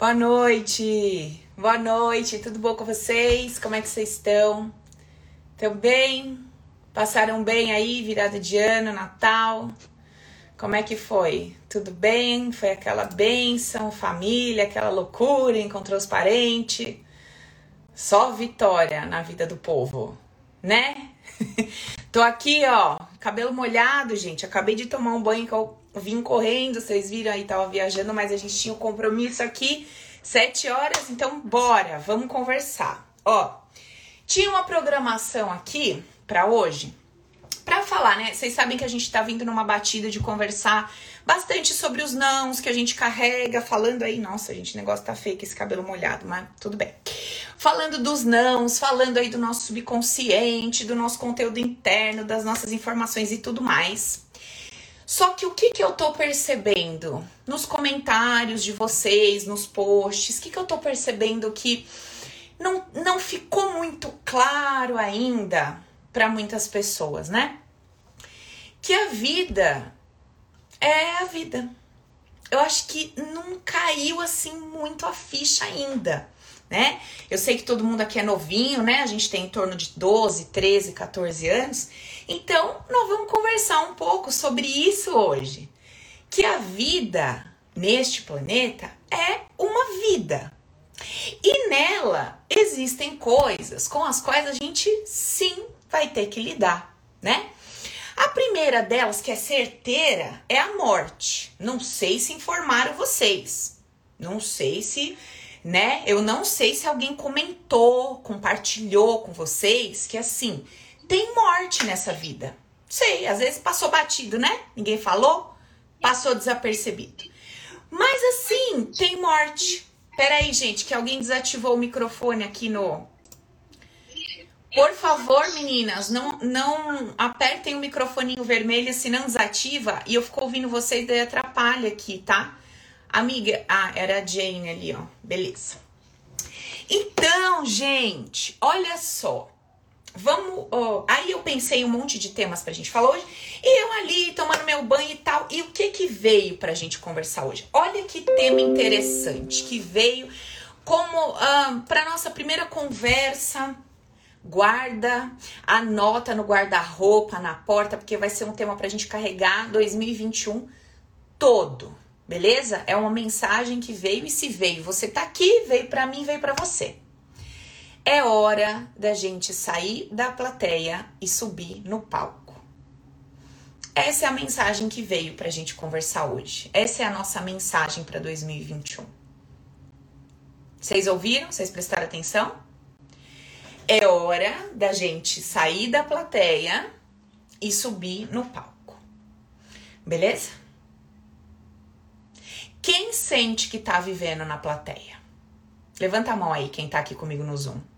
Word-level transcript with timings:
Boa 0.00 0.14
noite! 0.14 1.46
Boa 1.58 1.76
noite, 1.76 2.38
tudo 2.38 2.58
bom 2.58 2.74
com 2.74 2.86
vocês? 2.86 3.58
Como 3.58 3.74
é 3.74 3.82
que 3.82 3.86
vocês 3.86 4.12
estão? 4.12 4.72
Estão 5.52 5.74
bem? 5.74 6.42
Passaram 6.94 7.44
bem 7.44 7.70
aí, 7.70 8.02
virada 8.02 8.40
de 8.40 8.56
ano, 8.56 8.94
Natal? 8.94 9.70
Como 10.56 10.74
é 10.74 10.82
que 10.82 10.96
foi? 10.96 11.54
Tudo 11.68 11.90
bem? 11.90 12.50
Foi 12.50 12.70
aquela 12.70 13.04
benção, 13.04 13.92
família, 13.92 14.64
aquela 14.64 14.88
loucura, 14.88 15.58
encontrou 15.58 15.98
os 15.98 16.06
parentes? 16.06 16.96
Só 17.94 18.32
vitória 18.32 19.04
na 19.04 19.20
vida 19.20 19.46
do 19.46 19.58
povo, 19.58 20.16
né? 20.62 21.10
Tô 22.10 22.22
aqui, 22.22 22.62
ó, 22.64 22.98
cabelo 23.18 23.52
molhado, 23.52 24.16
gente. 24.16 24.46
Acabei 24.46 24.74
de 24.74 24.86
tomar 24.86 25.12
um 25.12 25.22
banho 25.22 25.46
vim 25.94 26.22
correndo, 26.22 26.80
vocês 26.80 27.10
viram 27.10 27.32
aí, 27.32 27.44
tava 27.44 27.68
viajando, 27.68 28.14
mas 28.14 28.30
a 28.32 28.36
gente 28.36 28.56
tinha 28.56 28.74
um 28.74 28.78
compromisso 28.78 29.42
aqui, 29.42 29.88
sete 30.22 30.68
horas, 30.68 31.10
então 31.10 31.40
bora, 31.40 31.98
vamos 31.98 32.28
conversar. 32.28 33.08
Ó, 33.24 33.54
tinha 34.26 34.48
uma 34.50 34.62
programação 34.62 35.50
aqui 35.50 36.02
para 36.26 36.46
hoje, 36.46 36.94
para 37.64 37.82
falar, 37.82 38.16
né? 38.16 38.32
Vocês 38.32 38.54
sabem 38.54 38.76
que 38.76 38.84
a 38.84 38.88
gente 38.88 39.10
tá 39.10 39.22
vindo 39.22 39.44
numa 39.44 39.64
batida 39.64 40.10
de 40.10 40.20
conversar 40.20 40.92
bastante 41.26 41.74
sobre 41.74 42.02
os 42.02 42.12
nãos 42.12 42.60
que 42.60 42.68
a 42.68 42.72
gente 42.72 42.94
carrega, 42.94 43.60
falando 43.60 44.02
aí, 44.02 44.18
nossa, 44.18 44.54
gente, 44.54 44.74
o 44.74 44.76
negócio 44.76 45.04
tá 45.04 45.14
feio 45.14 45.36
com 45.36 45.44
esse 45.44 45.54
cabelo 45.54 45.82
molhado, 45.82 46.26
mas 46.26 46.46
tudo 46.60 46.76
bem. 46.76 46.94
Falando 47.56 48.02
dos 48.02 48.24
nãos, 48.24 48.78
falando 48.78 49.18
aí 49.18 49.28
do 49.28 49.38
nosso 49.38 49.66
subconsciente, 49.66 50.84
do 50.84 50.94
nosso 50.94 51.18
conteúdo 51.18 51.58
interno, 51.58 52.24
das 52.24 52.44
nossas 52.44 52.72
informações 52.72 53.30
e 53.32 53.38
tudo 53.38 53.60
mais. 53.60 54.29
Só 55.10 55.30
que 55.30 55.44
o 55.44 55.50
que, 55.50 55.70
que 55.70 55.82
eu 55.82 55.90
tô 55.90 56.12
percebendo 56.12 57.28
nos 57.44 57.66
comentários 57.66 58.62
de 58.62 58.70
vocês, 58.70 59.44
nos 59.44 59.66
posts, 59.66 60.38
o 60.38 60.42
que, 60.42 60.50
que 60.50 60.56
eu 60.56 60.64
tô 60.64 60.78
percebendo 60.78 61.50
que 61.50 61.84
não, 62.60 62.86
não 62.94 63.18
ficou 63.18 63.72
muito 63.72 64.14
claro 64.24 64.96
ainda 64.96 65.82
para 66.12 66.28
muitas 66.28 66.68
pessoas, 66.68 67.28
né? 67.28 67.58
Que 68.80 68.94
a 68.94 69.08
vida 69.08 69.92
é 70.80 71.16
a 71.16 71.24
vida. 71.24 71.68
Eu 72.48 72.60
acho 72.60 72.86
que 72.86 73.12
não 73.16 73.58
caiu 73.64 74.20
assim 74.20 74.60
muito 74.60 75.04
a 75.06 75.12
ficha 75.12 75.64
ainda, 75.64 76.28
né? 76.70 77.00
Eu 77.28 77.36
sei 77.36 77.56
que 77.56 77.64
todo 77.64 77.82
mundo 77.82 78.00
aqui 78.00 78.20
é 78.20 78.22
novinho, 78.22 78.84
né? 78.84 79.02
A 79.02 79.06
gente 79.06 79.28
tem 79.28 79.46
em 79.46 79.50
torno 79.50 79.74
de 79.74 79.90
12, 79.96 80.44
13, 80.46 80.92
14 80.92 81.48
anos. 81.48 81.88
Então, 82.32 82.84
nós 82.88 83.08
vamos 83.08 83.28
conversar 83.28 83.80
um 83.90 83.94
pouco 83.96 84.30
sobre 84.30 84.64
isso 84.64 85.10
hoje. 85.10 85.68
Que 86.30 86.44
a 86.44 86.58
vida 86.58 87.44
neste 87.74 88.22
planeta 88.22 88.88
é 89.10 89.40
uma 89.58 89.98
vida. 90.00 90.52
E 91.42 91.68
nela 91.68 92.40
existem 92.48 93.16
coisas 93.16 93.88
com 93.88 94.04
as 94.04 94.20
quais 94.20 94.46
a 94.46 94.52
gente 94.52 94.88
sim 95.06 95.64
vai 95.88 96.08
ter 96.10 96.26
que 96.26 96.40
lidar, 96.40 96.96
né? 97.20 97.50
A 98.16 98.28
primeira 98.28 98.80
delas, 98.80 99.20
que 99.20 99.32
é 99.32 99.36
certeira, 99.36 100.40
é 100.48 100.60
a 100.60 100.76
morte. 100.76 101.52
Não 101.58 101.80
sei 101.80 102.20
se 102.20 102.32
informaram 102.32 102.94
vocês. 102.94 103.80
Não 104.16 104.38
sei 104.38 104.82
se, 104.82 105.18
né? 105.64 106.04
Eu 106.06 106.22
não 106.22 106.44
sei 106.44 106.76
se 106.76 106.86
alguém 106.86 107.12
comentou, 107.16 108.18
compartilhou 108.18 109.22
com 109.22 109.32
vocês 109.32 110.06
que 110.06 110.16
assim, 110.16 110.64
tem 111.10 111.34
morte 111.34 111.84
nessa 111.84 112.12
vida. 112.12 112.56
Sei, 112.88 113.26
às 113.26 113.40
vezes 113.40 113.58
passou 113.58 113.90
batido, 113.90 114.38
né? 114.38 114.60
Ninguém 114.76 114.96
falou, 114.96 115.52
passou 116.00 116.36
desapercebido. 116.36 117.24
Mas 117.90 118.22
assim, 118.22 118.84
tem 118.96 119.20
morte. 119.20 119.84
Peraí, 120.16 120.52
gente, 120.52 120.84
que 120.84 120.94
alguém 120.94 121.18
desativou 121.18 121.74
o 121.74 121.78
microfone 121.78 122.44
aqui 122.44 122.68
no. 122.68 123.08
Por 124.72 124.92
favor, 124.92 125.52
meninas, 125.52 126.10
não, 126.10 126.38
não 126.38 127.12
apertem 127.18 127.74
o 127.74 127.80
microfoninho 127.80 128.44
vermelho, 128.44 128.94
se 128.94 129.10
não 129.10 129.22
desativa 129.22 130.00
e 130.06 130.14
eu 130.14 130.22
fico 130.22 130.44
ouvindo 130.44 130.68
vocês, 130.68 131.08
daí 131.08 131.22
atrapalha 131.22 131.88
aqui, 131.88 132.18
tá? 132.18 132.56
Amiga, 133.08 133.64
ah, 133.68 133.90
era 133.96 134.18
a 134.22 134.24
Jane 134.24 134.68
ali, 134.68 134.94
ó. 134.94 135.02
Beleza. 135.24 135.76
Então, 136.88 137.66
gente, 137.66 138.56
olha 138.60 138.96
só. 138.96 139.50
Vamos. 140.14 140.66
Oh, 140.70 141.04
aí 141.08 141.30
eu 141.30 141.40
pensei 141.40 141.84
um 141.84 141.88
monte 141.88 142.18
de 142.18 142.30
temas 142.30 142.62
pra 142.62 142.72
gente 142.72 142.90
falar 142.90 143.10
hoje. 143.10 143.24
E 143.62 143.82
eu 143.82 143.92
ali 143.92 144.32
tomando 144.32 144.64
meu 144.64 144.82
banho 144.82 145.10
e 145.10 145.16
tal. 145.16 145.46
E 145.50 145.62
o 145.62 145.70
que 145.70 145.90
que 145.90 146.06
veio 146.06 146.56
pra 146.56 146.74
gente 146.74 146.98
conversar 146.98 147.44
hoje? 147.44 147.68
Olha 147.72 148.02
que 148.04 148.22
tema 148.22 148.60
interessante 148.60 149.64
que 149.64 149.78
veio 149.78 150.28
como 150.84 151.30
uh, 151.30 151.80
pra 151.86 152.04
nossa 152.06 152.30
primeira 152.30 152.66
conversa. 152.66 153.76
Guarda, 154.42 155.30
anota 155.66 156.34
no 156.34 156.42
guarda-roupa, 156.42 157.38
na 157.38 157.54
porta, 157.54 157.98
porque 157.98 158.16
vai 158.16 158.30
ser 158.30 158.44
um 158.44 158.52
tema 158.52 158.74
pra 158.74 158.88
gente 158.88 159.06
carregar 159.06 159.68
2021 159.70 160.66
todo, 161.38 161.94
beleza? 162.26 162.82
É 162.86 162.96
uma 162.96 163.10
mensagem 163.10 163.80
que 163.80 163.92
veio 163.92 164.24
e 164.24 164.30
se 164.30 164.48
veio, 164.48 164.82
você 164.82 165.08
tá 165.08 165.22
aqui, 165.22 165.64
veio 165.68 165.88
para 165.88 166.06
mim, 166.06 166.24
veio 166.24 166.40
para 166.40 166.54
você. 166.54 166.96
É 168.04 168.22
hora 168.24 168.88
da 168.96 169.14
gente 169.14 169.52
sair 169.52 170.08
da 170.10 170.32
plateia 170.32 171.06
e 171.20 171.28
subir 171.28 171.82
no 171.84 172.00
palco. 172.00 172.40
Essa 173.94 174.24
é 174.24 174.28
a 174.28 174.32
mensagem 174.32 174.88
que 174.88 175.02
veio 175.02 175.34
para 175.34 175.48
a 175.48 175.50
gente 175.50 175.74
conversar 175.74 176.24
hoje. 176.26 176.70
Essa 176.72 177.02
é 177.02 177.06
a 177.06 177.10
nossa 177.10 177.40
mensagem 177.40 178.02
para 178.02 178.18
2021. 178.18 179.04
Vocês 180.80 181.06
ouviram? 181.06 181.52
Vocês 181.52 181.70
prestaram 181.70 182.04
atenção? 182.04 182.56
É 183.86 184.06
hora 184.06 184.70
da 184.74 184.92
gente 184.92 185.42
sair 185.42 185.88
da 185.90 186.02
plateia 186.02 186.90
e 187.60 187.70
subir 187.70 188.32
no 188.32 188.46
palco. 188.46 188.98
Beleza? 190.06 190.50
Quem 192.80 193.12
sente 193.12 193.68
que 193.68 193.78
tá 193.78 194.00
vivendo 194.00 194.44
na 194.44 194.56
plateia? 194.56 195.18
Levanta 196.00 196.32
a 196.32 196.36
mão 196.36 196.50
aí, 196.50 196.70
quem 196.70 196.88
tá 196.88 196.98
aqui 196.98 197.14
comigo 197.14 197.44
no 197.44 197.54
Zoom. 197.54 197.89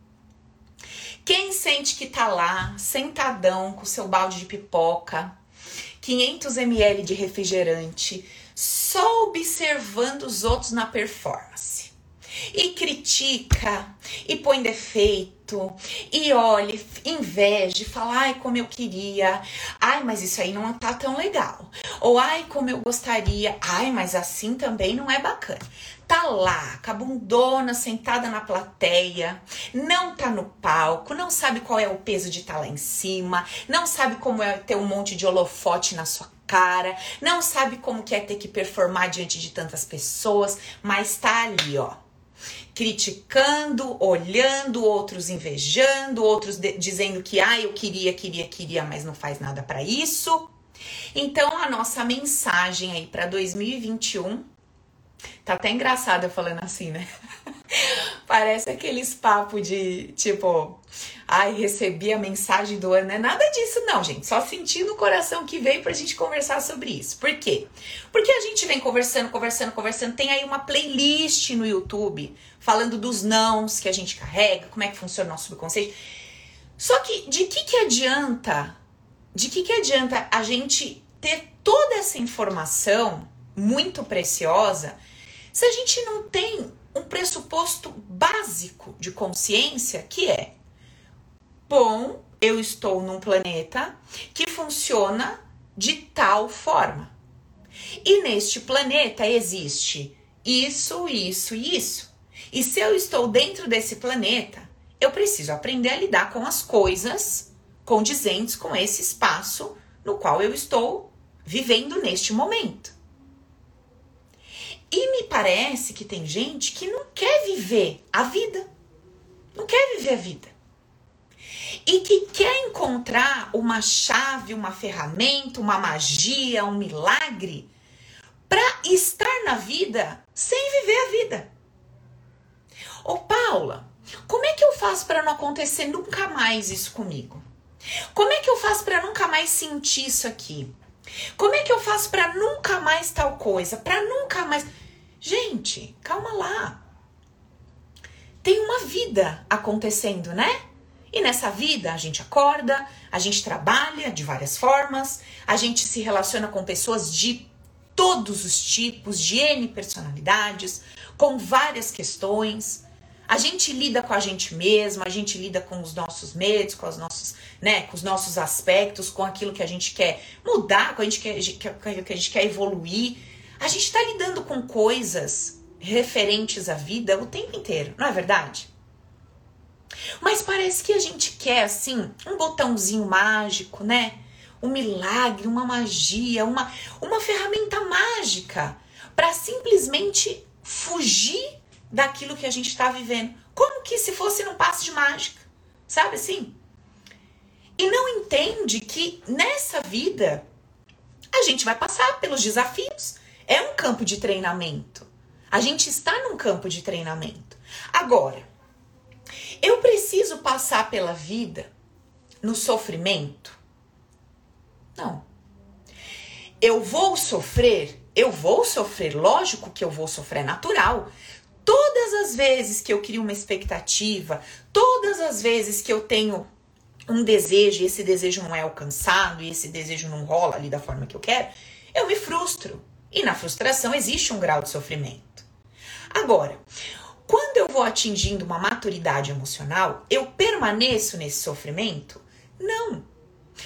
Quem 1.25 1.53
sente 1.53 1.95
que 1.95 2.07
tá 2.07 2.27
lá, 2.27 2.75
sentadão, 2.77 3.73
com 3.75 3.85
seu 3.85 4.09
balde 4.09 4.41
de 4.41 4.47
pipoca, 4.47 5.33
500 6.01 6.57
ml 6.57 7.03
de 7.05 7.15
refrigerante, 7.15 8.29
só 8.57 9.23
observando 9.25 10.25
os 10.25 10.43
outros 10.43 10.73
na 10.73 10.85
performance. 10.85 11.93
E 12.53 12.71
critica, 12.71 13.95
e 14.27 14.35
põe 14.35 14.63
defeito, 14.63 15.73
e 16.11 16.33
olha, 16.33 16.81
inveja, 17.05 17.83
e 17.83 17.87
fala, 17.87 18.15
ai, 18.15 18.35
como 18.41 18.57
eu 18.57 18.67
queria, 18.67 19.43
ai, 19.81 20.03
mas 20.03 20.23
isso 20.23 20.41
aí 20.41 20.53
não 20.53 20.73
tá 20.73 20.93
tão 20.95 21.17
legal. 21.17 21.71
Ou 22.01 22.19
ai, 22.19 22.47
como 22.49 22.69
eu 22.69 22.79
gostaria, 22.79 23.57
ai, 23.61 23.93
mas 23.93 24.17
assim 24.17 24.55
também 24.55 24.97
não 24.97 25.09
é 25.09 25.21
bacana 25.21 25.61
tá 26.13 26.25
lá, 26.25 26.79
com 26.85 26.91
a 26.91 26.95
bundona 26.95 27.73
sentada 27.73 28.29
na 28.29 28.43
plateia, 28.43 29.41
não 29.73 30.15
tá 30.15 30.29
no 30.29 30.45
palco, 30.45 31.15
não 31.15 31.31
sabe 31.31 31.61
qual 31.61 31.81
é 31.81 31.89
o 31.89 31.97
peso 31.97 32.29
de 32.29 32.41
estar 32.41 32.55
tá 32.55 32.61
lá 32.61 32.69
em 32.69 32.77
cima, 32.77 33.47
não 33.67 33.87
sabe 33.87 34.17
como 34.17 34.43
é 34.43 34.59
ter 34.59 34.77
um 34.77 34.85
monte 34.85 35.17
de 35.17 35.27
holofote 35.27 35.95
na 35.95 36.05
sua 36.05 36.31
cara, 36.47 36.95
não 37.19 37.41
sabe 37.41 37.79
como 37.79 38.03
que 38.03 38.15
é 38.15 38.21
ter 38.21 38.37
que 38.37 38.47
performar 38.47 39.09
diante 39.09 39.41
de 39.41 39.53
tantas 39.53 39.87
pessoas, 39.87 40.59
mas 40.83 41.17
tá 41.17 41.45
ali, 41.45 41.79
ó. 41.79 41.95
Criticando, 42.75 43.97
olhando, 43.99 44.85
outros 44.85 45.31
invejando, 45.31 46.23
outros 46.23 46.61
dizendo 46.79 47.23
que 47.23 47.41
ah, 47.41 47.59
eu 47.59 47.73
queria, 47.73 48.13
queria, 48.13 48.47
queria, 48.47 48.85
mas 48.85 49.03
não 49.03 49.15
faz 49.15 49.41
nada 49.41 49.63
para 49.63 49.83
isso. 49.83 50.51
Então 51.15 51.57
a 51.57 51.71
nossa 51.71 52.05
mensagem 52.05 52.93
aí 52.93 53.07
para 53.07 53.25
2021 53.25 54.52
Tá 55.45 55.55
até 55.55 55.71
engraçado 55.71 56.25
eu 56.25 56.31
falando 56.31 56.63
assim, 56.63 56.91
né? 56.91 57.07
Parece 58.27 58.71
aqueles 58.71 59.13
papos 59.15 59.67
de 59.67 60.13
tipo, 60.13 60.79
ai, 61.27 61.55
recebi 61.55 62.13
a 62.13 62.19
mensagem 62.19 62.79
do 62.79 62.93
ano. 62.93 63.09
Não 63.09 63.15
é 63.15 63.19
nada 63.19 63.45
disso, 63.51 63.81
não, 63.87 64.05
gente. 64.05 64.27
Só 64.27 64.41
senti 64.41 64.85
no 64.85 64.95
coração 64.95 65.47
que 65.47 65.59
veio 65.59 65.83
pra 65.83 65.93
gente 65.93 66.15
conversar 66.15 66.61
sobre 66.61 66.91
isso. 66.91 67.19
Por 67.19 67.35
quê? 67.37 67.67
Porque 68.13 68.31
a 68.31 68.41
gente 68.41 68.67
vem 68.67 68.79
conversando, 68.79 69.31
conversando, 69.31 69.73
conversando. 69.73 70.15
Tem 70.15 70.31
aí 70.31 70.45
uma 70.45 70.61
playlist 70.61 71.51
no 71.51 71.67
YouTube 71.67 72.37
falando 72.61 72.97
dos 72.97 73.23
nãos 73.23 73.81
que 73.81 73.89
a 73.89 73.93
gente 73.93 74.17
carrega, 74.17 74.69
como 74.69 74.85
é 74.85 74.89
que 74.89 74.97
funciona 74.97 75.31
o 75.31 75.33
nosso 75.33 75.49
subconsciente. 75.49 75.95
Só 76.79 76.99
que 77.01 77.29
de 77.29 77.45
que 77.45 77.65
que 77.65 77.77
adianta? 77.77 78.77
De 79.35 79.49
que 79.49 79.63
que 79.63 79.73
adianta 79.73 80.29
a 80.31 80.43
gente 80.43 81.03
ter 81.21 81.49
toda 81.65 81.97
essa 81.97 82.19
informação 82.19 83.29
muito 83.57 84.05
preciosa? 84.05 84.97
Se 85.53 85.65
a 85.65 85.73
gente 85.73 86.01
não 86.03 86.23
tem 86.25 86.73
um 86.95 87.03
pressuposto 87.03 87.91
básico 87.91 88.95
de 88.99 89.13
consciência 89.13 90.03
que 90.03 90.31
é: 90.31 90.55
bom, 91.69 92.25
eu 92.41 92.59
estou 92.59 93.03
num 93.03 93.21
planeta 93.21 93.97
que 94.35 94.49
funciona 94.49 95.41
de 95.77 95.95
tal 95.95 96.49
forma. 96.49 97.11
E 98.05 98.23
neste 98.23 98.61
planeta 98.61 99.27
existe 99.27 100.17
isso, 100.45 101.09
isso 101.09 101.55
e 101.55 101.77
isso. 101.77 102.13
E 102.53 102.63
se 102.63 102.81
eu 102.81 102.95
estou 102.95 103.29
dentro 103.29 103.69
desse 103.69 103.97
planeta, 103.97 104.69
eu 105.01 105.11
preciso 105.11 105.53
aprender 105.53 105.91
a 105.91 105.97
lidar 105.97 106.33
com 106.33 106.45
as 106.45 106.63
coisas 106.63 107.53
condizentes 107.85 108.55
com 108.55 108.75
esse 108.77 109.03
espaço 109.03 109.77
no 110.05 110.17
qual 110.17 110.43
eu 110.43 110.53
estou 110.53 111.13
vivendo 111.45 112.01
neste 112.01 112.33
momento. 112.33 112.95
E 114.93 115.11
me 115.13 115.23
parece 115.25 115.95
que 115.95 116.05
tem 116.05 116.27
gente 116.27 116.73
que 116.73 116.87
não 116.87 117.07
quer 117.15 117.47
viver 117.47 118.05
a 118.13 118.25
vida. 118.25 118.69
Não 119.57 119.67
quer 119.67 119.97
viver 119.97 120.13
a 120.13 120.17
vida. 120.17 120.49
E 121.87 122.01
que 122.01 122.27
quer 122.27 122.69
encontrar 122.69 123.49
uma 123.55 123.81
chave, 123.81 124.53
uma 124.53 124.71
ferramenta, 124.71 125.61
uma 125.61 125.79
magia, 125.79 126.65
um 126.65 126.77
milagre 126.77 127.71
para 128.49 128.81
estar 128.85 129.45
na 129.47 129.55
vida 129.55 130.23
sem 130.35 130.81
viver 130.81 130.97
a 130.97 131.11
vida. 131.11 131.53
Ô 133.03 133.19
Paula, 133.19 133.89
como 134.29 134.45
é 134.45 134.53
que 134.53 134.63
eu 134.63 134.75
faço 134.75 135.07
para 135.07 135.23
não 135.23 135.33
acontecer 135.33 135.87
nunca 135.87 136.29
mais 136.29 136.71
isso 136.71 136.93
comigo? 136.93 137.43
Como 138.13 138.31
é 138.31 138.41
que 138.41 138.51
eu 138.51 138.59
faço 138.59 138.85
para 138.85 139.03
nunca 139.03 139.27
mais 139.27 139.49
sentir 139.49 140.07
isso 140.07 140.29
aqui? 140.29 140.73
Como 141.37 141.55
é 141.55 141.63
que 141.63 141.73
eu 141.73 141.81
faço 141.81 142.11
para 142.11 142.35
nunca 142.35 142.81
mais 142.81 143.11
tal 143.11 143.37
coisa? 143.37 143.77
Para 143.77 144.03
nunca 144.03 144.45
mais. 144.45 144.65
Gente, 145.25 145.97
calma 146.03 146.33
lá. 146.33 146.83
Tem 148.43 148.59
uma 148.59 148.81
vida 148.87 149.47
acontecendo, 149.49 150.33
né? 150.33 150.63
E 151.13 151.21
nessa 151.21 151.49
vida 151.49 151.93
a 151.93 151.97
gente 151.97 152.21
acorda, 152.21 152.89
a 153.11 153.21
gente 153.21 153.45
trabalha 153.45 154.11
de 154.11 154.25
várias 154.25 154.59
formas, 154.59 155.21
a 155.47 155.57
gente 155.57 155.87
se 155.87 156.01
relaciona 156.03 156.49
com 156.49 156.65
pessoas 156.65 157.15
de 157.15 157.49
todos 157.95 158.45
os 158.45 158.65
tipos, 158.65 159.21
de 159.21 159.39
N 159.39 159.69
personalidades, 159.69 160.83
com 161.17 161.39
várias 161.39 161.93
questões. 161.93 162.85
A 163.29 163.39
gente 163.39 163.73
lida 163.73 164.03
com 164.03 164.15
a 164.15 164.19
gente 164.19 164.57
mesma, 164.57 165.05
a 165.07 165.09
gente 165.09 165.39
lida 165.39 165.61
com 165.61 165.81
os 165.81 165.95
nossos 165.95 166.35
medos, 166.35 166.75
com 166.75 166.89
os 166.89 166.99
nossos, 166.99 167.37
né, 167.61 167.83
com 167.83 167.95
os 167.95 168.03
nossos 168.03 168.39
aspectos, 168.39 169.09
com 169.09 169.23
aquilo 169.23 169.53
que 169.53 169.63
a 169.63 169.69
gente 169.69 169.95
quer 169.95 170.21
mudar, 170.45 170.97
com 170.97 171.03
a 171.03 171.05
gente 171.05 171.21
quer, 171.21 171.39
que 171.39 172.13
a 172.13 172.17
gente 172.17 172.31
quer 172.33 172.45
evoluir. 172.45 173.31
A 173.63 173.69
gente 173.69 173.85
está 173.85 174.03
lidando 174.03 174.43
com 174.43 174.67
coisas 174.67 175.63
referentes 175.79 176.69
à 176.69 176.75
vida 176.75 177.17
o 177.17 177.27
tempo 177.27 177.57
inteiro, 177.57 177.95
não 177.97 178.09
é 178.09 178.11
verdade? 178.11 178.69
Mas 180.21 180.43
parece 180.43 180.83
que 180.83 180.93
a 180.93 180.99
gente 180.99 181.37
quer 181.39 181.63
assim 181.63 182.11
um 182.27 182.37
botãozinho 182.37 183.05
mágico, 183.05 183.85
né? 183.85 184.19
Um 184.61 184.69
milagre, 184.69 185.47
uma 185.47 185.65
magia, 185.65 186.45
uma, 186.45 186.73
uma 187.01 187.21
ferramenta 187.21 187.81
mágica 187.83 188.77
para 189.15 189.33
simplesmente 189.33 190.45
fugir 190.65 191.61
daquilo 191.89 192.37
que 192.37 192.47
a 192.47 192.51
gente 192.51 192.69
está 192.69 192.91
vivendo. 192.91 193.33
Como 193.55 193.85
que 193.85 193.97
se 193.97 194.11
fosse 194.11 194.43
num 194.43 194.57
passe 194.57 194.87
de 194.87 194.91
mágica, 194.91 195.41
sabe 195.87 196.17
assim? 196.17 196.53
E 197.79 197.89
não 197.89 198.09
entende 198.09 198.81
que 198.81 199.23
nessa 199.29 199.81
vida 199.83 200.45
a 201.33 201.45
gente 201.45 201.65
vai 201.65 201.79
passar 201.79 202.19
pelos 202.19 202.43
desafios. 202.43 203.22
É 203.53 203.61
um 203.61 203.75
campo 203.75 204.03
de 204.03 204.17
treinamento. 204.17 205.07
A 205.51 205.61
gente 205.61 205.91
está 205.91 206.11
num 206.23 206.39
campo 206.39 206.71
de 206.71 206.81
treinamento. 206.81 207.59
Agora, 207.93 208.43
eu 209.61 209.77
preciso 209.77 210.39
passar 210.39 210.89
pela 210.89 211.13
vida 211.13 211.71
no 212.41 212.55
sofrimento? 212.55 213.53
Não. 214.97 215.23
Eu 216.63 216.83
vou 216.83 217.15
sofrer? 217.15 218.03
Eu 218.17 218.33
vou 218.33 218.65
sofrer, 218.65 219.15
lógico 219.15 219.69
que 219.69 219.85
eu 219.85 219.91
vou 219.91 220.09
sofrer, 220.09 220.41
é 220.41 220.45
natural. 220.45 221.13
Todas 221.63 222.15
as 222.25 222.35
vezes 222.35 222.81
que 222.81 222.91
eu 222.91 223.03
crio 223.03 223.21
uma 223.21 223.33
expectativa, 223.33 224.41
todas 224.73 225.21
as 225.21 225.43
vezes 225.43 225.83
que 225.83 225.93
eu 225.93 226.01
tenho 226.01 226.47
um 227.07 227.23
desejo 227.23 227.83
e 227.83 227.87
esse 227.87 228.03
desejo 228.03 228.45
não 228.45 228.57
é 228.57 228.63
alcançado 228.63 229.43
e 229.43 229.51
esse 229.51 229.69
desejo 229.69 230.09
não 230.09 230.25
rola 230.25 230.57
ali 230.57 230.71
da 230.71 230.81
forma 230.81 231.05
que 231.05 231.15
eu 231.15 231.21
quero, 231.21 231.49
eu 231.95 232.07
me 232.07 232.17
frustro. 232.17 232.83
E 233.13 233.23
na 233.23 233.35
frustração 233.35 233.95
existe 233.95 234.33
um 234.33 234.39
grau 234.39 234.63
de 234.63 234.71
sofrimento. 234.71 235.45
Agora, 236.11 236.59
quando 237.27 237.57
eu 237.57 237.69
vou 237.69 237.83
atingindo 237.83 238.45
uma 238.45 238.59
maturidade 238.59 239.31
emocional, 239.31 240.07
eu 240.09 240.27
permaneço 240.27 241.17
nesse 241.17 241.43
sofrimento? 241.43 242.21
Não. 242.59 243.05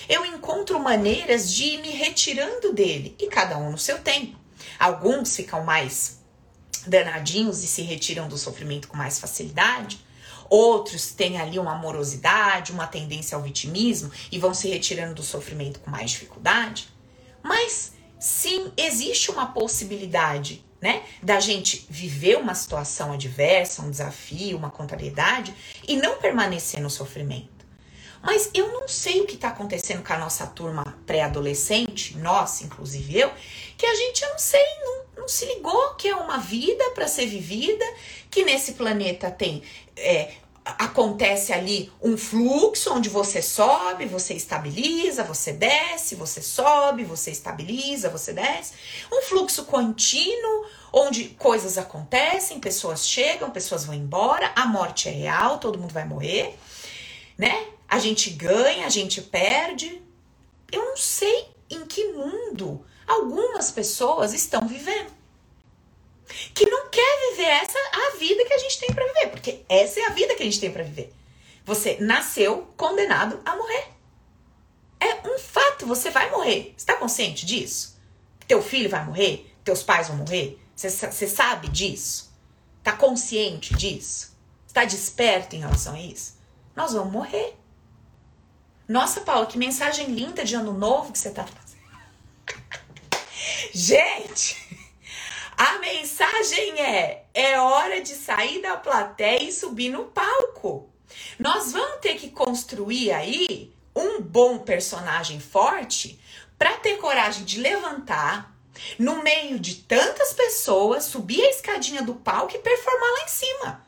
Eu 0.09 0.25
encontro 0.25 0.79
maneiras 0.81 1.53
de 1.53 1.65
ir 1.65 1.81
me 1.81 1.91
retirando 1.91 2.73
dele 2.73 3.17
e 3.19 3.29
cada 3.29 3.57
um 3.57 3.71
no 3.71 3.79
seu 3.79 3.99
tempo. 3.99 4.39
Alguns 4.79 5.35
ficam 5.35 5.65
mais 5.65 6.21
danadinhos 6.87 7.63
e 7.63 7.67
se 7.67 7.83
retiram 7.83 8.29
do 8.29 8.39
sofrimento 8.39 8.89
com 8.89 8.97
mais 8.97 9.19
facilidade. 9.19 10.05
Outros 10.49 11.11
têm 11.11 11.41
ali 11.41 11.59
uma 11.59 11.75
amorosidade, 11.75 12.73
uma 12.73 12.87
tendência 12.87 13.37
ao 13.37 13.43
vitimismo 13.43 14.11
e 14.31 14.39
vão 14.39 14.55
se 14.55 14.69
retirando 14.69 15.15
do 15.15 15.23
sofrimento 15.23 15.81
com 15.81 15.91
mais 15.91 16.11
dificuldade. 16.11 16.89
Mas 17.43 17.96
sim, 18.19 18.73
existe 18.77 19.31
uma 19.31 19.47
possibilidade, 19.47 20.65
né, 20.81 21.03
da 21.23 21.41
gente 21.41 21.87
viver 21.89 22.37
uma 22.37 22.55
situação 22.55 23.13
adversa, 23.13 23.83
um 23.83 23.91
desafio, 23.91 24.57
uma 24.57 24.71
contrariedade 24.71 25.55
e 25.87 25.97
não 25.97 26.19
permanecer 26.19 26.81
no 26.81 26.91
sofrimento. 26.91 27.57
Mas 28.23 28.51
eu 28.53 28.73
não 28.73 28.89
sei 28.89 29.21
o 29.21 29.27
que 29.27 29.37
está 29.37 29.49
acontecendo 29.49 30.03
com 30.03 30.13
a 30.13 30.19
nossa 30.19 30.47
turma 30.47 30.85
pré-adolescente, 31.07 32.17
nós, 32.19 32.61
inclusive 32.61 33.21
eu, 33.21 33.31
que 33.77 33.87
a 33.87 33.95
gente, 33.95 34.23
eu 34.23 34.31
não 34.31 34.39
sei, 34.39 34.65
não, 34.81 35.05
não 35.19 35.29
se 35.29 35.47
ligou 35.47 35.95
que 35.95 36.09
é 36.09 36.17
uma 36.17 36.39
vida 36.39 36.91
para 36.91 37.07
ser 37.07 37.27
vivida, 37.27 37.85
que 38.31 38.45
nesse 38.45 38.73
planeta 38.73 39.31
tem 39.31 39.63
é, 39.97 40.33
acontece 40.67 41.53
ali 41.53 41.93
um 42.03 42.17
fluxo 42.17 42.93
onde 42.93 43.09
você 43.09 43.41
sobe, 43.41 44.05
você 44.05 44.35
estabiliza, 44.35 45.23
você 45.23 45.53
desce, 45.53 46.17
você 46.17 46.43
sobe, 46.43 47.05
você 47.05 47.31
estabiliza, 47.31 48.09
você 48.09 48.33
desce. 48.33 48.73
Um 49.13 49.23
fluxo 49.23 49.65
contínuo 49.65 50.67
onde 50.93 51.27
coisas 51.31 51.79
acontecem, 51.79 52.59
pessoas 52.59 53.07
chegam, 53.07 53.51
pessoas 53.51 53.85
vão 53.85 53.95
embora, 53.95 54.51
a 54.57 54.67
morte 54.67 55.09
é 55.09 55.13
real, 55.13 55.59
todo 55.59 55.79
mundo 55.79 55.95
vai 55.95 56.05
morrer, 56.05 56.59
né? 57.39 57.69
A 57.89 58.01
gente 58.01 58.31
ganha, 58.31 58.87
a 58.87 58.91
gente 58.91 59.23
perde. 59.23 60.03
Eu 60.73 60.85
não 60.85 60.97
sei 60.97 61.49
em 61.71 61.87
que 61.87 62.09
mundo 62.09 62.85
algumas 63.07 63.71
pessoas 63.71 64.33
estão 64.33 64.67
vivendo 64.67 65.15
que 66.55 66.69
não 66.69 66.89
quer 66.89 67.31
viver 67.31 67.49
essa 67.49 67.79
a 67.79 68.17
vida 68.19 68.45
que 68.45 68.53
a 68.53 68.59
gente 68.59 68.79
tem 68.79 68.93
para 68.93 69.07
viver, 69.07 69.29
porque 69.29 69.65
essa 69.69 70.01
é 70.01 70.07
a 70.07 70.11
vida 70.11 70.35
que 70.35 70.43
a 70.43 70.47
gente 70.47 70.61
tem 70.61 70.71
para 70.71 70.83
viver. 70.83 71.13
Você 71.65 71.99
nasceu 72.01 72.73
condenado 72.77 73.41
a 73.45 73.57
morrer. 73.57 73.89
É 75.01 75.29
um 75.29 75.39
fato, 75.39 75.87
você 75.87 76.11
vai 76.11 76.31
morrer. 76.31 76.75
Você 76.77 76.87
tá 76.87 76.95
consciente 76.95 77.45
disso? 77.45 77.97
Teu 78.47 78.63
filho 78.63 78.89
vai 78.89 79.05
morrer? 79.05 79.53
Teus 79.65 79.83
pais 79.83 80.09
vão 80.09 80.19
morrer? 80.19 80.59
Você, 80.75 80.91
você 80.91 81.27
sabe 81.27 81.69
disso? 81.69 82.33
Tá 82.83 82.93
consciente 82.93 83.75
disso? 83.75 84.37
Está 84.67 84.85
desperto 84.85 85.57
em 85.57 85.61
relação 85.61 85.95
a 85.95 86.01
isso? 86.01 86.37
Nós 86.75 86.93
vamos 86.93 87.13
morrer. 87.13 87.57
Nossa, 88.87 89.23
Paula, 89.23 89.47
que 89.47 89.59
mensagem 89.59 90.07
linda 90.07 90.45
de 90.45 90.55
ano 90.55 90.73
novo 90.73 91.13
que 91.13 91.19
você 91.19 91.31
tá 91.31 91.45
fazendo. 91.45 91.83
Gente, 93.75 94.66
a 95.57 95.79
mensagem 95.79 96.81
é: 96.81 97.25
é 97.33 97.59
hora 97.59 98.01
de 98.01 98.15
sair 98.15 98.61
da 98.61 98.77
plateia 98.77 99.43
e 99.43 99.53
subir 99.53 99.91
no 99.91 100.05
palco. 100.05 100.91
Nós 101.39 101.73
vamos 101.73 102.01
ter 102.01 102.17
que 102.17 102.31
construir 102.31 103.13
aí 103.13 103.73
um 103.95 104.21
bom 104.21 104.59
personagem 104.59 105.41
forte 105.41 106.21
para 106.59 106.75
ter 106.75 106.99
coragem 106.99 107.45
de 107.45 107.61
levantar 107.61 108.55
no 108.99 109.23
meio 109.23 109.59
de 109.59 109.77
tantas 109.77 110.35
pessoas, 110.35 111.05
subir 111.05 111.43
a 111.43 111.51
escadinha 111.51 112.03
do 112.03 112.15
palco 112.15 112.55
e 112.55 112.59
performar 112.59 113.11
lá 113.13 113.25
em 113.25 113.29
cima. 113.29 113.86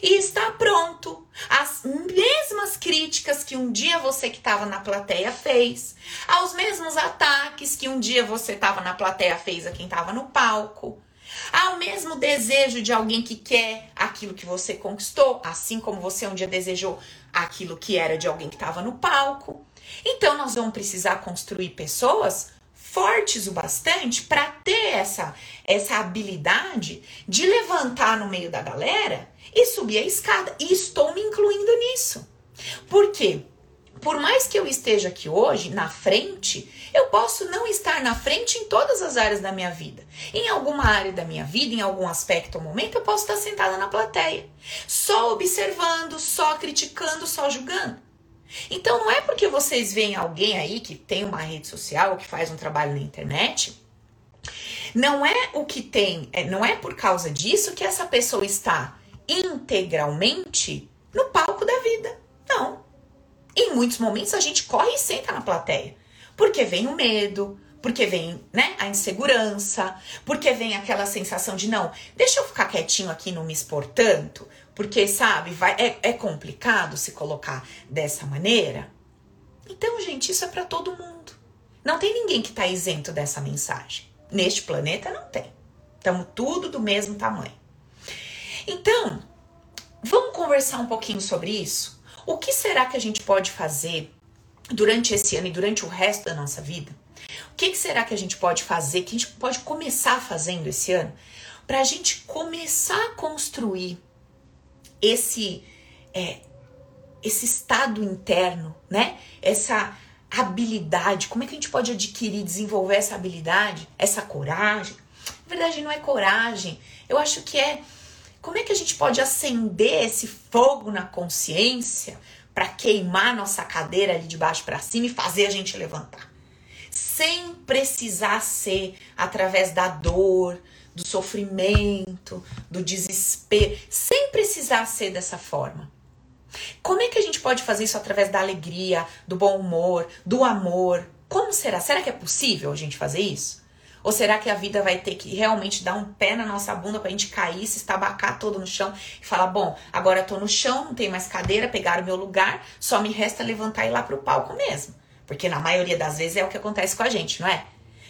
E 0.00 0.16
está 0.16 0.52
pronto. 0.52 1.26
As 1.48 1.82
mesmas 1.84 2.76
críticas 2.76 3.42
que 3.42 3.56
um 3.56 3.72
dia 3.72 3.98
você 3.98 4.30
que 4.30 4.38
estava 4.38 4.66
na 4.66 4.80
plateia 4.80 5.32
fez, 5.32 5.96
aos 6.28 6.54
mesmos 6.54 6.96
ataques 6.96 7.76
que 7.76 7.88
um 7.88 7.98
dia 7.98 8.24
você 8.24 8.52
estava 8.52 8.80
na 8.80 8.94
plateia 8.94 9.36
fez 9.36 9.66
a 9.66 9.72
quem 9.72 9.86
estava 9.86 10.12
no 10.12 10.24
palco. 10.26 11.00
Ao 11.52 11.76
mesmo 11.78 12.16
desejo 12.16 12.82
de 12.82 12.92
alguém 12.92 13.22
que 13.22 13.36
quer 13.36 13.90
aquilo 13.96 14.34
que 14.34 14.46
você 14.46 14.74
conquistou, 14.74 15.40
assim 15.44 15.80
como 15.80 16.00
você 16.00 16.26
um 16.26 16.34
dia 16.34 16.46
desejou 16.46 16.98
aquilo 17.32 17.76
que 17.76 17.96
era 17.96 18.18
de 18.18 18.28
alguém 18.28 18.48
que 18.48 18.56
estava 18.56 18.82
no 18.82 18.92
palco. 18.92 19.64
Então 20.04 20.36
nós 20.36 20.54
vamos 20.54 20.72
precisar 20.72 21.16
construir 21.16 21.70
pessoas 21.70 22.50
fortes 22.74 23.46
o 23.46 23.52
bastante 23.52 24.22
para 24.24 24.44
ter 24.62 24.94
essa 24.94 25.34
essa 25.64 25.96
habilidade 25.96 27.02
de 27.28 27.46
levantar 27.46 28.18
no 28.18 28.28
meio 28.28 28.50
da 28.50 28.62
galera 28.62 29.28
e 29.54 29.66
subir 29.66 29.98
a 29.98 30.06
escada. 30.06 30.54
E 30.58 30.72
estou 30.72 31.14
me 31.14 31.20
incluindo 31.20 31.76
nisso. 31.78 32.28
Por 32.88 33.12
quê? 33.12 33.42
por 34.02 34.20
mais 34.20 34.48
que 34.48 34.58
eu 34.58 34.66
esteja 34.66 35.08
aqui 35.08 35.28
hoje, 35.28 35.70
na 35.70 35.88
frente, 35.88 36.68
eu 36.92 37.06
posso 37.06 37.44
não 37.46 37.66
estar 37.68 38.02
na 38.02 38.16
frente 38.16 38.58
em 38.58 38.64
todas 38.64 39.00
as 39.00 39.16
áreas 39.16 39.40
da 39.40 39.52
minha 39.52 39.70
vida. 39.70 40.04
Em 40.34 40.48
alguma 40.48 40.84
área 40.84 41.12
da 41.12 41.24
minha 41.24 41.44
vida, 41.44 41.72
em 41.72 41.80
algum 41.80 42.06
aspecto 42.08 42.58
ou 42.58 42.64
momento, 42.64 42.96
eu 42.96 43.02
posso 43.02 43.22
estar 43.22 43.36
sentada 43.36 43.78
na 43.78 43.86
plateia, 43.86 44.44
só 44.88 45.32
observando, 45.32 46.18
só 46.18 46.56
criticando, 46.58 47.28
só 47.28 47.48
julgando. 47.48 47.96
Então 48.68 48.98
não 48.98 49.10
é 49.10 49.20
porque 49.20 49.46
vocês 49.46 49.92
veem 49.92 50.16
alguém 50.16 50.58
aí 50.58 50.80
que 50.80 50.96
tem 50.96 51.24
uma 51.24 51.40
rede 51.40 51.68
social 51.68 52.16
que 52.16 52.26
faz 52.26 52.50
um 52.50 52.56
trabalho 52.56 52.92
na 52.92 53.00
internet, 53.00 53.80
não 54.94 55.24
é 55.24 55.50
o 55.54 55.64
que 55.64 55.82
tem, 55.82 56.28
é, 56.32 56.44
não 56.44 56.64
é 56.64 56.76
por 56.76 56.94
causa 56.94 57.30
disso 57.30 57.72
que 57.72 57.84
essa 57.84 58.04
pessoa 58.06 58.44
está 58.44 58.98
integralmente 59.26 60.90
no 61.12 61.26
palco 61.26 61.64
da 61.64 61.78
vida. 61.80 62.18
Não. 62.48 62.84
Em 63.56 63.74
muitos 63.74 63.98
momentos 63.98 64.34
a 64.34 64.40
gente 64.40 64.64
corre 64.64 64.94
e 64.94 64.98
senta 64.98 65.32
na 65.32 65.40
plateia. 65.40 65.96
Porque 66.36 66.64
vem 66.64 66.86
o 66.86 66.94
medo, 66.94 67.58
porque 67.80 68.06
vem, 68.06 68.40
né, 68.52 68.74
a 68.78 68.86
insegurança, 68.86 69.96
porque 70.24 70.52
vem 70.52 70.76
aquela 70.76 71.04
sensação 71.04 71.56
de 71.56 71.68
não, 71.68 71.90
deixa 72.16 72.40
eu 72.40 72.44
ficar 72.44 72.66
quietinho 72.66 73.10
aqui 73.10 73.32
não 73.32 73.44
me 73.44 73.52
expor 73.52 73.86
tanto, 73.86 74.48
porque 74.74 75.06
sabe, 75.08 75.50
vai 75.50 75.72
é, 75.72 75.98
é 76.02 76.12
complicado 76.12 76.96
se 76.96 77.12
colocar 77.12 77.66
dessa 77.90 78.24
maneira. 78.24 78.90
Então, 79.68 80.00
gente, 80.00 80.32
isso 80.32 80.44
é 80.44 80.48
para 80.48 80.64
todo 80.64 80.96
mundo. 80.96 81.32
Não 81.84 81.98
tem 81.98 82.14
ninguém 82.14 82.40
que 82.40 82.52
tá 82.52 82.66
isento 82.66 83.10
dessa 83.10 83.40
mensagem. 83.40 84.11
Neste 84.32 84.62
planeta 84.62 85.10
não 85.10 85.24
tem. 85.24 85.52
Estamos 85.98 86.26
tudo 86.34 86.70
do 86.70 86.80
mesmo 86.80 87.14
tamanho. 87.14 87.52
Então, 88.66 89.22
vamos 90.02 90.34
conversar 90.34 90.78
um 90.78 90.86
pouquinho 90.86 91.20
sobre 91.20 91.50
isso? 91.50 92.02
O 92.26 92.38
que 92.38 92.52
será 92.52 92.86
que 92.86 92.96
a 92.96 93.00
gente 93.00 93.22
pode 93.22 93.50
fazer 93.50 94.12
durante 94.70 95.14
esse 95.14 95.36
ano 95.36 95.48
e 95.48 95.50
durante 95.52 95.84
o 95.84 95.88
resto 95.88 96.24
da 96.24 96.34
nossa 96.34 96.62
vida? 96.62 96.90
O 97.52 97.54
que, 97.54 97.74
será 97.76 98.04
que 98.04 98.14
a 98.14 98.18
gente 98.18 98.36
pode 98.36 98.64
fazer, 98.64 99.02
que 99.02 99.14
a 99.14 99.18
gente 99.18 99.32
pode 99.34 99.60
começar 99.60 100.20
fazendo 100.20 100.66
esse 100.66 100.92
ano, 100.92 101.12
para 101.66 101.80
a 101.80 101.84
gente 101.84 102.20
começar 102.22 103.06
a 103.06 103.14
construir 103.14 103.98
esse, 105.00 105.62
é, 106.12 106.40
esse 107.22 107.44
estado 107.44 108.02
interno, 108.02 108.74
né? 108.90 109.18
Essa 109.40 109.96
habilidade, 110.40 111.28
como 111.28 111.44
é 111.44 111.46
que 111.46 111.52
a 111.52 111.56
gente 111.56 111.68
pode 111.68 111.92
adquirir, 111.92 112.42
desenvolver 112.42 112.96
essa 112.96 113.14
habilidade, 113.14 113.88
essa 113.98 114.22
coragem? 114.22 114.96
Na 115.46 115.56
verdade, 115.56 115.82
não 115.82 115.90
é 115.90 115.98
coragem, 115.98 116.80
eu 117.08 117.18
acho 117.18 117.42
que 117.42 117.58
é 117.58 117.82
como 118.40 118.58
é 118.58 118.64
que 118.64 118.72
a 118.72 118.74
gente 118.74 118.96
pode 118.96 119.20
acender 119.20 120.04
esse 120.04 120.26
fogo 120.26 120.90
na 120.90 121.02
consciência 121.02 122.18
para 122.52 122.66
queimar 122.66 123.36
nossa 123.36 123.62
cadeira 123.62 124.14
ali 124.14 124.26
de 124.26 124.36
baixo 124.36 124.64
para 124.64 124.80
cima 124.80 125.06
e 125.06 125.10
fazer 125.10 125.46
a 125.46 125.50
gente 125.50 125.76
levantar? 125.76 126.28
Sem 126.90 127.54
precisar 127.54 128.42
ser 128.42 128.98
através 129.16 129.70
da 129.70 129.86
dor, 129.86 130.60
do 130.94 131.06
sofrimento, 131.06 132.44
do 132.70 132.82
desespero, 132.82 133.78
sem 133.88 134.30
precisar 134.30 134.86
ser 134.86 135.10
dessa 135.10 135.38
forma. 135.38 135.90
Como 136.82 137.00
é 137.00 137.08
que 137.08 137.18
a 137.18 137.22
gente 137.22 137.40
pode 137.40 137.62
fazer 137.62 137.84
isso 137.84 137.96
através 137.96 138.28
da 138.28 138.40
alegria, 138.40 139.06
do 139.26 139.36
bom 139.36 139.56
humor, 139.56 140.06
do 140.24 140.44
amor? 140.44 141.06
Como 141.28 141.52
será? 141.52 141.80
Será 141.80 142.02
que 142.02 142.10
é 142.10 142.12
possível 142.12 142.70
a 142.72 142.76
gente 142.76 142.96
fazer 142.96 143.20
isso? 143.20 143.62
Ou 144.02 144.10
será 144.10 144.38
que 144.38 144.50
a 144.50 144.54
vida 144.54 144.82
vai 144.82 144.98
ter 144.98 145.14
que 145.14 145.34
realmente 145.34 145.84
dar 145.84 145.94
um 145.94 146.04
pé 146.04 146.34
na 146.34 146.44
nossa 146.44 146.74
bunda 146.74 146.98
pra 146.98 147.10
gente 147.10 147.28
cair, 147.28 147.66
se 147.66 147.78
estabacar 147.78 148.38
todo 148.38 148.58
no 148.58 148.66
chão 148.66 148.92
e 149.20 149.24
falar: 149.24 149.46
bom, 149.46 149.76
agora 149.92 150.20
eu 150.20 150.26
tô 150.26 150.38
no 150.38 150.48
chão, 150.48 150.86
não 150.86 150.94
tem 150.94 151.08
mais 151.08 151.28
cadeira, 151.28 151.68
pegaram 151.68 152.02
o 152.02 152.06
meu 152.06 152.16
lugar, 152.16 152.66
só 152.80 153.00
me 153.00 153.12
resta 153.12 153.44
levantar 153.44 153.84
e 153.84 153.88
ir 153.88 153.92
lá 153.92 154.02
pro 154.02 154.18
palco 154.18 154.54
mesmo. 154.54 154.94
Porque 155.26 155.48
na 155.48 155.60
maioria 155.60 155.96
das 155.96 156.18
vezes 156.18 156.36
é 156.36 156.44
o 156.44 156.48
que 156.48 156.56
acontece 156.56 156.96
com 156.96 157.04
a 157.04 157.08
gente, 157.08 157.40
não 157.40 157.48
é? 157.48 157.64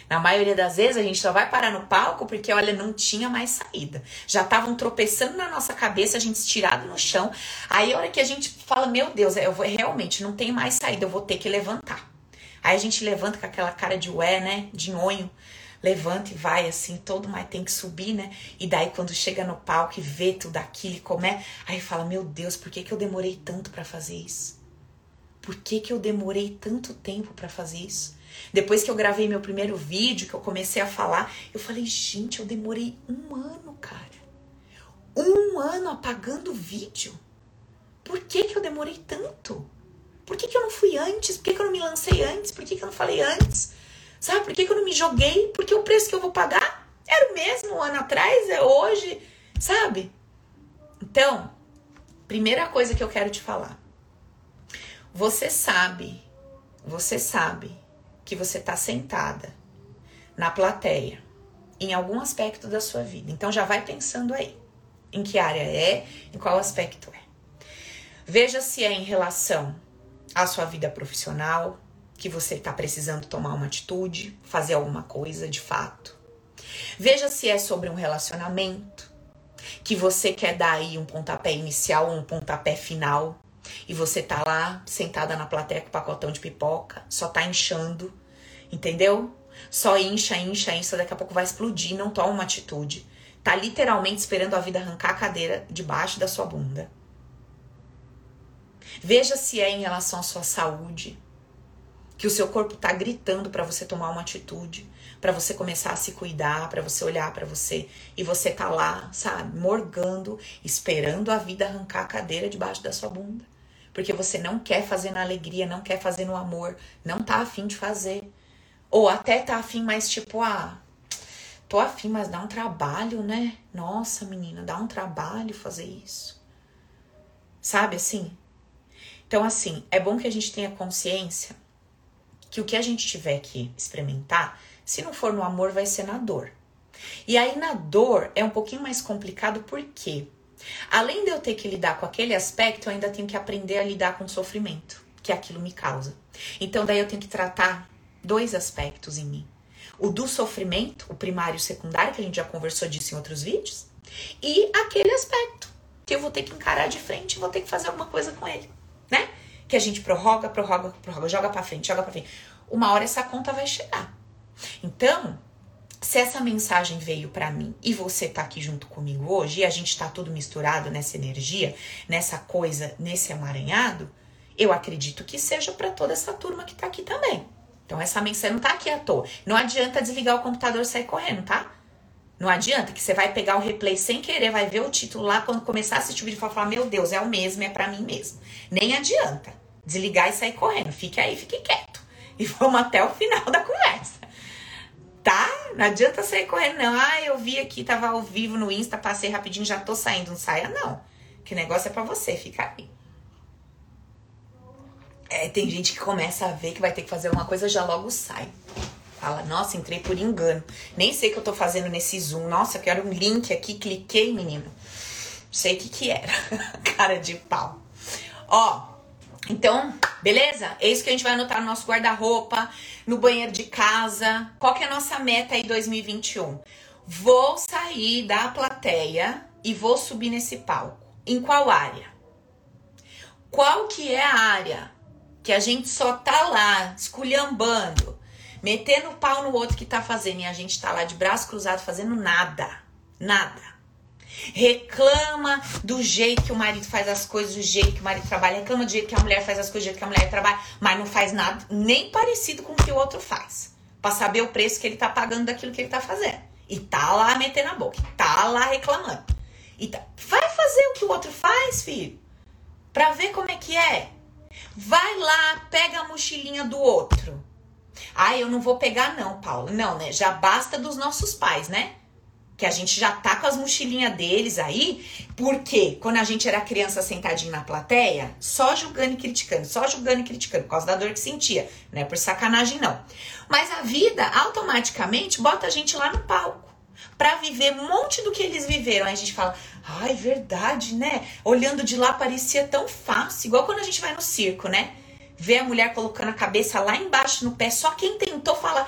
Na 0.09 0.19
maioria 0.19 0.55
das 0.55 0.77
vezes 0.77 0.97
a 0.97 1.03
gente 1.03 1.19
só 1.19 1.31
vai 1.31 1.49
parar 1.49 1.71
no 1.71 1.87
palco 1.87 2.25
porque, 2.25 2.51
olha, 2.51 2.73
não 2.73 2.93
tinha 2.93 3.29
mais 3.29 3.51
saída. 3.51 4.03
Já 4.27 4.41
estavam 4.41 4.75
tropeçando 4.75 5.37
na 5.37 5.49
nossa 5.49 5.73
cabeça, 5.73 6.17
a 6.17 6.19
gente 6.19 6.35
estirado 6.35 6.87
no 6.87 6.97
chão. 6.97 7.31
Aí 7.69 7.93
a 7.93 7.97
hora 7.97 8.09
que 8.09 8.19
a 8.19 8.25
gente 8.25 8.49
fala, 8.49 8.87
meu 8.87 9.09
Deus, 9.11 9.37
eu 9.37 9.51
vou, 9.53 9.65
realmente 9.65 10.23
não 10.23 10.33
tem 10.33 10.51
mais 10.51 10.75
saída, 10.75 11.05
eu 11.05 11.09
vou 11.09 11.21
ter 11.21 11.37
que 11.37 11.49
levantar. 11.49 12.11
Aí 12.61 12.75
a 12.75 12.79
gente 12.79 13.03
levanta 13.03 13.37
com 13.37 13.45
aquela 13.45 13.71
cara 13.71 13.97
de 13.97 14.09
ué, 14.09 14.39
né? 14.39 14.69
De 14.73 14.91
nhonho 14.91 15.29
levanta 15.83 16.31
e 16.31 16.33
vai 16.33 16.67
assim, 16.67 16.95
todo 16.95 17.27
mas 17.27 17.49
tem 17.49 17.63
que 17.63 17.71
subir, 17.71 18.13
né? 18.13 18.31
E 18.57 18.65
daí 18.65 18.89
quando 18.95 19.13
chega 19.13 19.43
no 19.43 19.57
palco 19.57 19.99
e 19.99 20.01
vê 20.01 20.31
tudo 20.31 20.55
aquilo 20.55 20.95
e 20.95 20.99
como 21.01 21.25
é, 21.25 21.43
aí 21.67 21.81
fala: 21.81 22.05
"Meu 22.05 22.23
Deus, 22.23 22.55
por 22.55 22.71
que 22.71 22.81
que 22.83 22.93
eu 22.93 22.97
demorei 22.97 23.39
tanto 23.43 23.69
para 23.69 23.83
fazer 23.83 24.15
isso? 24.15 24.57
Por 25.41 25.55
que 25.55 25.81
que 25.81 25.91
eu 25.91 25.99
demorei 25.99 26.57
tanto 26.59 26.93
tempo 26.93 27.33
para 27.33 27.49
fazer 27.49 27.79
isso?" 27.79 28.15
Depois 28.51 28.83
que 28.83 28.91
eu 28.91 28.95
gravei 28.95 29.27
meu 29.27 29.39
primeiro 29.39 29.75
vídeo, 29.75 30.27
que 30.27 30.33
eu 30.33 30.39
comecei 30.39 30.81
a 30.81 30.87
falar, 30.87 31.33
eu 31.53 31.59
falei: 31.59 31.85
"Gente, 31.85 32.39
eu 32.39 32.45
demorei 32.45 32.97
um 33.07 33.35
ano, 33.35 33.77
cara. 33.79 34.23
Um 35.15 35.59
ano 35.59 35.89
apagando 35.89 36.53
vídeo. 36.53 37.17
Por 38.03 38.19
que 38.19 38.43
que 38.45 38.57
eu 38.57 38.61
demorei 38.61 39.01
tanto?" 39.07 39.69
Por 40.25 40.37
que, 40.37 40.47
que 40.47 40.57
eu 40.57 40.61
não 40.61 40.71
fui 40.71 40.97
antes? 40.97 41.37
Por 41.37 41.43
que, 41.43 41.53
que 41.53 41.61
eu 41.61 41.65
não 41.65 41.71
me 41.71 41.79
lancei 41.79 42.23
antes? 42.23 42.51
Por 42.51 42.63
que, 42.63 42.75
que 42.75 42.83
eu 42.83 42.87
não 42.87 42.93
falei 42.93 43.21
antes? 43.21 43.73
Sabe 44.19 44.45
por 44.45 44.53
que, 44.53 44.65
que 44.65 44.71
eu 44.71 44.77
não 44.77 44.85
me 44.85 44.93
joguei? 44.93 45.49
Porque 45.49 45.73
o 45.73 45.83
preço 45.83 46.07
que 46.07 46.15
eu 46.15 46.21
vou 46.21 46.31
pagar 46.31 46.87
era 47.05 47.31
o 47.31 47.33
mesmo 47.33 47.75
um 47.75 47.81
ano 47.81 47.99
atrás, 47.99 48.49
é 48.49 48.61
hoje, 48.61 49.21
sabe? 49.59 50.09
Então, 51.01 51.51
primeira 52.27 52.67
coisa 52.67 52.95
que 52.95 53.03
eu 53.03 53.09
quero 53.09 53.29
te 53.29 53.41
falar. 53.41 53.77
Você 55.13 55.49
sabe, 55.49 56.23
você 56.85 57.19
sabe 57.19 57.77
que 58.25 58.35
você 58.35 58.57
está 58.57 58.75
sentada 58.75 59.53
na 60.35 60.49
plateia 60.49 61.21
em 61.79 61.93
algum 61.93 62.19
aspecto 62.19 62.67
da 62.67 62.79
sua 62.79 63.03
vida. 63.03 63.31
Então 63.31 63.51
já 63.51 63.65
vai 63.65 63.83
pensando 63.83 64.33
aí 64.33 64.57
em 65.11 65.23
que 65.23 65.37
área 65.37 65.61
é, 65.61 66.05
em 66.33 66.37
qual 66.37 66.57
aspecto 66.57 67.11
é. 67.13 67.21
Veja 68.25 68.61
se 68.61 68.83
é 68.83 68.91
em 68.91 69.03
relação 69.03 69.75
à 70.33 70.47
sua 70.47 70.65
vida 70.65 70.89
profissional, 70.89 71.79
que 72.17 72.29
você 72.29 72.55
está 72.55 72.71
precisando 72.71 73.27
tomar 73.27 73.53
uma 73.53 73.65
atitude, 73.65 74.37
fazer 74.43 74.75
alguma 74.75 75.03
coisa 75.03 75.47
de 75.47 75.59
fato. 75.59 76.17
Veja 76.97 77.27
se 77.27 77.49
é 77.49 77.57
sobre 77.57 77.89
um 77.89 77.95
relacionamento, 77.95 79.11
que 79.83 79.95
você 79.95 80.33
quer 80.33 80.55
dar 80.55 80.73
aí 80.73 80.97
um 80.97 81.05
pontapé 81.05 81.53
inicial 81.53 82.09
ou 82.09 82.17
um 82.17 82.23
pontapé 82.23 82.75
final, 82.75 83.39
e 83.87 83.93
você 83.93 84.21
tá 84.21 84.43
lá 84.45 84.81
sentada 84.85 85.35
na 85.35 85.45
plateia 85.45 85.81
com 85.81 85.87
o 85.87 85.91
pacotão 85.91 86.31
de 86.31 86.39
pipoca, 86.39 87.03
só 87.09 87.27
tá 87.27 87.43
inchando, 87.43 88.13
entendeu? 88.71 89.35
Só 89.69 89.97
incha, 89.97 90.35
incha, 90.37 90.73
incha, 90.75 90.97
daqui 90.97 91.13
a 91.13 91.15
pouco 91.15 91.33
vai 91.33 91.43
explodir, 91.43 91.97
não 91.97 92.09
toma 92.09 92.29
uma 92.29 92.43
atitude. 92.43 93.05
Tá 93.43 93.55
literalmente 93.55 94.17
esperando 94.17 94.55
a 94.55 94.59
vida 94.59 94.79
arrancar 94.79 95.11
a 95.11 95.15
cadeira 95.15 95.65
debaixo 95.69 96.19
da 96.19 96.27
sua 96.27 96.45
bunda. 96.45 96.89
Veja 99.01 99.35
se 99.35 99.59
é 99.59 99.69
em 99.69 99.81
relação 99.81 100.19
à 100.19 100.23
sua 100.23 100.43
saúde, 100.43 101.19
que 102.17 102.27
o 102.27 102.29
seu 102.29 102.47
corpo 102.47 102.75
está 102.75 102.93
gritando 102.93 103.49
para 103.49 103.63
você 103.63 103.85
tomar 103.85 104.09
uma 104.11 104.21
atitude, 104.21 104.89
para 105.19 105.31
você 105.31 105.53
começar 105.53 105.91
a 105.91 105.95
se 105.95 106.13
cuidar, 106.13 106.69
para 106.69 106.81
você 106.81 107.03
olhar 107.03 107.33
para 107.33 107.45
você 107.45 107.89
e 108.15 108.23
você 108.23 108.51
tá 108.51 108.69
lá, 108.69 109.09
sabe, 109.11 109.57
morgando, 109.57 110.39
esperando 110.63 111.31
a 111.31 111.37
vida 111.37 111.65
arrancar 111.65 112.01
a 112.01 112.07
cadeira 112.07 112.47
debaixo 112.47 112.81
da 112.81 112.93
sua 112.93 113.09
bunda. 113.09 113.52
Porque 113.93 114.11
você 114.11 114.37
não 114.37 114.59
quer 114.59 114.85
fazer 114.85 115.11
na 115.11 115.21
alegria, 115.21 115.65
não 115.65 115.81
quer 115.81 115.99
fazer 115.99 116.25
no 116.25 116.35
amor, 116.35 116.75
não 117.05 117.21
tá 117.21 117.37
afim 117.37 117.67
de 117.67 117.75
fazer. 117.75 118.23
Ou 118.89 119.07
até 119.07 119.39
tá 119.41 119.57
afim, 119.57 119.83
mas 119.83 120.09
tipo, 120.09 120.41
ah, 120.41 120.79
tô 121.69 121.79
afim, 121.79 122.09
mas 122.09 122.27
dá 122.27 122.41
um 122.41 122.47
trabalho, 122.47 123.21
né? 123.21 123.57
Nossa, 123.73 124.25
menina, 124.25 124.63
dá 124.63 124.77
um 124.77 124.87
trabalho 124.87 125.53
fazer 125.53 125.85
isso. 125.85 126.41
Sabe 127.61 127.95
assim? 127.95 128.35
Então, 129.27 129.43
assim, 129.43 129.85
é 129.89 129.99
bom 129.99 130.17
que 130.17 130.27
a 130.27 130.31
gente 130.31 130.51
tenha 130.51 130.71
consciência 130.71 131.55
que 132.53 132.61
o 132.61 132.65
que 132.65 132.75
a 132.75 132.81
gente 132.83 133.07
tiver 133.07 133.39
que 133.39 133.71
experimentar, 133.75 134.61
se 134.85 135.01
não 135.01 135.11
for 135.11 135.33
no 135.33 135.41
amor, 135.41 135.71
vai 135.71 135.87
ser 135.87 136.03
na 136.03 136.19
dor. 136.19 136.51
E 137.27 137.35
aí 137.35 137.57
na 137.57 137.73
dor 137.73 138.31
é 138.35 138.43
um 138.43 138.49
pouquinho 138.51 138.83
mais 138.83 139.01
complicado 139.01 139.63
porque 139.63 140.27
além 140.91 141.25
de 141.25 141.31
eu 141.31 141.39
ter 141.39 141.55
que 141.55 141.67
lidar 141.67 141.99
com 141.99 142.05
aquele 142.05 142.33
aspecto, 142.33 142.87
eu 142.87 142.93
ainda 142.93 143.09
tenho 143.09 143.27
que 143.27 143.37
aprender 143.37 143.77
a 143.77 143.83
lidar 143.83 144.17
com 144.17 144.25
o 144.25 144.29
sofrimento 144.29 145.03
que 145.21 145.31
aquilo 145.31 145.59
me 145.59 145.71
causa. 145.71 146.15
Então 146.59 146.85
daí 146.85 146.99
eu 146.99 147.07
tenho 147.07 147.21
que 147.21 147.27
tratar 147.27 147.89
dois 148.23 148.53
aspectos 148.53 149.17
em 149.17 149.25
mim. 149.25 149.47
O 149.97 150.09
do 150.09 150.27
sofrimento, 150.27 151.05
o 151.09 151.15
primário 151.15 151.55
e 151.55 151.57
o 151.57 151.59
secundário, 151.59 152.13
que 152.13 152.21
a 152.21 152.23
gente 152.23 152.35
já 152.35 152.43
conversou 152.43 152.87
disso 152.87 153.13
em 153.13 153.17
outros 153.17 153.43
vídeos, 153.43 153.85
e 154.41 154.69
aquele 154.75 155.11
aspecto 155.11 155.69
que 156.05 156.13
eu 156.13 156.19
vou 156.19 156.29
ter 156.29 156.43
que 156.43 156.53
encarar 156.53 156.87
de 156.87 156.99
frente 156.99 157.39
vou 157.39 157.49
ter 157.49 157.61
que 157.61 157.69
fazer 157.69 157.87
alguma 157.87 158.05
coisa 158.05 158.31
com 158.33 158.47
ele, 158.47 158.69
né? 159.09 159.29
que 159.73 159.77
a 159.77 159.79
gente 159.79 160.01
prorroga, 160.01 160.49
prorroga, 160.49 160.93
prorroga, 161.01 161.27
joga 161.27 161.49
para 161.49 161.63
frente, 161.63 161.87
joga 161.87 162.03
para 162.03 162.11
frente. 162.11 162.29
Uma 162.69 162.91
hora 162.91 163.03
essa 163.03 163.23
conta 163.23 163.51
vai 163.51 163.65
chegar. 163.65 164.15
Então, 164.83 165.39
se 166.03 166.19
essa 166.19 166.41
mensagem 166.41 166.99
veio 166.99 167.29
para 167.29 167.49
mim 167.49 167.73
e 167.81 167.93
você 167.93 168.27
tá 168.27 168.41
aqui 168.41 168.61
junto 168.61 168.87
comigo 168.87 169.33
hoje 169.33 169.61
e 169.61 169.65
a 169.65 169.69
gente 169.69 169.97
tá 169.97 170.09
tudo 170.09 170.31
misturado 170.31 170.91
nessa 170.91 171.17
energia, 171.17 171.73
nessa 172.07 172.37
coisa, 172.37 172.93
nesse 172.99 173.31
amaranhado, 173.31 174.11
Eu 174.57 174.71
acredito 174.71 175.23
que 175.23 175.39
seja 175.39 175.71
para 175.71 175.89
toda 175.89 176.13
essa 176.13 176.31
turma 176.33 176.63
que 176.63 176.75
tá 176.75 176.85
aqui 176.85 177.01
também. 177.01 177.47
Então 177.85 177.99
essa 177.99 178.21
mensagem 178.21 178.53
não 178.53 178.61
tá 178.61 178.69
aqui 178.69 178.89
à 178.89 178.99
toa. 178.99 179.25
Não 179.45 179.55
adianta 179.55 180.01
desligar 180.01 180.35
o 180.35 180.41
computador 180.41 180.81
e 180.81 180.85
sair 180.85 181.05
correndo, 181.05 181.43
tá? 181.43 181.71
Não 182.39 182.49
adianta 182.49 182.91
que 182.91 183.01
você 183.01 183.13
vai 183.13 183.33
pegar 183.33 183.55
o 183.55 183.61
replay 183.61 183.97
sem 183.97 184.21
querer, 184.21 184.51
vai 184.51 184.67
ver 184.67 184.81
o 184.81 184.89
título 184.89 185.23
lá, 185.23 185.41
quando 185.41 185.61
começar 185.61 185.95
a 185.95 185.99
assistir 185.99 186.23
o 186.23 186.25
vídeo, 186.25 186.39
vai 186.39 186.49
falar, 186.49 186.67
meu 186.67 186.85
Deus, 186.85 187.11
é 187.11 187.19
o 187.19 187.27
mesmo, 187.27 187.63
é 187.63 187.69
para 187.69 187.87
mim 187.87 188.03
mesmo. 188.03 188.39
Nem 188.69 188.95
adianta 188.95 189.53
desligar 189.85 190.29
e 190.29 190.33
sair 190.33 190.53
correndo. 190.53 190.91
Fique 190.91 191.19
aí, 191.19 191.35
fique 191.35 191.59
quieto. 191.61 192.01
E 192.37 192.45
vamos 192.45 192.79
até 192.79 193.03
o 193.03 193.09
final 193.09 193.45
da 193.45 193.61
conversa. 193.61 194.22
Tá? 195.23 195.49
Não 195.75 195.85
adianta 195.85 196.21
sair 196.21 196.45
correndo, 196.45 196.77
não. 196.77 196.93
Ah, 196.99 197.21
eu 197.21 197.37
vi 197.37 197.57
aqui, 197.57 197.83
tava 197.83 198.07
ao 198.07 198.21
vivo 198.21 198.57
no 198.57 198.71
Insta, 198.71 198.97
passei 198.97 199.29
rapidinho, 199.29 199.65
já 199.65 199.79
tô 199.79 199.95
saindo. 199.95 200.31
Não 200.31 200.37
saia, 200.37 200.67
não. 200.69 201.01
Que 201.45 201.55
negócio 201.55 201.87
é 201.87 201.91
para 201.91 202.03
você, 202.03 202.35
fica 202.35 202.73
aí. 202.77 202.89
É, 205.29 205.49
tem 205.49 205.69
gente 205.69 205.93
que 205.93 205.99
começa 205.99 206.45
a 206.45 206.51
ver 206.51 206.73
que 206.73 206.81
vai 206.81 206.91
ter 206.91 207.01
que 207.01 207.09
fazer 207.09 207.29
alguma 207.29 207.45
coisa, 207.45 207.67
já 207.67 207.83
logo 207.85 208.11
sai. 208.11 208.47
Fala, 209.19 209.41
nossa, 209.43 209.77
entrei 209.77 209.99
por 209.99 210.17
engano. 210.17 210.63
Nem 210.97 211.13
sei 211.13 211.29
o 211.29 211.33
que 211.33 211.39
eu 211.39 211.43
tô 211.43 211.53
fazendo 211.53 211.89
nesse 211.89 212.19
Zoom. 212.19 212.49
Nossa, 212.49 212.77
eu 212.77 212.81
quero 212.81 213.07
um 213.07 213.11
link 213.11 213.53
aqui, 213.53 213.75
cliquei, 213.75 214.33
menino. 214.33 214.69
Sei 215.49 215.75
o 215.75 215.77
que 215.79 215.87
que 215.87 216.11
era. 216.11 216.27
Cara 216.97 217.17
de 217.19 217.35
pau. 217.35 217.81
Ó, 218.47 218.92
então, 219.49 219.93
beleza? 220.21 220.77
É 220.79 220.87
isso 220.89 221.03
que 221.03 221.09
a 221.09 221.11
gente 221.11 221.23
vai 221.23 221.33
anotar 221.33 221.59
no 221.59 221.65
nosso 221.65 221.85
guarda-roupa, 221.85 222.69
no 223.05 223.17
banheiro 223.17 223.51
de 223.51 223.63
casa. 223.63 224.51
Qual 224.59 224.73
que 224.73 224.83
é 224.83 224.87
a 224.87 224.89
nossa 224.89 225.19
meta 225.19 225.55
aí 225.55 225.63
2021? 225.63 226.59
Vou 227.05 227.57
sair 227.57 228.25
da 228.25 228.47
plateia 228.49 229.45
e 229.63 229.73
vou 229.73 229.97
subir 229.97 230.29
nesse 230.29 230.57
palco. 230.57 231.03
Em 231.25 231.41
qual 231.41 231.69
área? 231.69 232.07
Qual 233.51 233.87
que 233.87 234.13
é 234.13 234.23
a 234.23 234.35
área 234.35 234.91
que 235.43 235.51
a 235.51 235.59
gente 235.59 235.89
só 235.89 236.13
tá 236.13 236.47
lá 236.47 236.95
esculhambando, 236.97 238.17
metendo 238.63 239.09
o 239.09 239.15
pau 239.15 239.43
no 239.43 239.51
outro 239.51 239.75
que 239.75 239.85
tá 239.85 240.01
fazendo 240.01 240.39
e 240.39 240.45
a 240.45 240.53
gente 240.53 240.79
tá 240.81 240.91
lá 240.93 241.03
de 241.03 241.15
braço 241.15 241.49
cruzado 241.49 241.81
fazendo 241.81 242.15
nada. 242.15 242.81
Nada. 243.19 243.72
Reclama 244.53 245.61
do 245.83 246.01
jeito 246.01 246.43
que 246.43 246.51
o 246.51 246.55
marido 246.55 246.85
faz 246.85 247.07
as 247.07 247.25
coisas, 247.25 247.55
do 247.55 247.61
jeito 247.61 247.93
que 247.93 248.01
o 248.01 248.03
marido 248.03 248.27
trabalha, 248.27 248.59
reclama 248.59 248.85
do 248.85 248.91
jeito 248.91 249.07
que 249.07 249.15
a 249.15 249.19
mulher 249.19 249.45
faz 249.45 249.59
as 249.59 249.69
coisas, 249.69 249.83
do 249.83 249.85
jeito 249.85 249.97
que 249.97 250.03
a 250.03 250.07
mulher 250.07 250.29
trabalha, 250.29 250.59
mas 250.79 250.97
não 250.97 251.05
faz 251.05 251.31
nada 251.31 251.65
nem 251.69 252.09
parecido 252.09 252.63
com 252.63 252.73
o 252.73 252.75
que 252.75 252.91
o 252.91 252.95
outro 252.95 253.19
faz. 253.19 253.73
Pra 254.01 254.11
saber 254.11 254.41
o 254.41 254.49
preço 254.49 254.81
que 254.81 254.87
ele 254.87 254.97
tá 254.97 255.07
pagando 255.07 255.45
daquilo 255.45 255.71
que 255.71 255.81
ele 255.81 255.89
tá 255.89 256.01
fazendo. 256.01 256.41
E 256.67 256.79
tá 256.79 257.13
lá 257.13 257.35
metendo 257.35 257.69
a 257.69 257.75
boca, 257.75 257.97
tá 258.17 258.45
lá 258.45 258.65
reclamando. 258.65 259.23
E 259.77 259.87
tá... 259.87 260.01
Vai 260.27 260.49
fazer 260.49 260.87
o 260.87 260.93
que 260.93 261.05
o 261.05 261.09
outro 261.09 261.31
faz, 261.31 261.83
filho. 261.83 262.19
Pra 262.91 263.11
ver 263.11 263.29
como 263.29 263.49
é 263.49 263.55
que 263.55 263.75
é. 263.75 264.09
Vai 264.75 265.19
lá, 265.19 265.67
pega 265.69 265.99
a 265.99 266.07
mochilinha 266.07 266.63
do 266.63 266.77
outro. 266.77 267.43
Ah, 268.15 268.37
eu 268.37 268.49
não 268.49 268.61
vou 268.61 268.77
pegar 268.77 269.15
não, 269.15 269.39
Paula. 269.41 269.71
Não, 269.71 269.97
né? 269.97 270.11
Já 270.11 270.31
basta 270.31 270.77
dos 270.77 270.97
nossos 270.97 271.33
pais, 271.33 271.69
né? 271.69 271.95
Que 272.63 272.67
a 272.67 272.71
gente 272.71 272.97
já 272.97 273.11
tá 273.11 273.35
com 273.35 273.45
as 273.45 273.57
mochilinhas 273.57 274.15
deles 274.15 274.57
aí, 274.57 275.05
porque 275.35 275.97
quando 275.99 276.15
a 276.15 276.23
gente 276.23 276.47
era 276.47 276.61
criança 276.61 277.01
sentadinho 277.01 277.51
na 277.51 277.59
plateia, 277.59 278.33
só 278.39 278.73
julgando 278.73 279.15
e 279.15 279.17
criticando, 279.17 279.67
só 279.67 279.85
julgando 279.85 280.21
e 280.21 280.23
criticando, 280.23 280.63
por 280.63 280.69
causa 280.69 280.85
da 280.85 280.95
dor 280.95 281.09
que 281.09 281.19
sentia, 281.19 281.69
não 281.91 282.01
é 282.01 282.05
por 282.05 282.17
sacanagem 282.17 282.79
não. 282.79 282.97
Mas 283.49 283.69
a 283.69 283.81
vida 283.81 284.25
automaticamente 284.25 285.41
bota 285.41 285.67
a 285.67 285.69
gente 285.69 285.97
lá 285.97 286.13
no 286.13 286.19
palco 286.19 286.73
para 287.17 287.35
viver 287.35 287.73
um 287.73 287.85
monte 287.85 288.21
do 288.21 288.31
que 288.31 288.41
eles 288.41 288.65
viveram. 288.65 289.07
Aí 289.07 289.11
a 289.11 289.17
gente 289.17 289.33
fala, 289.33 289.53
ai, 289.83 290.13
verdade, 290.13 290.95
né? 290.95 291.27
Olhando 291.43 291.83
de 291.83 291.97
lá 291.97 292.13
parecia 292.13 292.65
tão 292.65 292.87
fácil, 292.87 293.49
igual 293.49 293.65
quando 293.65 293.79
a 293.79 293.83
gente 293.83 293.99
vai 293.99 294.13
no 294.13 294.21
circo, 294.21 294.69
né? 294.69 294.95
Vê 295.37 295.57
a 295.57 295.65
mulher 295.65 295.93
colocando 295.93 296.29
a 296.29 296.33
cabeça 296.33 296.79
lá 296.79 296.95
embaixo 296.95 297.43
no 297.43 297.57
pé, 297.57 297.69
só 297.69 297.91
quem 297.91 298.17
tentou 298.17 298.55
fala, 298.55 298.87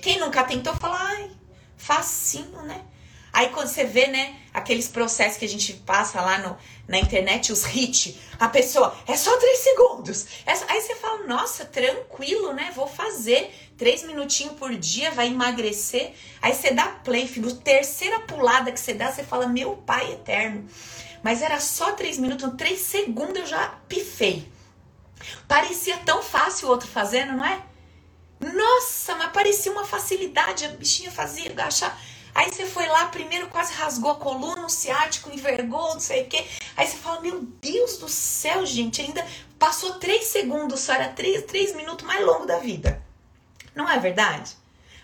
quem 0.00 0.18
nunca 0.18 0.42
tentou 0.44 0.74
fala, 0.76 0.96
ai, 0.98 1.30
facinho, 1.76 2.62
né? 2.62 2.80
Aí 3.32 3.48
quando 3.48 3.68
você 3.68 3.84
vê, 3.84 4.08
né, 4.08 4.36
aqueles 4.52 4.88
processos 4.88 5.38
que 5.38 5.44
a 5.44 5.48
gente 5.48 5.72
passa 5.72 6.20
lá 6.20 6.38
no, 6.38 6.56
na 6.86 6.98
internet, 6.98 7.50
os 7.50 7.64
hits, 7.74 8.16
a 8.38 8.46
pessoa, 8.48 8.94
é 9.06 9.16
só 9.16 9.34
três 9.38 9.58
segundos. 9.60 10.26
É 10.44 10.54
só... 10.54 10.66
Aí 10.68 10.80
você 10.80 10.94
fala, 10.96 11.26
nossa, 11.26 11.64
tranquilo, 11.64 12.52
né? 12.52 12.70
Vou 12.74 12.86
fazer 12.86 13.50
três 13.78 14.02
minutinhos 14.02 14.54
por 14.54 14.74
dia, 14.76 15.10
vai 15.12 15.28
emagrecer. 15.28 16.12
Aí 16.42 16.54
você 16.54 16.72
dá 16.72 16.86
play, 16.86 17.26
filho. 17.26 17.54
Terceira 17.54 18.20
pulada 18.20 18.70
que 18.70 18.78
você 18.78 18.92
dá, 18.92 19.10
você 19.10 19.24
fala, 19.24 19.46
meu 19.46 19.76
pai 19.76 20.12
eterno. 20.12 20.68
Mas 21.22 21.40
era 21.40 21.58
só 21.58 21.92
três 21.92 22.18
minutos, 22.18 22.52
três 22.58 22.80
segundos 22.80 23.36
eu 23.36 23.46
já 23.46 23.68
pifei. 23.88 24.46
Parecia 25.48 25.96
tão 25.98 26.22
fácil 26.22 26.68
o 26.68 26.70
outro 26.70 26.88
fazendo, 26.88 27.32
não 27.36 27.44
é? 27.44 27.62
Nossa, 28.40 29.14
mas 29.14 29.30
parecia 29.30 29.70
uma 29.70 29.84
facilidade, 29.84 30.64
a 30.64 30.68
bichinha 30.68 31.12
fazia 31.12 31.48
agachar. 31.48 31.96
Aí 32.34 32.50
você 32.50 32.66
foi 32.66 32.86
lá, 32.86 33.06
primeiro 33.06 33.48
quase 33.48 33.74
rasgou 33.74 34.12
a 34.12 34.16
coluna, 34.16 34.64
o 34.64 34.70
ciático 34.70 35.30
envergou, 35.30 35.94
não 35.94 36.00
sei 36.00 36.22
o 36.22 36.26
quê. 36.26 36.46
Aí 36.76 36.86
você 36.86 36.96
fala, 36.96 37.20
meu 37.20 37.40
Deus 37.40 37.98
do 37.98 38.08
céu, 38.08 38.64
gente, 38.64 39.02
ainda 39.02 39.26
passou 39.58 39.94
três 39.94 40.24
segundos, 40.24 40.80
só 40.80 40.94
era 40.94 41.10
três, 41.10 41.44
três 41.44 41.74
minutos 41.74 42.06
mais 42.06 42.24
longo 42.24 42.46
da 42.46 42.58
vida. 42.58 43.02
Não 43.74 43.88
é 43.88 43.98
verdade? 43.98 44.56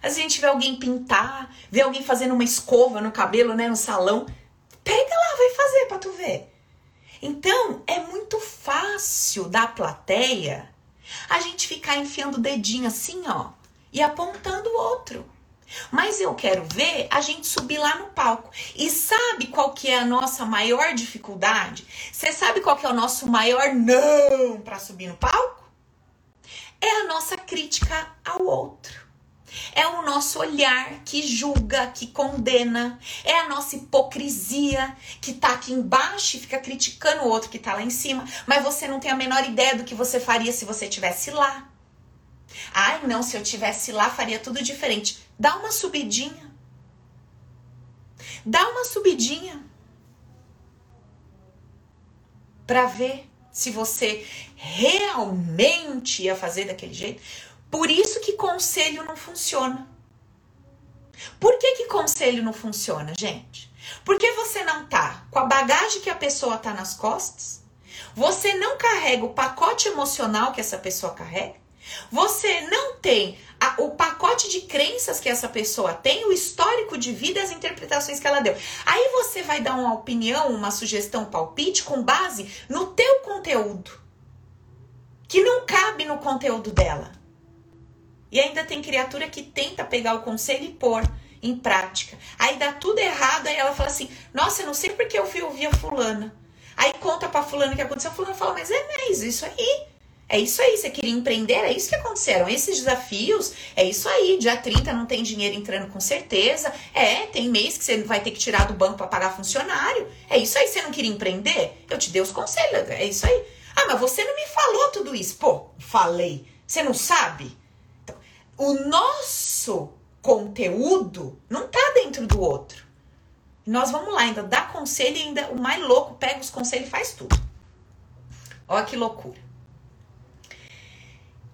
Às 0.02 0.14
vezes 0.14 0.18
a 0.18 0.22
gente 0.22 0.40
vê 0.40 0.46
alguém 0.46 0.78
pintar, 0.78 1.54
vê 1.70 1.82
alguém 1.82 2.02
fazendo 2.02 2.34
uma 2.34 2.44
escova 2.44 3.00
no 3.00 3.12
cabelo, 3.12 3.54
né, 3.54 3.68
no 3.68 3.76
salão. 3.76 4.26
Pega 4.82 5.14
lá, 5.14 5.36
vai 5.36 5.50
fazer 5.54 5.86
pra 5.86 5.98
tu 5.98 6.12
ver. 6.12 6.52
Então, 7.20 7.82
é 7.86 7.98
muito 8.00 8.38
fácil 8.40 9.48
da 9.48 9.66
plateia 9.66 10.68
a 11.28 11.40
gente 11.40 11.66
ficar 11.66 11.96
enfiando 11.96 12.36
o 12.36 12.40
dedinho 12.40 12.86
assim, 12.86 13.22
ó, 13.26 13.50
e 13.92 14.00
apontando 14.00 14.68
o 14.68 14.76
outro. 14.76 15.24
Mas 15.90 16.20
eu 16.20 16.34
quero 16.34 16.64
ver 16.64 17.08
a 17.10 17.20
gente 17.20 17.46
subir 17.46 17.78
lá 17.78 17.96
no 17.96 18.06
palco. 18.06 18.50
E 18.76 18.90
sabe 18.90 19.48
qual 19.48 19.72
que 19.72 19.88
é 19.88 19.98
a 19.98 20.04
nossa 20.04 20.44
maior 20.44 20.94
dificuldade? 20.94 21.86
Você 22.12 22.32
sabe 22.32 22.60
qual 22.60 22.76
que 22.76 22.86
é 22.86 22.88
o 22.88 22.94
nosso 22.94 23.26
maior 23.26 23.74
não 23.74 24.60
para 24.60 24.78
subir 24.78 25.08
no 25.08 25.16
palco? 25.16 25.64
É 26.80 27.02
a 27.02 27.04
nossa 27.04 27.36
crítica 27.36 28.08
ao 28.24 28.42
outro. 28.44 29.08
É 29.72 29.86
o 29.86 30.02
nosso 30.02 30.38
olhar 30.38 31.00
que 31.04 31.22
julga, 31.22 31.86
que 31.88 32.08
condena. 32.08 32.98
É 33.24 33.40
a 33.40 33.48
nossa 33.48 33.76
hipocrisia 33.76 34.96
que 35.20 35.34
tá 35.34 35.48
aqui 35.48 35.72
embaixo 35.72 36.36
e 36.36 36.40
fica 36.40 36.58
criticando 36.58 37.22
o 37.22 37.28
outro 37.28 37.50
que 37.50 37.58
tá 37.58 37.74
lá 37.74 37.82
em 37.82 37.90
cima, 37.90 38.24
mas 38.46 38.62
você 38.62 38.86
não 38.86 39.00
tem 39.00 39.10
a 39.10 39.16
menor 39.16 39.44
ideia 39.44 39.76
do 39.76 39.84
que 39.84 39.94
você 39.94 40.20
faria 40.20 40.52
se 40.52 40.64
você 40.64 40.86
estivesse 40.86 41.30
lá. 41.30 41.68
Ai, 42.72 43.06
não, 43.06 43.22
se 43.22 43.36
eu 43.36 43.42
tivesse 43.42 43.92
lá 43.92 44.10
faria 44.10 44.38
tudo 44.38 44.62
diferente. 44.62 45.18
Dá 45.38 45.56
uma 45.56 45.70
subidinha. 45.70 46.52
Dá 48.44 48.68
uma 48.68 48.84
subidinha. 48.84 49.64
Para 52.66 52.86
ver 52.86 53.28
se 53.50 53.70
você 53.70 54.26
realmente 54.56 56.22
ia 56.22 56.36
fazer 56.36 56.64
daquele 56.66 56.94
jeito. 56.94 57.22
Por 57.70 57.90
isso 57.90 58.20
que 58.20 58.32
conselho 58.34 59.04
não 59.04 59.16
funciona. 59.16 59.88
Por 61.40 61.58
que, 61.58 61.72
que 61.76 61.86
conselho 61.86 62.42
não 62.42 62.52
funciona, 62.52 63.12
gente? 63.18 63.70
Porque 64.04 64.30
você 64.32 64.62
não 64.64 64.86
tá 64.86 65.26
com 65.30 65.38
a 65.38 65.46
bagagem 65.46 66.00
que 66.00 66.10
a 66.10 66.14
pessoa 66.14 66.58
tá 66.58 66.72
nas 66.72 66.94
costas, 66.94 67.62
você 68.14 68.54
não 68.54 68.76
carrega 68.76 69.24
o 69.24 69.34
pacote 69.34 69.88
emocional 69.88 70.52
que 70.52 70.60
essa 70.60 70.78
pessoa 70.78 71.14
carrega, 71.14 71.56
você 72.10 72.62
não 72.62 72.96
tem 72.96 73.38
a, 73.60 73.82
o 73.82 73.90
pacote 73.90 74.48
de 74.48 74.62
crenças 74.62 75.20
que 75.20 75.28
essa 75.28 75.48
pessoa 75.48 75.92
tem, 75.92 76.24
o 76.26 76.32
histórico 76.32 76.96
de 76.96 77.12
vida, 77.12 77.42
as 77.42 77.50
interpretações 77.50 78.20
que 78.20 78.26
ela 78.26 78.40
deu. 78.40 78.56
Aí 78.86 79.10
você 79.12 79.42
vai 79.42 79.60
dar 79.60 79.74
uma 79.74 79.94
opinião, 79.94 80.48
uma 80.50 80.70
sugestão, 80.70 81.22
um 81.22 81.30
palpite 81.30 81.82
com 81.82 82.02
base 82.02 82.50
no 82.68 82.88
teu 82.88 83.20
conteúdo, 83.20 83.90
que 85.26 85.42
não 85.42 85.66
cabe 85.66 86.04
no 86.04 86.18
conteúdo 86.18 86.70
dela. 86.70 87.12
E 88.30 88.38
ainda 88.38 88.64
tem 88.64 88.82
criatura 88.82 89.28
que 89.28 89.42
tenta 89.42 89.84
pegar 89.84 90.14
o 90.14 90.22
conselho 90.22 90.64
e 90.64 90.72
pôr 90.72 91.02
em 91.42 91.56
prática. 91.56 92.16
Aí 92.38 92.56
dá 92.56 92.72
tudo 92.72 92.98
errado, 92.98 93.46
aí 93.46 93.56
ela 93.56 93.74
fala 93.74 93.88
assim: 93.88 94.10
Nossa, 94.34 94.62
eu 94.62 94.66
não 94.66 94.74
sei 94.74 94.90
porque 94.90 95.18
eu 95.18 95.26
fui 95.26 95.42
ouvir 95.42 95.66
a 95.66 95.74
fulana. 95.74 96.34
Aí 96.76 96.92
conta 97.00 97.28
pra 97.28 97.42
fulana 97.42 97.72
o 97.72 97.76
que 97.76 97.82
aconteceu. 97.82 98.10
A 98.10 98.14
fulana 98.14 98.34
fala: 98.34 98.52
Mas 98.54 98.70
é 98.70 98.86
mesmo, 98.86 99.24
isso 99.24 99.44
aí. 99.46 99.86
É 100.30 100.38
isso 100.38 100.60
aí, 100.60 100.76
você 100.76 100.90
queria 100.90 101.10
empreender, 101.10 101.54
é 101.54 101.72
isso 101.72 101.88
que 101.88 101.94
aconteceram. 101.94 102.46
Esses 102.48 102.76
desafios, 102.78 103.54
é 103.74 103.82
isso 103.82 104.06
aí. 104.06 104.36
Dia 104.38 104.58
30 104.58 104.92
não 104.92 105.06
tem 105.06 105.22
dinheiro 105.22 105.56
entrando 105.56 105.90
com 105.90 105.98
certeza. 105.98 106.70
É, 106.92 107.26
tem 107.26 107.48
mês 107.48 107.78
que 107.78 107.84
você 107.84 108.02
vai 108.02 108.20
ter 108.20 108.32
que 108.32 108.38
tirar 108.38 108.66
do 108.66 108.74
banco 108.74 108.98
para 108.98 109.06
pagar 109.06 109.34
funcionário. 109.34 110.06
É 110.28 110.36
isso 110.36 110.58
aí, 110.58 110.68
você 110.68 110.82
não 110.82 110.90
queria 110.90 111.10
empreender? 111.10 111.82
Eu 111.88 111.96
te 111.96 112.10
dei 112.10 112.20
os 112.20 112.30
conselhos, 112.30 112.90
é 112.90 113.04
isso 113.06 113.24
aí. 113.24 113.44
Ah, 113.74 113.86
mas 113.86 114.00
você 114.00 114.22
não 114.22 114.34
me 114.36 114.46
falou 114.48 114.90
tudo 114.90 115.14
isso. 115.14 115.36
Pô, 115.36 115.70
falei. 115.78 116.46
Você 116.66 116.82
não 116.82 116.92
sabe? 116.92 117.56
Então, 118.04 118.16
o 118.58 118.74
nosso 118.86 119.94
conteúdo 120.20 121.40
não 121.48 121.68
tá 121.68 121.92
dentro 121.94 122.26
do 122.26 122.38
outro. 122.42 122.84
Nós 123.66 123.90
vamos 123.90 124.12
lá, 124.12 124.22
ainda 124.22 124.42
dá 124.42 124.62
conselho 124.62 125.16
ainda 125.16 125.48
o 125.48 125.58
mais 125.58 125.82
louco 125.82 126.14
pega 126.14 126.40
os 126.40 126.50
conselhos 126.50 126.88
e 126.88 126.90
faz 126.90 127.12
tudo. 127.12 127.38
Olha 128.66 128.84
que 128.84 128.96
loucura. 128.96 129.47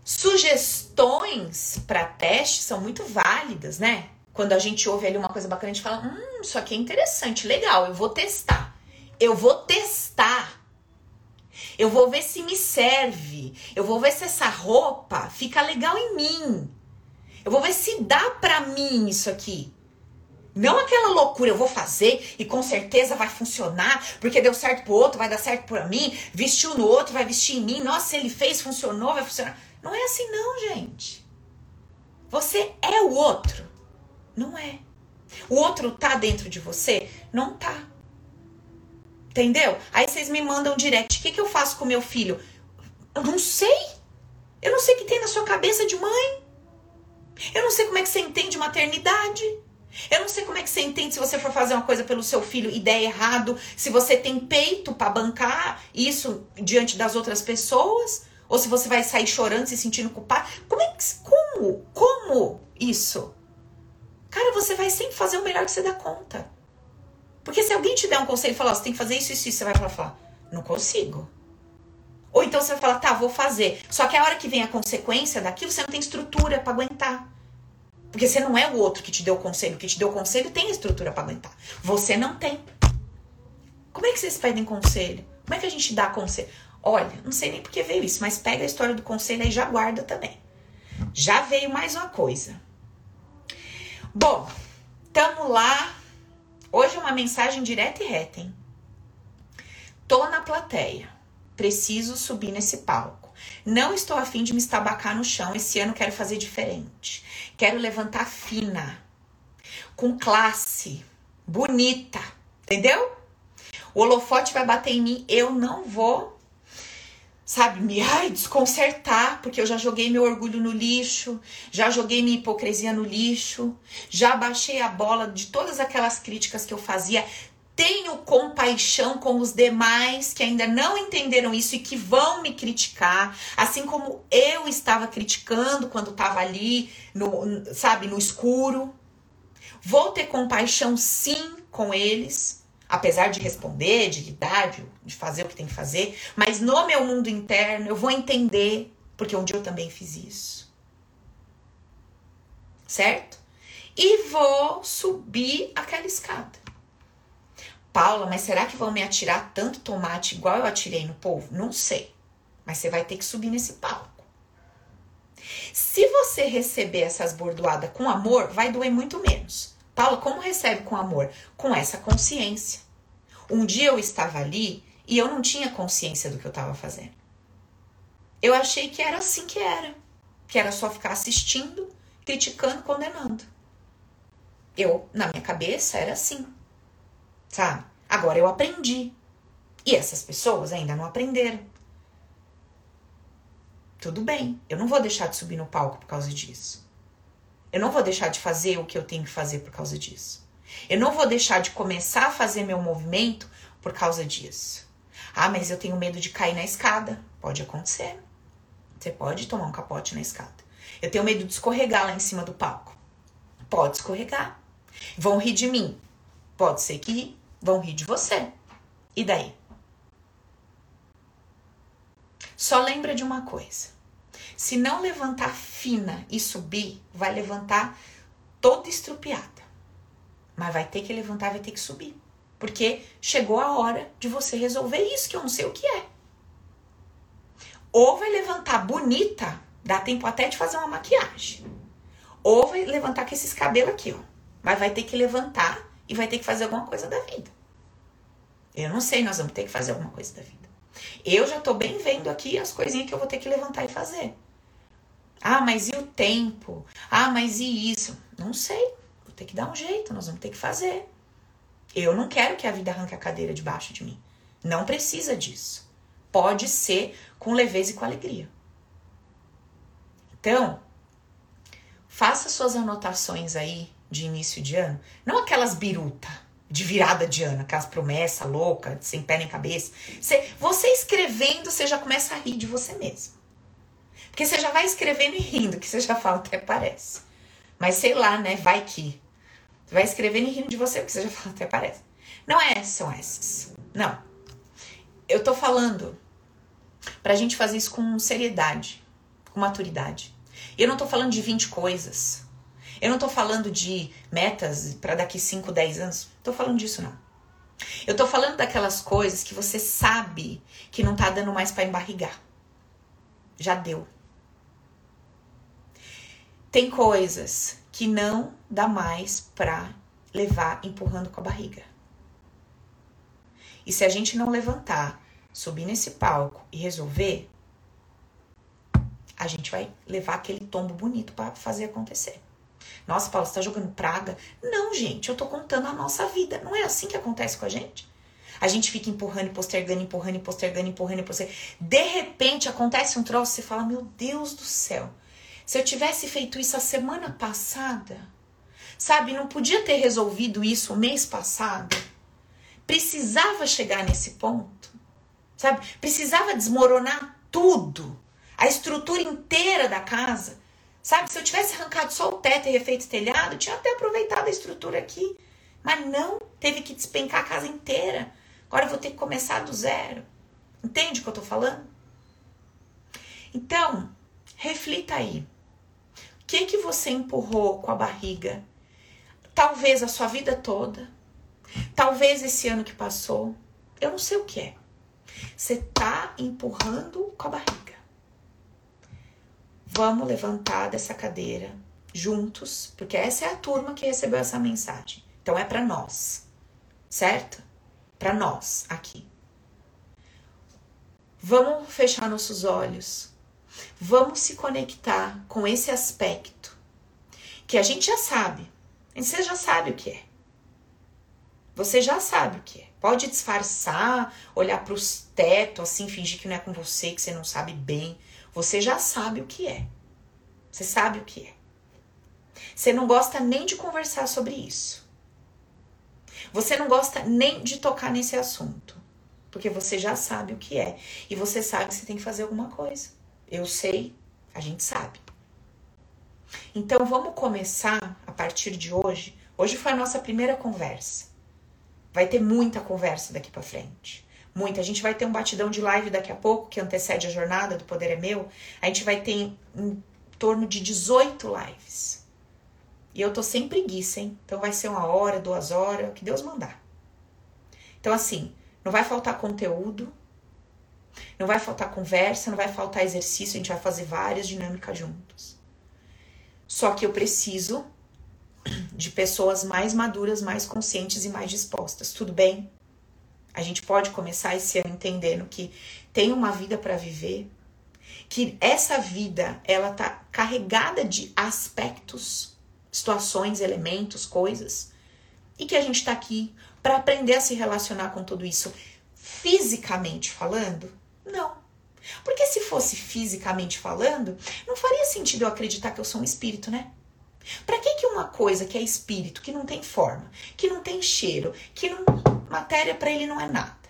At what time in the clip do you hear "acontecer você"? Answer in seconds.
207.62-209.11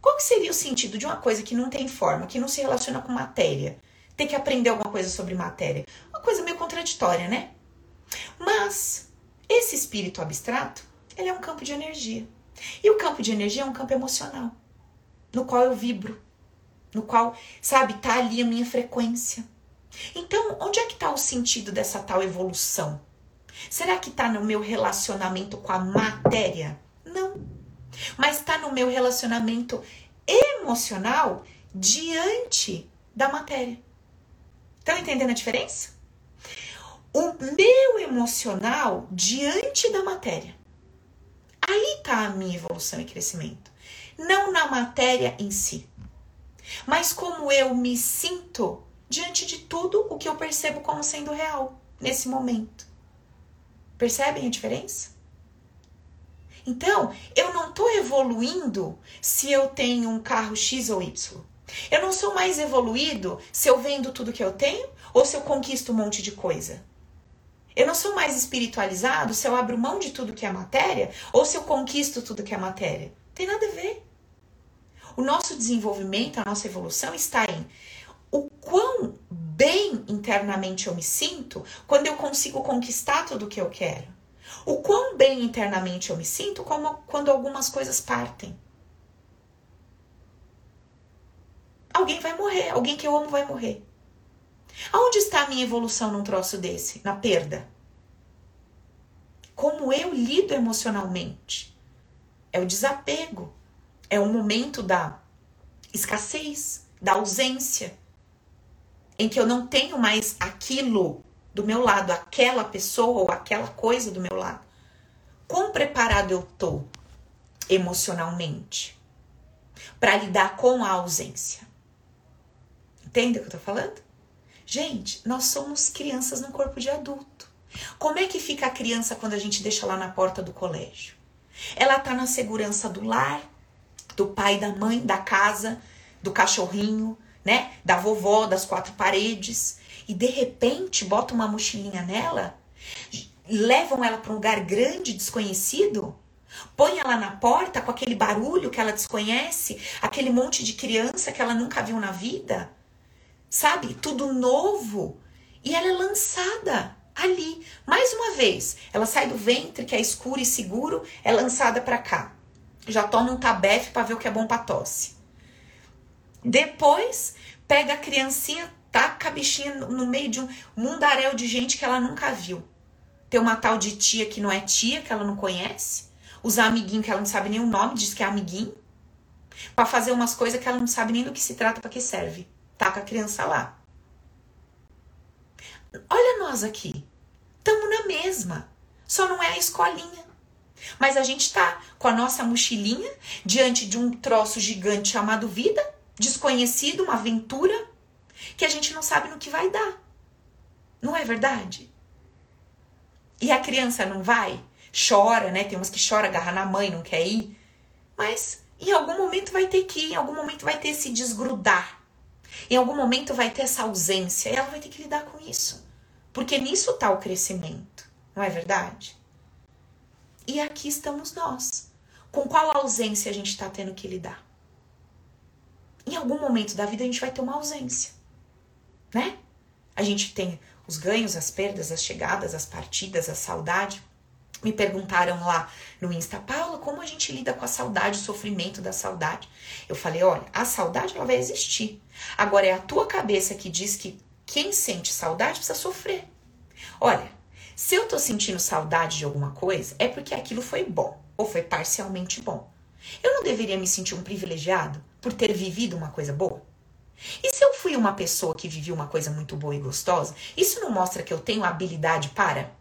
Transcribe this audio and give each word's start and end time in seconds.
Qual 0.00 0.16
que 0.16 0.22
seria 0.22 0.50
o 0.50 0.54
sentido 0.54 0.98
de 0.98 1.06
uma 1.06 1.16
coisa 1.16 1.42
que 1.42 1.54
não 1.54 1.68
tem 1.68 1.88
forma, 1.88 2.26
que 2.26 2.38
não 2.38 2.48
se 2.48 2.60
relaciona 2.60 3.00
com 3.00 3.12
matéria, 3.12 3.78
ter 4.16 4.26
que 4.26 4.36
aprender 4.36 4.70
alguma 4.70 4.90
coisa 4.90 5.08
sobre 5.08 5.34
matéria? 5.34 5.84
Uma 6.10 6.20
coisa 6.20 6.42
meio 6.42 6.56
contraditória, 6.56 7.28
né? 7.28 7.50
Mas 8.38 9.08
esse 9.48 9.74
espírito 9.74 10.22
abstrato, 10.22 10.84
ele 11.16 11.28
é 11.28 11.32
um 11.32 11.40
campo 11.40 11.64
de 11.64 11.72
energia. 11.72 12.26
E 12.82 12.90
o 12.90 12.96
campo 12.96 13.22
de 13.22 13.32
energia 13.32 13.62
é 13.62 13.64
um 13.64 13.72
campo 13.72 13.92
emocional, 13.92 14.52
no 15.32 15.44
qual 15.44 15.64
eu 15.64 15.74
vibro, 15.74 16.20
no 16.96 17.02
qual, 17.02 17.36
sabe, 17.60 17.94
tá 17.94 18.18
ali 18.18 18.42
a 18.42 18.46
minha 18.46 18.64
frequência. 18.64 19.44
Então, 20.14 20.56
onde 20.60 20.80
é 20.80 20.86
que 20.86 20.94
está 20.94 21.12
o 21.12 21.18
sentido 21.18 21.70
dessa 21.70 22.00
tal 22.00 22.22
evolução? 22.22 23.00
Será 23.70 23.98
que 23.98 24.08
está 24.08 24.28
no 24.28 24.44
meu 24.44 24.60
relacionamento 24.60 25.58
com 25.58 25.72
a 25.72 25.78
matéria? 25.78 26.78
Não. 27.04 27.40
Mas 28.16 28.38
está 28.38 28.58
no 28.58 28.72
meu 28.72 28.90
relacionamento 28.90 29.82
emocional 30.26 31.44
diante 31.74 32.90
da 33.14 33.28
matéria. 33.28 33.78
Estão 34.78 34.98
entendendo 34.98 35.30
a 35.30 35.34
diferença? 35.34 35.90
O 37.12 37.32
meu 37.32 37.98
emocional 38.00 39.06
diante 39.10 39.90
da 39.90 40.02
matéria. 40.02 40.54
Aí 41.68 41.96
está 41.98 42.26
a 42.26 42.30
minha 42.30 42.56
evolução 42.56 43.00
e 43.00 43.04
crescimento. 43.04 43.70
Não 44.18 44.52
na 44.52 44.66
matéria 44.68 45.34
em 45.38 45.50
si, 45.50 45.88
mas 46.86 47.12
como 47.12 47.50
eu 47.50 47.74
me 47.74 47.96
sinto 47.96 48.82
diante 49.08 49.46
de 49.46 49.58
tudo 49.58 50.06
o 50.10 50.18
que 50.18 50.28
eu 50.28 50.36
percebo 50.36 50.80
como 50.80 51.02
sendo 51.02 51.32
real 51.32 51.80
nesse 52.00 52.28
momento. 52.28 52.86
Percebem 53.96 54.46
a 54.46 54.50
diferença? 54.50 55.16
Então, 56.66 57.14
eu 57.34 57.54
não 57.54 57.70
estou 57.70 57.88
evoluindo 57.96 58.98
se 59.20 59.50
eu 59.50 59.68
tenho 59.68 60.10
um 60.10 60.20
carro 60.20 60.56
X 60.56 60.90
ou 60.90 61.00
Y. 61.00 61.40
Eu 61.90 62.02
não 62.02 62.12
sou 62.12 62.34
mais 62.34 62.58
evoluído 62.58 63.38
se 63.52 63.68
eu 63.68 63.80
vendo 63.80 64.12
tudo 64.12 64.32
que 64.32 64.42
eu 64.42 64.52
tenho 64.52 64.88
ou 65.14 65.24
se 65.24 65.36
eu 65.36 65.42
conquisto 65.42 65.92
um 65.92 65.94
monte 65.94 66.22
de 66.22 66.32
coisa. 66.32 66.84
Eu 67.74 67.86
não 67.86 67.94
sou 67.94 68.14
mais 68.14 68.36
espiritualizado 68.36 69.34
se 69.34 69.46
eu 69.46 69.54
abro 69.54 69.78
mão 69.78 69.98
de 69.98 70.10
tudo 70.10 70.32
que 70.32 70.46
é 70.46 70.50
matéria 70.50 71.10
ou 71.32 71.44
se 71.44 71.56
eu 71.56 71.62
conquisto 71.62 72.22
tudo 72.22 72.42
que 72.42 72.54
é 72.54 72.58
matéria. 72.58 73.12
Tem 73.34 73.46
nada 73.46 73.66
a 73.66 73.70
ver. 73.70 74.02
O 75.16 75.22
nosso 75.22 75.56
desenvolvimento, 75.56 76.38
a 76.38 76.44
nossa 76.44 76.66
evolução 76.66 77.14
está 77.14 77.44
em 77.44 77.66
o 78.30 78.50
quão 78.60 79.14
bem 79.30 80.04
internamente 80.08 80.88
eu 80.88 80.94
me 80.94 81.02
sinto 81.02 81.64
quando 81.86 82.06
eu 82.06 82.16
consigo 82.16 82.62
conquistar 82.62 83.24
tudo 83.24 83.46
o 83.46 83.48
que 83.48 83.60
eu 83.60 83.70
quero. 83.70 84.14
O 84.66 84.82
quão 84.82 85.16
bem 85.16 85.42
internamente 85.42 86.10
eu 86.10 86.16
me 86.16 86.24
sinto 86.24 86.62
como 86.62 87.02
quando 87.06 87.30
algumas 87.30 87.70
coisas 87.70 88.00
partem. 88.00 88.58
Alguém 91.94 92.20
vai 92.20 92.36
morrer, 92.36 92.68
alguém 92.68 92.96
que 92.96 93.06
eu 93.06 93.16
amo 93.16 93.30
vai 93.30 93.46
morrer. 93.46 93.82
Aonde 94.92 95.18
está 95.18 95.44
a 95.44 95.48
minha 95.48 95.64
evolução 95.64 96.12
num 96.12 96.22
troço 96.22 96.58
desse? 96.58 97.00
Na 97.02 97.16
perda. 97.16 97.66
Como 99.54 99.90
eu 99.90 100.12
lido 100.12 100.52
emocionalmente? 100.52 101.74
É 102.52 102.60
o 102.60 102.66
desapego. 102.66 103.55
É 104.08 104.20
o 104.20 104.26
momento 104.26 104.82
da 104.82 105.18
escassez, 105.92 106.86
da 107.00 107.12
ausência, 107.12 107.96
em 109.18 109.28
que 109.28 109.40
eu 109.40 109.46
não 109.46 109.66
tenho 109.66 109.98
mais 109.98 110.36
aquilo 110.38 111.24
do 111.54 111.64
meu 111.64 111.82
lado, 111.82 112.10
aquela 112.12 112.64
pessoa 112.64 113.22
ou 113.22 113.30
aquela 113.30 113.68
coisa 113.68 114.10
do 114.10 114.20
meu 114.20 114.36
lado. 114.36 114.60
Quão 115.48 115.72
preparado 115.72 116.32
eu 116.32 116.42
tô 116.58 116.82
emocionalmente 117.68 118.98
para 119.98 120.16
lidar 120.16 120.56
com 120.56 120.84
a 120.84 120.90
ausência? 120.90 121.66
Entende 123.04 123.38
o 123.38 123.42
que 123.42 123.46
eu 123.46 123.52
tô 123.52 123.58
falando? 123.58 124.02
Gente, 124.66 125.26
nós 125.26 125.44
somos 125.44 125.88
crianças 125.88 126.40
no 126.40 126.48
corpo 126.48 126.78
de 126.78 126.90
adulto. 126.90 127.48
Como 127.98 128.18
é 128.18 128.26
que 128.26 128.40
fica 128.40 128.66
a 128.66 128.70
criança 128.70 129.14
quando 129.14 129.32
a 129.34 129.38
gente 129.38 129.62
deixa 129.62 129.86
lá 129.86 129.96
na 129.96 130.10
porta 130.10 130.42
do 130.42 130.52
colégio? 130.52 131.14
Ela 131.74 131.98
tá 131.98 132.14
na 132.14 132.26
segurança 132.26 132.88
do 132.88 133.04
lar, 133.04 133.40
do 134.16 134.26
pai, 134.28 134.58
da 134.58 134.70
mãe, 134.70 135.00
da 135.00 135.18
casa, 135.18 135.80
do 136.22 136.32
cachorrinho, 136.32 137.16
né? 137.44 137.72
Da 137.84 137.96
vovó, 137.96 138.46
das 138.46 138.64
quatro 138.64 138.92
paredes. 138.94 139.78
E 140.08 140.14
de 140.14 140.26
repente 140.26 141.04
bota 141.04 141.34
uma 141.34 141.46
mochilinha 141.48 142.02
nela, 142.02 142.58
levam 143.48 144.04
ela 144.04 144.18
para 144.18 144.32
um 144.32 144.36
lugar 144.36 144.60
grande, 144.60 145.12
desconhecido, 145.12 146.16
põe 146.76 146.98
ela 146.98 147.16
na 147.16 147.32
porta 147.32 147.80
com 147.80 147.90
aquele 147.90 148.14
barulho 148.14 148.70
que 148.70 148.80
ela 148.80 148.92
desconhece, 148.92 149.80
aquele 150.00 150.30
monte 150.30 150.64
de 150.64 150.74
criança 150.74 151.32
que 151.32 151.42
ela 151.42 151.54
nunca 151.54 151.82
viu 151.82 151.98
na 152.00 152.12
vida 152.12 152.70
sabe? 153.56 153.94
Tudo 153.94 154.32
novo. 154.32 155.18
E 155.64 155.74
ela 155.74 155.88
é 155.88 155.92
lançada 155.92 156.96
ali. 157.14 157.64
Mais 157.86 158.12
uma 158.12 158.32
vez, 158.32 158.76
ela 158.92 159.06
sai 159.06 159.28
do 159.28 159.36
ventre, 159.36 159.84
que 159.84 159.94
é 159.94 160.00
escuro 160.00 160.40
e 160.40 160.44
seguro, 160.44 161.02
é 161.24 161.32
lançada 161.32 161.80
para 161.80 161.98
cá. 161.98 162.35
Já 162.86 163.08
toma 163.08 163.32
um 163.32 163.36
tabefe 163.36 163.90
para 163.90 164.02
ver 164.02 164.14
o 164.14 164.18
que 164.18 164.28
é 164.28 164.30
bom 164.30 164.46
para 164.46 164.58
tosse. 164.58 165.16
Depois, 166.44 167.34
pega 167.66 167.94
a 167.94 167.96
criancinha, 167.96 168.72
taca 168.92 169.28
a 169.28 169.30
bichinha 169.32 169.74
no 169.74 170.06
meio 170.06 170.30
de 170.30 170.40
um 170.40 170.48
mundaréu 170.76 171.34
de 171.34 171.46
gente 171.46 171.76
que 171.76 171.84
ela 171.84 172.00
nunca 172.00 172.30
viu. 172.32 172.62
Tem 173.28 173.40
uma 173.40 173.56
tal 173.56 173.78
de 173.78 173.96
tia 173.96 174.26
que 174.26 174.40
não 174.40 174.50
é 174.50 174.60
tia, 174.60 175.02
que 175.02 175.12
ela 175.12 175.24
não 175.24 175.36
conhece. 175.36 176.06
Os 176.42 176.58
amiguinhos 176.58 177.04
que 177.04 177.10
ela 177.10 177.20
não 177.20 177.26
sabe 177.26 177.48
nem 177.48 177.58
o 177.58 177.66
nome, 177.66 177.94
diz 177.94 178.14
que 178.14 178.22
é 178.22 178.26
amiguinho. 178.26 178.74
para 179.74 179.86
fazer 179.86 180.12
umas 180.12 180.34
coisas 180.34 180.60
que 180.60 180.68
ela 180.68 180.78
não 180.78 180.86
sabe 180.86 181.12
nem 181.12 181.24
do 181.24 181.32
que 181.32 181.40
se 181.40 181.54
trata, 181.54 181.80
para 181.80 181.90
que 181.90 182.00
serve. 182.00 182.46
Tá 182.78 182.90
com 182.92 183.00
a 183.00 183.02
criança 183.02 183.44
lá. 183.44 183.76
Olha 186.10 186.38
nós 186.38 186.62
aqui. 186.62 187.04
Estamos 187.58 187.90
na 187.90 188.06
mesma. 188.06 188.68
Só 189.06 189.26
não 189.28 189.42
é 189.42 189.48
a 189.48 189.58
escolinha. 189.58 190.25
Mas 190.98 191.16
a 191.16 191.22
gente 191.22 191.52
tá 191.52 191.80
com 191.98 192.08
a 192.08 192.12
nossa 192.12 192.44
mochilinha 192.44 193.10
diante 193.44 193.86
de 193.86 193.98
um 193.98 194.10
troço 194.10 194.60
gigante 194.60 195.10
chamado 195.10 195.48
vida, 195.48 195.82
desconhecido, 196.18 197.04
uma 197.04 197.14
aventura, 197.14 197.88
que 198.56 198.64
a 198.64 198.68
gente 198.68 198.92
não 198.94 199.02
sabe 199.02 199.28
no 199.28 199.38
que 199.38 199.50
vai 199.50 199.70
dar. 199.70 200.02
Não 201.00 201.16
é 201.16 201.24
verdade? 201.24 201.90
E 203.40 203.50
a 203.50 203.60
criança 203.60 204.06
não 204.06 204.22
vai? 204.22 204.62
Chora, 205.08 205.50
né? 205.50 205.64
Tem 205.64 205.76
umas 205.76 205.90
que 205.90 206.08
chora, 206.08 206.28
agarra 206.28 206.52
na 206.52 206.64
mãe, 206.64 206.90
não 206.90 207.02
quer 207.02 207.26
ir. 207.26 207.56
Mas 208.16 208.62
em 208.80 208.92
algum 208.92 209.16
momento 209.16 209.52
vai 209.52 209.66
ter 209.66 209.84
que 209.84 210.00
ir, 210.00 210.12
em 210.12 210.16
algum 210.16 210.34
momento 210.34 210.64
vai 210.64 210.78
ter 210.78 210.94
se 210.94 211.10
desgrudar. 211.10 212.00
Em 212.70 212.76
algum 212.76 212.96
momento 212.96 213.34
vai 213.34 213.50
ter 213.50 213.62
essa 213.62 213.82
ausência 213.82 214.50
e 214.50 214.56
ela 214.56 214.70
vai 214.70 214.80
ter 214.80 214.88
que 214.88 215.02
lidar 215.02 215.24
com 215.24 215.38
isso. 215.40 215.86
Porque 216.32 216.58
nisso 216.58 216.92
está 216.92 217.10
o 217.10 217.18
crescimento, 217.18 218.08
não 218.34 218.42
é 218.42 218.50
verdade? 218.50 219.15
E 220.46 220.60
aqui 220.60 220.88
estamos 220.88 221.34
nós. 221.34 221.90
Com 222.30 222.42
qual 222.42 222.76
ausência 222.76 223.30
a 223.30 223.34
gente 223.34 223.50
está 223.50 223.68
tendo 223.68 223.94
que 223.94 224.06
lidar? 224.06 224.44
Em 226.06 226.14
algum 226.14 226.38
momento 226.38 226.76
da 226.76 226.86
vida 226.86 227.02
a 227.02 227.06
gente 227.06 227.20
vai 227.20 227.32
ter 227.32 227.40
uma 227.40 227.54
ausência, 227.54 228.12
né? 229.12 229.38
A 229.96 230.02
gente 230.02 230.34
tem 230.34 230.60
os 230.86 230.98
ganhos, 230.98 231.34
as 231.34 231.50
perdas, 231.50 231.90
as 231.90 232.02
chegadas, 232.02 232.54
as 232.54 232.64
partidas, 232.64 233.28
a 233.28 233.34
saudade. 233.34 234.00
Me 234.62 234.72
perguntaram 234.72 235.44
lá 235.44 235.70
no 236.00 236.12
Insta, 236.12 236.38
Paula, 236.38 236.78
como 236.78 237.02
a 237.02 237.06
gente 237.06 237.32
lida 237.32 237.52
com 237.52 237.64
a 237.64 237.68
saudade, 237.68 238.18
o 238.18 238.22
sofrimento 238.22 238.80
da 238.80 238.92
saudade? 238.92 239.48
Eu 239.88 239.96
falei, 239.96 240.22
olha, 240.22 240.44
a 240.52 240.64
saudade 240.64 241.16
ela 241.16 241.24
vai 241.24 241.36
existir. 241.36 242.00
Agora 242.38 242.66
é 242.66 242.72
a 242.72 242.78
tua 242.78 243.06
cabeça 243.06 243.54
que 243.54 243.68
diz 243.68 243.96
que 243.96 244.18
quem 244.44 244.72
sente 244.72 245.12
saudade 245.12 245.58
precisa 245.58 245.78
sofrer. 245.78 246.24
Olha, 247.00 247.30
se 247.76 247.94
eu 247.94 248.08
tô 248.08 248.18
sentindo 248.18 248.58
saudade 248.58 249.18
de 249.18 249.26
alguma 249.26 249.50
coisa, 249.50 249.94
é 249.98 250.08
porque 250.08 250.32
aquilo 250.32 250.62
foi 250.62 250.82
bom 250.82 251.22
ou 251.36 251.44
foi 251.46 251.60
parcialmente 251.60 252.40
bom. 252.40 252.72
Eu 253.22 253.34
não 253.34 253.42
deveria 253.42 253.76
me 253.76 253.86
sentir 253.86 254.14
um 254.14 254.22
privilegiado 254.22 254.98
por 255.20 255.34
ter 255.34 255.52
vivido 255.52 255.94
uma 255.94 256.08
coisa 256.08 256.32
boa? 256.32 256.62
E 257.44 257.50
se 257.50 257.62
eu 257.62 257.74
fui 257.74 257.94
uma 257.94 258.14
pessoa 258.14 258.54
que 258.54 258.66
viveu 258.66 258.94
uma 258.94 259.08
coisa 259.08 259.30
muito 259.30 259.54
boa 259.56 259.74
e 259.74 259.78
gostosa, 259.78 260.34
isso 260.56 260.80
não 260.80 260.90
mostra 260.90 261.22
que 261.22 261.34
eu 261.34 261.38
tenho 261.38 261.64
habilidade 261.64 262.30
para? 262.30 262.72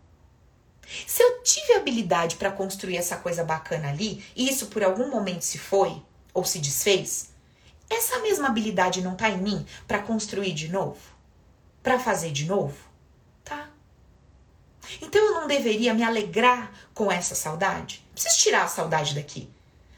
Se 1.05 1.21
eu 1.21 1.43
tive 1.43 1.73
habilidade 1.73 2.37
para 2.37 2.51
construir 2.51 2.95
essa 2.95 3.17
coisa 3.17 3.43
bacana 3.43 3.89
ali, 3.89 4.23
e 4.33 4.47
isso 4.47 4.67
por 4.67 4.81
algum 4.81 5.09
momento 5.09 5.41
se 5.41 5.57
foi 5.57 6.01
ou 6.33 6.45
se 6.45 6.59
desfez, 6.59 7.31
essa 7.89 8.19
mesma 8.19 8.47
habilidade 8.47 9.01
não 9.01 9.13
tá 9.13 9.29
em 9.29 9.39
mim 9.39 9.65
para 9.85 9.99
construir 9.99 10.53
de 10.53 10.69
novo? 10.69 10.97
Para 11.83 11.99
fazer 11.99 12.31
de 12.31 12.45
novo? 12.45 12.84
Então 15.01 15.23
eu 15.23 15.33
não 15.33 15.47
deveria 15.47 15.93
me 15.93 16.03
alegrar 16.03 16.71
com 16.93 17.11
essa 17.11 17.35
saudade? 17.35 18.05
Preciso 18.13 18.37
tirar 18.37 18.63
a 18.63 18.67
saudade 18.67 19.15
daqui. 19.15 19.49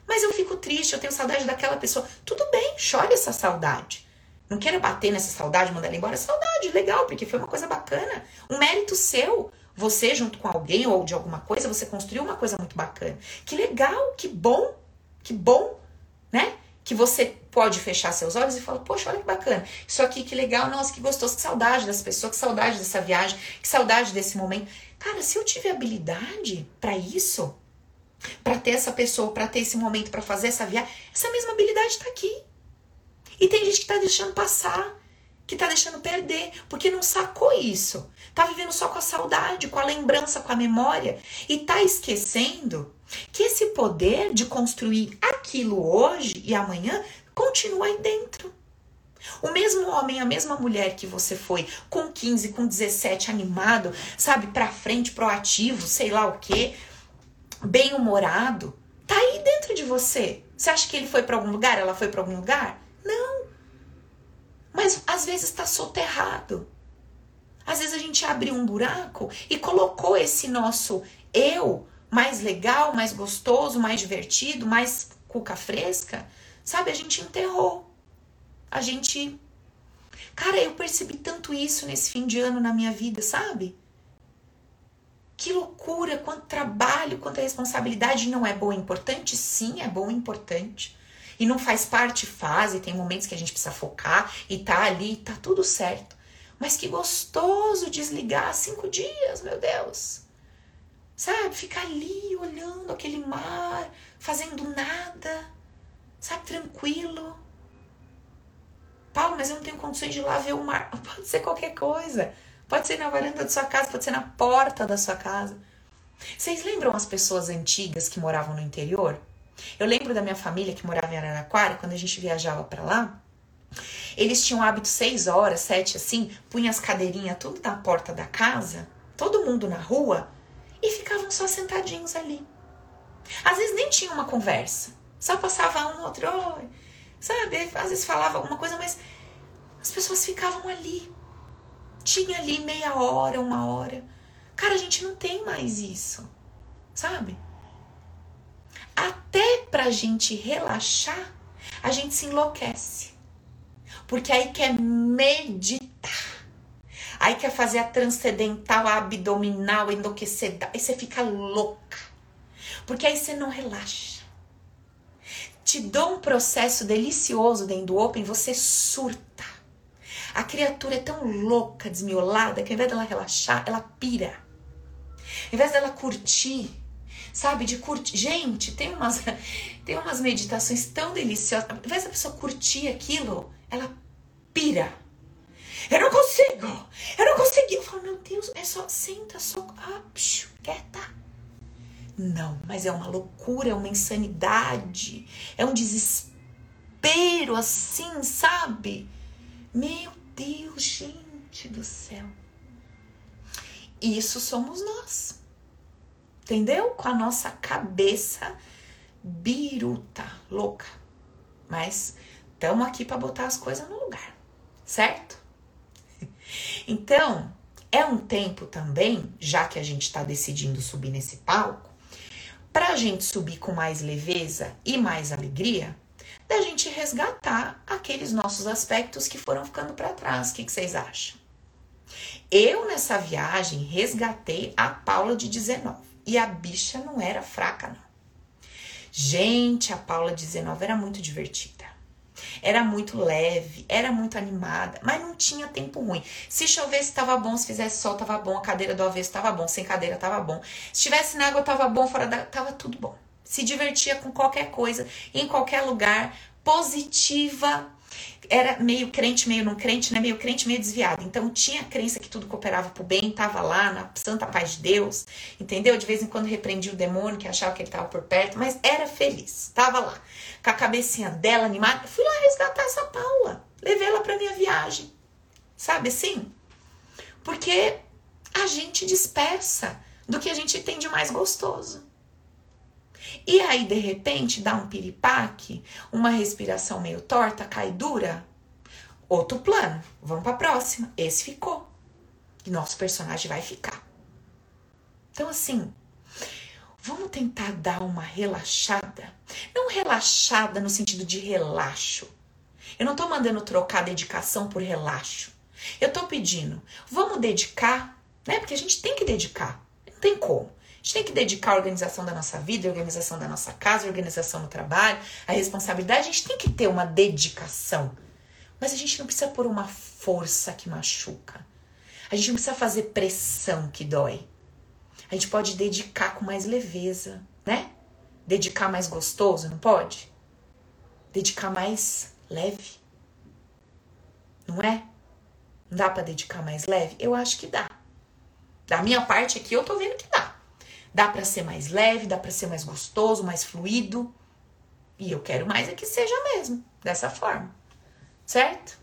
Mas 0.07 0.23
eu 0.23 0.31
fico 0.33 0.55
triste, 0.55 0.93
eu 0.93 0.99
tenho 0.99 1.11
saudade 1.11 1.43
daquela 1.43 1.77
pessoa. 1.77 2.07
Tudo 2.25 2.49
bem, 2.49 2.75
chore 2.77 3.13
essa 3.13 3.33
saudade. 3.33 4.07
Não 4.49 4.57
quero 4.57 4.79
bater 4.79 5.11
nessa 5.11 5.35
saudade, 5.35 5.73
mandar 5.73 5.87
ela 5.87 5.97
embora. 5.97 6.15
Saudade, 6.15 6.69
legal, 6.69 7.05
porque 7.05 7.25
foi 7.25 7.37
uma 7.37 7.47
coisa 7.47 7.67
bacana. 7.67 8.23
Um 8.49 8.57
mérito 8.57 8.95
seu. 8.95 9.51
Você, 9.75 10.15
junto 10.15 10.39
com 10.39 10.47
alguém 10.47 10.87
ou 10.87 11.03
de 11.03 11.13
alguma 11.13 11.39
coisa, 11.41 11.67
você 11.67 11.85
construiu 11.85 12.23
uma 12.23 12.35
coisa 12.35 12.55
muito 12.57 12.75
bacana. 12.75 13.17
Que 13.45 13.55
legal, 13.55 14.13
que 14.17 14.27
bom, 14.27 14.73
que 15.21 15.33
bom, 15.33 15.79
né? 16.31 16.55
Que 16.83 16.95
você 16.95 17.35
pode 17.57 17.79
fechar 17.79 18.11
seus 18.11 18.35
olhos 18.35 18.55
e 18.55 18.61
falar, 18.61 18.81
poxa, 18.81 19.09
olha 19.09 19.17
que 19.17 19.25
bacana. 19.25 19.65
Isso 19.87 20.03
aqui, 20.03 20.23
que 20.23 20.35
legal, 20.35 20.69
nossa, 20.69 20.93
que 20.93 21.01
gostoso, 21.01 21.35
que 21.35 21.41
saudade 21.41 21.87
dessa 21.87 22.03
pessoa, 22.03 22.29
que 22.29 22.35
saudade 22.35 22.77
dessa 22.77 23.01
viagem, 23.01 23.35
que 23.59 23.67
saudade 23.67 24.11
desse 24.11 24.37
momento. 24.37 24.71
Cara, 24.99 25.23
se 25.23 25.39
eu 25.39 25.43
tiver 25.43 25.71
habilidade 25.71 26.69
para 26.79 26.95
isso, 26.95 27.55
para 28.43 28.59
ter 28.59 28.75
essa 28.75 28.91
pessoa, 28.91 29.31
para 29.31 29.47
ter 29.47 29.61
esse 29.61 29.75
momento, 29.75 30.11
para 30.11 30.21
fazer 30.21 30.49
essa 30.49 30.67
viagem, 30.67 30.87
essa 31.11 31.31
mesma 31.31 31.53
habilidade 31.53 31.97
tá 31.97 32.07
aqui. 32.11 32.43
E 33.39 33.47
tem 33.47 33.65
gente 33.65 33.81
que 33.81 33.87
tá 33.87 33.97
deixando 33.97 34.33
passar 34.33 34.95
que 35.47 35.55
tá 35.55 35.65
deixando 35.67 36.01
perder, 36.01 36.51
porque 36.67 36.91
não 36.91 37.01
sacou 37.01 37.53
isso. 37.53 38.11
Tá 38.35 38.45
vivendo 38.45 38.73
só 38.73 38.89
com 38.89 38.97
a 38.97 39.01
saudade, 39.01 39.69
com 39.69 39.79
a 39.79 39.85
lembrança, 39.85 40.41
com 40.41 40.51
a 40.51 40.55
memória 40.57 41.17
e 41.47 41.59
tá 41.59 41.81
esquecendo 41.81 42.93
que 43.31 43.43
esse 43.43 43.67
poder 43.67 44.33
de 44.33 44.45
construir 44.45 45.17
aquilo 45.21 45.81
hoje 45.81 46.33
e 46.43 46.53
amanhã 46.53 47.01
continua 47.37 47.85
aí 47.85 47.99
dentro. 47.99 48.51
O 49.43 49.51
mesmo 49.51 49.87
homem, 49.89 50.19
a 50.19 50.25
mesma 50.25 50.55
mulher 50.55 50.95
que 50.95 51.05
você 51.05 51.35
foi 51.35 51.67
com 51.87 52.11
15, 52.11 52.49
com 52.53 52.65
17, 52.65 53.29
animado, 53.29 53.93
sabe, 54.17 54.47
pra 54.47 54.67
frente, 54.67 55.11
proativo, 55.11 55.85
sei 55.85 56.09
lá 56.09 56.25
o 56.25 56.39
que, 56.39 56.75
bem-humorado, 57.63 58.77
tá 59.05 59.15
aí 59.15 59.43
dentro 59.43 59.75
de 59.75 59.83
você. 59.83 60.43
Você 60.57 60.71
acha 60.71 60.89
que 60.89 60.97
ele 60.97 61.07
foi 61.07 61.21
para 61.21 61.35
algum 61.35 61.51
lugar? 61.51 61.77
Ela 61.77 61.93
foi 61.93 62.07
para 62.07 62.21
algum 62.21 62.37
lugar? 62.37 62.81
Não. 63.05 63.45
Mas 64.73 65.03
às 65.05 65.25
vezes 65.25 65.43
está 65.43 65.65
soterrado. 65.65 66.67
Às 67.65 67.79
vezes 67.79 67.93
a 67.93 67.99
gente 67.99 68.25
abriu 68.25 68.55
um 68.55 68.65
buraco 68.65 69.29
e 69.49 69.59
colocou 69.59 70.17
esse 70.17 70.47
nosso 70.47 71.03
eu 71.33 71.85
mais 72.09 72.41
legal, 72.41 72.95
mais 72.95 73.13
gostoso, 73.13 73.79
mais 73.79 73.99
divertido, 73.99 74.65
mais 74.65 75.09
cuca 75.27 75.55
fresca, 75.55 76.25
sabe? 76.67 76.91
A 76.91 76.93
gente 76.93 77.21
enterrou. 77.21 77.89
A 78.69 78.81
gente. 78.81 79.39
Cara, 80.35 80.57
eu 80.57 80.73
percebi 80.73 81.17
tanto 81.17 81.53
isso 81.53 81.85
nesse 81.85 82.11
fim 82.11 82.27
de 82.27 82.39
ano 82.39 82.59
na 82.59 82.73
minha 82.73 82.91
vida, 82.91 83.21
sabe? 83.21 83.77
Que 85.37 85.53
loucura, 85.53 86.17
quanto 86.17 86.47
trabalho, 86.47 87.19
quanta 87.19 87.39
responsabilidade. 87.39 88.27
Não 88.27 88.45
é 88.45 88.53
bom 88.53 88.73
e 88.73 88.75
importante? 88.75 89.37
Sim, 89.37 89.81
é 89.81 89.87
bom 89.87 90.11
e 90.11 90.13
importante 90.13 90.97
e 91.39 91.45
não 91.45 91.59
faz 91.59 91.85
parte 91.85 92.25
fase, 92.25 92.79
tem 92.79 92.95
momentos 92.95 93.27
que 93.27 93.35
a 93.35 93.37
gente 93.37 93.51
precisa 93.51 93.71
focar 93.71 94.33
e 94.49 94.57
tá 94.57 94.85
ali, 94.85 95.17
tá 95.17 95.37
tudo 95.41 95.63
certo. 95.63 96.15
Mas 96.59 96.75
que 96.75 96.87
gostoso 96.87 97.89
desligar 97.89 98.53
cinco 98.53 98.89
dias, 98.89 99.41
meu 99.43 99.59
Deus. 99.59 100.21
Sabe, 101.15 101.55
ficar 101.55 101.81
ali 101.81 102.35
olhando 102.35 102.91
aquele 102.91 103.23
mar, 103.25 103.91
fazendo 104.19 104.63
nada, 104.75 105.51
sabe, 106.19 106.45
tranquilo. 106.45 107.37
Paulo, 109.13 109.35
mas 109.37 109.49
eu 109.49 109.55
não 109.55 109.63
tenho 109.63 109.77
condições 109.77 110.13
de 110.13 110.19
ir 110.19 110.23
lá 110.23 110.37
ver 110.39 110.53
o 110.53 110.63
mar. 110.63 110.91
Pode 111.03 111.27
ser 111.27 111.39
qualquer 111.39 111.73
coisa. 111.73 112.33
Pode 112.67 112.85
ser 112.85 112.97
na 112.97 113.09
varanda 113.09 113.43
da 113.43 113.49
sua 113.49 113.63
casa, 113.63 113.89
pode 113.89 114.03
ser 114.03 114.11
na 114.11 114.21
porta 114.21 114.85
da 114.85 114.97
sua 114.97 115.15
casa. 115.15 115.57
Vocês 116.37 116.65
lembram 116.65 116.93
as 116.93 117.05
pessoas 117.05 117.47
antigas 117.47 118.09
que 118.09 118.19
moravam 118.19 118.55
no 118.55 118.61
interior? 118.61 119.17
Eu 119.79 119.87
lembro 119.87 120.13
da 120.13 120.21
minha 120.21 120.35
família 120.35 120.73
que 120.73 120.85
morava 120.85 121.13
em 121.13 121.17
Araraquara, 121.17 121.75
quando 121.75 121.93
a 121.93 121.97
gente 121.97 122.19
viajava 122.19 122.65
para 122.65 122.83
lá. 122.83 123.21
Eles 124.15 124.45
tinham 124.45 124.61
hábito 124.61 124.87
seis 124.87 125.27
horas, 125.27 125.61
sete 125.61 125.97
assim, 125.97 126.31
punha 126.49 126.69
as 126.69 126.79
cadeirinhas 126.79 127.37
tudo 127.39 127.61
na 127.63 127.75
porta 127.75 128.13
da 128.13 128.25
casa, 128.25 128.87
todo 129.15 129.45
mundo 129.45 129.69
na 129.69 129.77
rua, 129.77 130.29
e 130.81 130.91
ficavam 130.91 131.29
só 131.31 131.47
sentadinhos 131.47 132.15
ali. 132.15 132.45
Às 133.43 133.57
vezes 133.57 133.75
nem 133.75 133.89
tinha 133.89 134.11
uma 134.11 134.25
conversa, 134.25 134.91
só 135.19 135.37
passava 135.37 135.97
um 135.97 136.03
outro, 136.03 136.27
sabe? 137.19 137.57
Às 137.75 137.89
vezes 137.89 138.05
falava 138.05 138.37
alguma 138.37 138.57
coisa, 138.57 138.77
mas 138.77 138.99
as 139.81 139.91
pessoas 139.91 140.25
ficavam 140.25 140.69
ali. 140.69 141.11
Tinha 142.03 142.37
ali 142.37 142.59
meia 142.59 142.95
hora, 142.95 143.39
uma 143.41 143.65
hora. 143.65 144.03
Cara, 144.55 144.73
a 144.73 144.77
gente 144.77 145.03
não 145.03 145.15
tem 145.15 145.43
mais 145.45 145.79
isso, 145.79 146.29
sabe? 146.93 147.37
Até 148.95 149.65
pra 149.69 149.91
gente 149.91 150.35
relaxar, 150.35 151.31
a 151.83 151.91
gente 151.91 152.13
se 152.13 152.25
enlouquece. 152.25 153.11
Porque 154.07 154.31
aí 154.31 154.51
quer 154.51 154.73
meditar. 154.73 155.87
Aí 157.19 157.35
quer 157.35 157.51
fazer 157.51 157.79
a 157.79 157.83
transcendental, 157.83 158.87
a 158.87 158.95
abdominal, 158.95 159.89
a 159.89 159.93
enlouquecer. 159.93 160.57
Aí 160.73 160.79
você 160.79 160.95
fica 160.95 161.21
louca. 161.21 161.97
Porque 162.85 163.05
aí 163.05 163.17
você 163.17 163.35
não 163.35 163.49
relaxa. 163.49 164.16
Te 165.67 165.81
dou 165.81 166.13
um 166.13 166.19
processo 166.21 166.85
delicioso 166.85 167.67
dentro 167.67 167.87
do 167.87 167.97
Open, 167.97 168.23
você 168.23 168.53
surta. 168.53 169.43
A 170.33 170.41
criatura 170.41 170.95
é 170.95 170.99
tão 170.99 171.29
louca, 171.29 171.89
desmiolada, 171.89 172.63
que 172.63 172.71
ao 172.71 172.75
invés 172.75 172.89
dela 172.89 173.03
relaxar, 173.03 173.65
ela 173.67 173.81
pira. 173.81 174.27
Ao 174.27 175.49
invés 175.51 175.73
dela 175.73 175.89
curtir, 175.89 176.69
sabe, 177.33 177.65
de 177.65 177.79
curtir. 177.79 178.15
Gente, 178.15 178.75
tem 178.75 178.93
umas, 178.93 179.21
tem 179.83 179.97
umas 179.97 180.21
meditações 180.21 180.85
tão 180.85 181.11
deliciosas. 181.11 181.69
Ao 181.69 181.75
invés 181.75 182.05
da 182.05 182.11
pessoa 182.11 182.33
curtir 182.35 182.87
aquilo, 182.87 183.53
ela 183.69 183.93
pira. 184.53 184.89
Eu 185.91 185.99
não 185.99 186.09
consigo! 186.09 186.87
Eu 187.17 187.25
não 187.25 187.35
consegui! 187.35 187.75
Eu 187.75 187.83
falo, 187.83 188.03
meu 188.03 188.17
Deus, 188.19 188.49
é 188.55 188.63
só, 188.63 188.87
senta, 188.87 189.37
só, 189.37 189.67
ah, 189.79 190.01
psiu, 190.13 190.47
quieta. 190.63 191.26
Não, 192.17 192.59
mas 192.65 192.85
é 192.85 192.91
uma 192.91 193.07
loucura, 193.07 193.69
é 193.69 193.73
uma 193.75 193.87
insanidade, 193.87 195.27
é 195.55 195.63
um 195.63 195.73
desespero 195.73 197.55
assim, 197.55 198.23
sabe? 198.23 199.07
Meu 199.71 200.11
Deus, 200.35 200.81
gente 200.81 201.67
do 201.67 201.83
céu. 201.83 202.25
Isso 204.01 204.39
somos 204.39 204.83
nós. 204.83 205.39
Entendeu? 206.41 206.91
Com 206.91 207.09
a 207.09 207.13
nossa 207.13 207.51
cabeça 207.51 208.55
biruta, 209.23 210.25
louca. 210.49 210.85
Mas 211.69 212.15
estamos 212.53 212.87
aqui 212.87 213.03
para 213.03 213.17
botar 213.17 213.45
as 213.45 213.57
coisas 213.57 213.87
no 213.87 214.05
lugar, 214.05 214.35
certo? 214.85 215.37
Então, 216.87 217.53
é 217.91 218.05
um 218.05 218.17
tempo 218.17 218.65
também, 218.65 219.33
já 219.39 219.67
que 219.67 219.77
a 219.77 219.83
gente 219.83 220.03
está 220.03 220.23
decidindo 220.23 220.81
subir 220.81 221.09
nesse 221.09 221.37
palco, 221.37 221.86
para 222.77 222.89
a 222.89 222.95
gente 222.95 223.23
subir 223.23 223.57
com 223.57 223.71
mais 223.71 224.01
leveza 224.01 224.71
e 224.85 224.99
mais 224.99 225.31
alegria, 225.31 225.97
da 226.47 226.61
gente 226.61 226.87
resgatar 226.89 227.81
aqueles 227.87 228.31
nossos 228.31 228.67
aspectos 228.67 229.27
que 229.27 229.35
foram 229.35 229.65
ficando 229.65 229.93
para 229.93 230.13
trás. 230.13 230.51
O 230.51 230.53
que, 230.53 230.63
que 230.63 230.71
vocês 230.71 230.93
acham? 230.93 231.39
Eu, 232.51 232.85
nessa 232.85 233.17
viagem, 233.17 233.83
resgatei 233.83 234.75
a 234.77 234.89
Paula 234.89 235.35
de 235.35 235.49
19. 235.49 235.97
E 236.23 236.37
a 236.37 236.45
bicha 236.45 236.99
não 236.99 237.19
era 237.19 237.41
fraca, 237.41 237.87
não. 237.87 238.07
Gente, 239.11 239.91
a 239.91 239.97
Paula 239.97 240.35
de 240.35 240.45
19 240.45 240.83
era 240.83 240.95
muito 240.95 241.19
divertida. 241.19 241.76
Era 242.61 242.83
muito 242.83 243.17
leve, 243.17 243.85
era 243.87 244.11
muito 244.11 244.37
animada, 244.37 244.99
mas 245.03 245.21
não 245.21 245.35
tinha 245.35 245.67
tempo 245.67 245.99
ruim. 245.99 246.23
Se 246.49 246.67
chovesse, 246.67 247.11
tava 247.13 247.37
bom. 247.37 247.55
Se 247.57 247.67
fizesse 247.67 248.01
sol, 248.01 248.15
tava 248.15 248.37
bom. 248.37 248.57
A 248.57 248.61
cadeira 248.61 248.93
do 248.93 249.03
avesso 249.03 249.31
tava 249.31 249.51
bom. 249.51 249.67
Sem 249.67 249.83
cadeira, 249.83 250.17
tava 250.17 250.39
bom. 250.39 250.61
Se 250.91 251.07
estivesse 251.07 251.37
na 251.37 251.47
água, 251.47 251.61
tava 251.61 251.87
bom. 251.89 252.07
Fora 252.07 252.27
da. 252.27 252.45
tava 252.45 252.71
tudo 252.71 252.97
bom. 252.97 253.15
Se 253.43 253.63
divertia 253.63 254.15
com 254.15 254.31
qualquer 254.31 254.71
coisa, 254.71 255.07
em 255.33 255.47
qualquer 255.47 255.81
lugar, 255.81 256.35
positiva 256.63 257.96
era 258.49 258.79
meio 258.79 259.09
crente, 259.09 259.47
meio 259.47 259.63
não 259.63 259.75
crente, 259.75 260.13
né? 260.13 260.19
Meio 260.19 260.37
crente, 260.37 260.67
meio 260.67 260.79
desviado. 260.79 261.23
Então 261.23 261.49
tinha 261.49 261.83
crença 261.83 262.19
que 262.19 262.29
tudo 262.29 262.47
cooperava 262.47 262.89
pro 262.89 263.03
bem, 263.03 263.31
tava 263.31 263.61
lá 263.61 263.91
na 263.91 264.09
santa 264.15 264.45
paz 264.45 264.71
de 264.71 264.81
Deus, 264.81 265.25
entendeu? 265.59 265.97
De 265.97 266.05
vez 266.05 266.21
em 266.21 266.27
quando 266.27 266.45
repreendia 266.45 266.93
o 266.93 266.95
demônio 266.95 267.37
que 267.37 267.47
achava 267.47 267.73
que 267.73 267.81
ele 267.81 267.89
tava 267.89 268.07
por 268.07 268.21
perto, 268.23 268.57
mas 268.57 268.79
era 268.81 269.07
feliz, 269.07 269.71
tava 269.73 269.99
lá. 269.99 270.21
Com 270.63 270.69
a 270.69 270.73
cabecinha 270.73 271.29
dela 271.29 271.65
animada, 271.65 272.07
fui 272.07 272.23
lá 272.23 272.39
resgatar 272.45 272.83
essa 272.83 273.05
Paula, 273.05 273.65
levei 273.81 274.07
ela 274.07 274.21
pra 274.21 274.37
minha 274.37 274.53
viagem. 274.53 275.11
Sabe 275.75 276.09
assim? 276.09 276.51
Porque 277.43 277.97
a 278.53 278.65
gente 278.65 279.05
dispersa 279.05 279.99
do 280.27 280.39
que 280.39 280.49
a 280.49 280.53
gente 280.53 280.81
tem 280.81 280.99
de 280.99 281.07
mais 281.07 281.31
gostoso. 281.31 282.06
E 283.47 283.61
aí, 283.61 283.85
de 283.85 283.95
repente, 283.95 284.59
dá 284.59 284.75
um 284.75 284.87
piripaque, 284.87 285.81
uma 286.11 286.29
respiração 286.29 286.99
meio 286.99 287.21
torta, 287.21 287.63
cai 287.63 287.93
dura. 287.93 288.45
Outro 289.29 289.59
plano. 289.59 290.03
Vamos 290.21 290.43
para 290.43 290.51
a 290.51 290.57
próxima. 290.57 291.13
Esse 291.15 291.45
ficou. 291.45 291.89
E 292.65 292.69
nosso 292.69 292.97
personagem 292.97 293.47
vai 293.47 293.61
ficar. 293.61 294.05
Então, 295.31 295.47
assim, 295.47 295.93
vamos 296.99 297.29
tentar 297.29 297.71
dar 297.71 298.03
uma 298.03 298.21
relaxada. 298.21 299.33
Não 299.73 299.89
relaxada 299.89 300.81
no 300.81 300.89
sentido 300.89 301.23
de 301.23 301.39
relaxo. 301.39 302.27
Eu 302.99 303.05
não 303.05 303.15
tô 303.15 303.29
mandando 303.29 303.61
trocar 303.61 304.03
dedicação 304.03 304.67
por 304.67 304.81
relaxo. 304.81 305.53
Eu 306.01 306.11
tô 306.11 306.27
pedindo, 306.27 306.81
vamos 307.09 307.39
dedicar, 307.39 308.21
né? 308.45 308.59
Porque 308.59 308.73
a 308.73 308.77
gente 308.77 309.01
tem 309.01 309.15
que 309.15 309.23
dedicar. 309.23 309.81
Não 310.11 310.19
tem 310.19 310.37
como 310.37 310.75
gente 311.07 311.13
tem 311.13 311.23
que 311.23 311.31
dedicar 311.31 311.71
a 311.71 311.75
organização 311.75 312.25
da 312.25 312.33
nossa 312.33 312.59
vida, 312.59 312.87
a 312.87 312.91
organização 312.91 313.39
da 313.39 313.47
nossa 313.47 313.71
casa, 313.71 314.05
a 314.05 314.09
organização 314.09 314.61
do 314.61 314.67
trabalho, 314.67 315.17
a 315.47 315.53
responsabilidade. 315.53 316.21
A 316.21 316.23
gente 316.23 316.43
tem 316.45 316.57
que 316.57 316.69
ter 316.69 316.87
uma 316.87 317.05
dedicação. 317.05 318.11
Mas 318.79 318.91
a 318.91 318.97
gente 318.97 319.17
não 319.17 319.25
precisa 319.25 319.47
pôr 319.47 319.65
uma 319.65 319.87
força 319.87 320.73
que 320.73 320.89
machuca. 320.89 321.65
A 322.29 322.35
gente 322.35 322.49
não 322.49 322.55
precisa 322.55 322.75
fazer 322.75 323.03
pressão 323.03 323.89
que 323.89 324.03
dói. 324.03 324.45
A 325.31 325.35
gente 325.35 325.47
pode 325.47 325.77
dedicar 325.77 326.35
com 326.35 326.43
mais 326.43 326.65
leveza, 326.65 327.41
né? 327.65 327.89
Dedicar 328.45 328.91
mais 328.91 329.07
gostoso, 329.07 329.69
não 329.69 329.77
pode? 329.77 330.31
Dedicar 331.31 331.69
mais 331.69 332.33
leve. 332.49 332.99
Não 334.67 334.81
é? 334.81 335.05
Não 335.89 335.97
dá 335.97 336.09
para 336.09 336.23
dedicar 336.23 336.61
mais 336.61 336.85
leve? 336.85 337.15
Eu 337.17 337.33
acho 337.33 337.57
que 337.57 337.67
dá. 337.67 337.89
Da 338.85 339.01
minha 339.01 339.21
parte 339.21 339.57
aqui, 339.57 339.73
eu 339.73 339.85
tô 339.85 339.97
vendo 339.97 340.17
que 340.17 340.27
dá. 340.27 340.56
Dá 341.13 341.27
para 341.27 341.45
ser 341.45 341.63
mais 341.63 341.89
leve, 341.89 342.27
dá 342.27 342.37
para 342.37 342.51
ser 342.51 342.67
mais 342.67 342.83
gostoso, 342.83 343.43
mais 343.43 343.63
fluido. 343.63 344.33
E 345.17 345.31
eu 345.31 345.39
quero 345.39 345.65
mais 345.65 345.89
é 345.89 345.93
que 345.93 346.05
seja 346.05 346.35
mesmo, 346.53 346.83
dessa 347.03 347.29
forma. 347.29 347.75
Certo? 348.45 348.97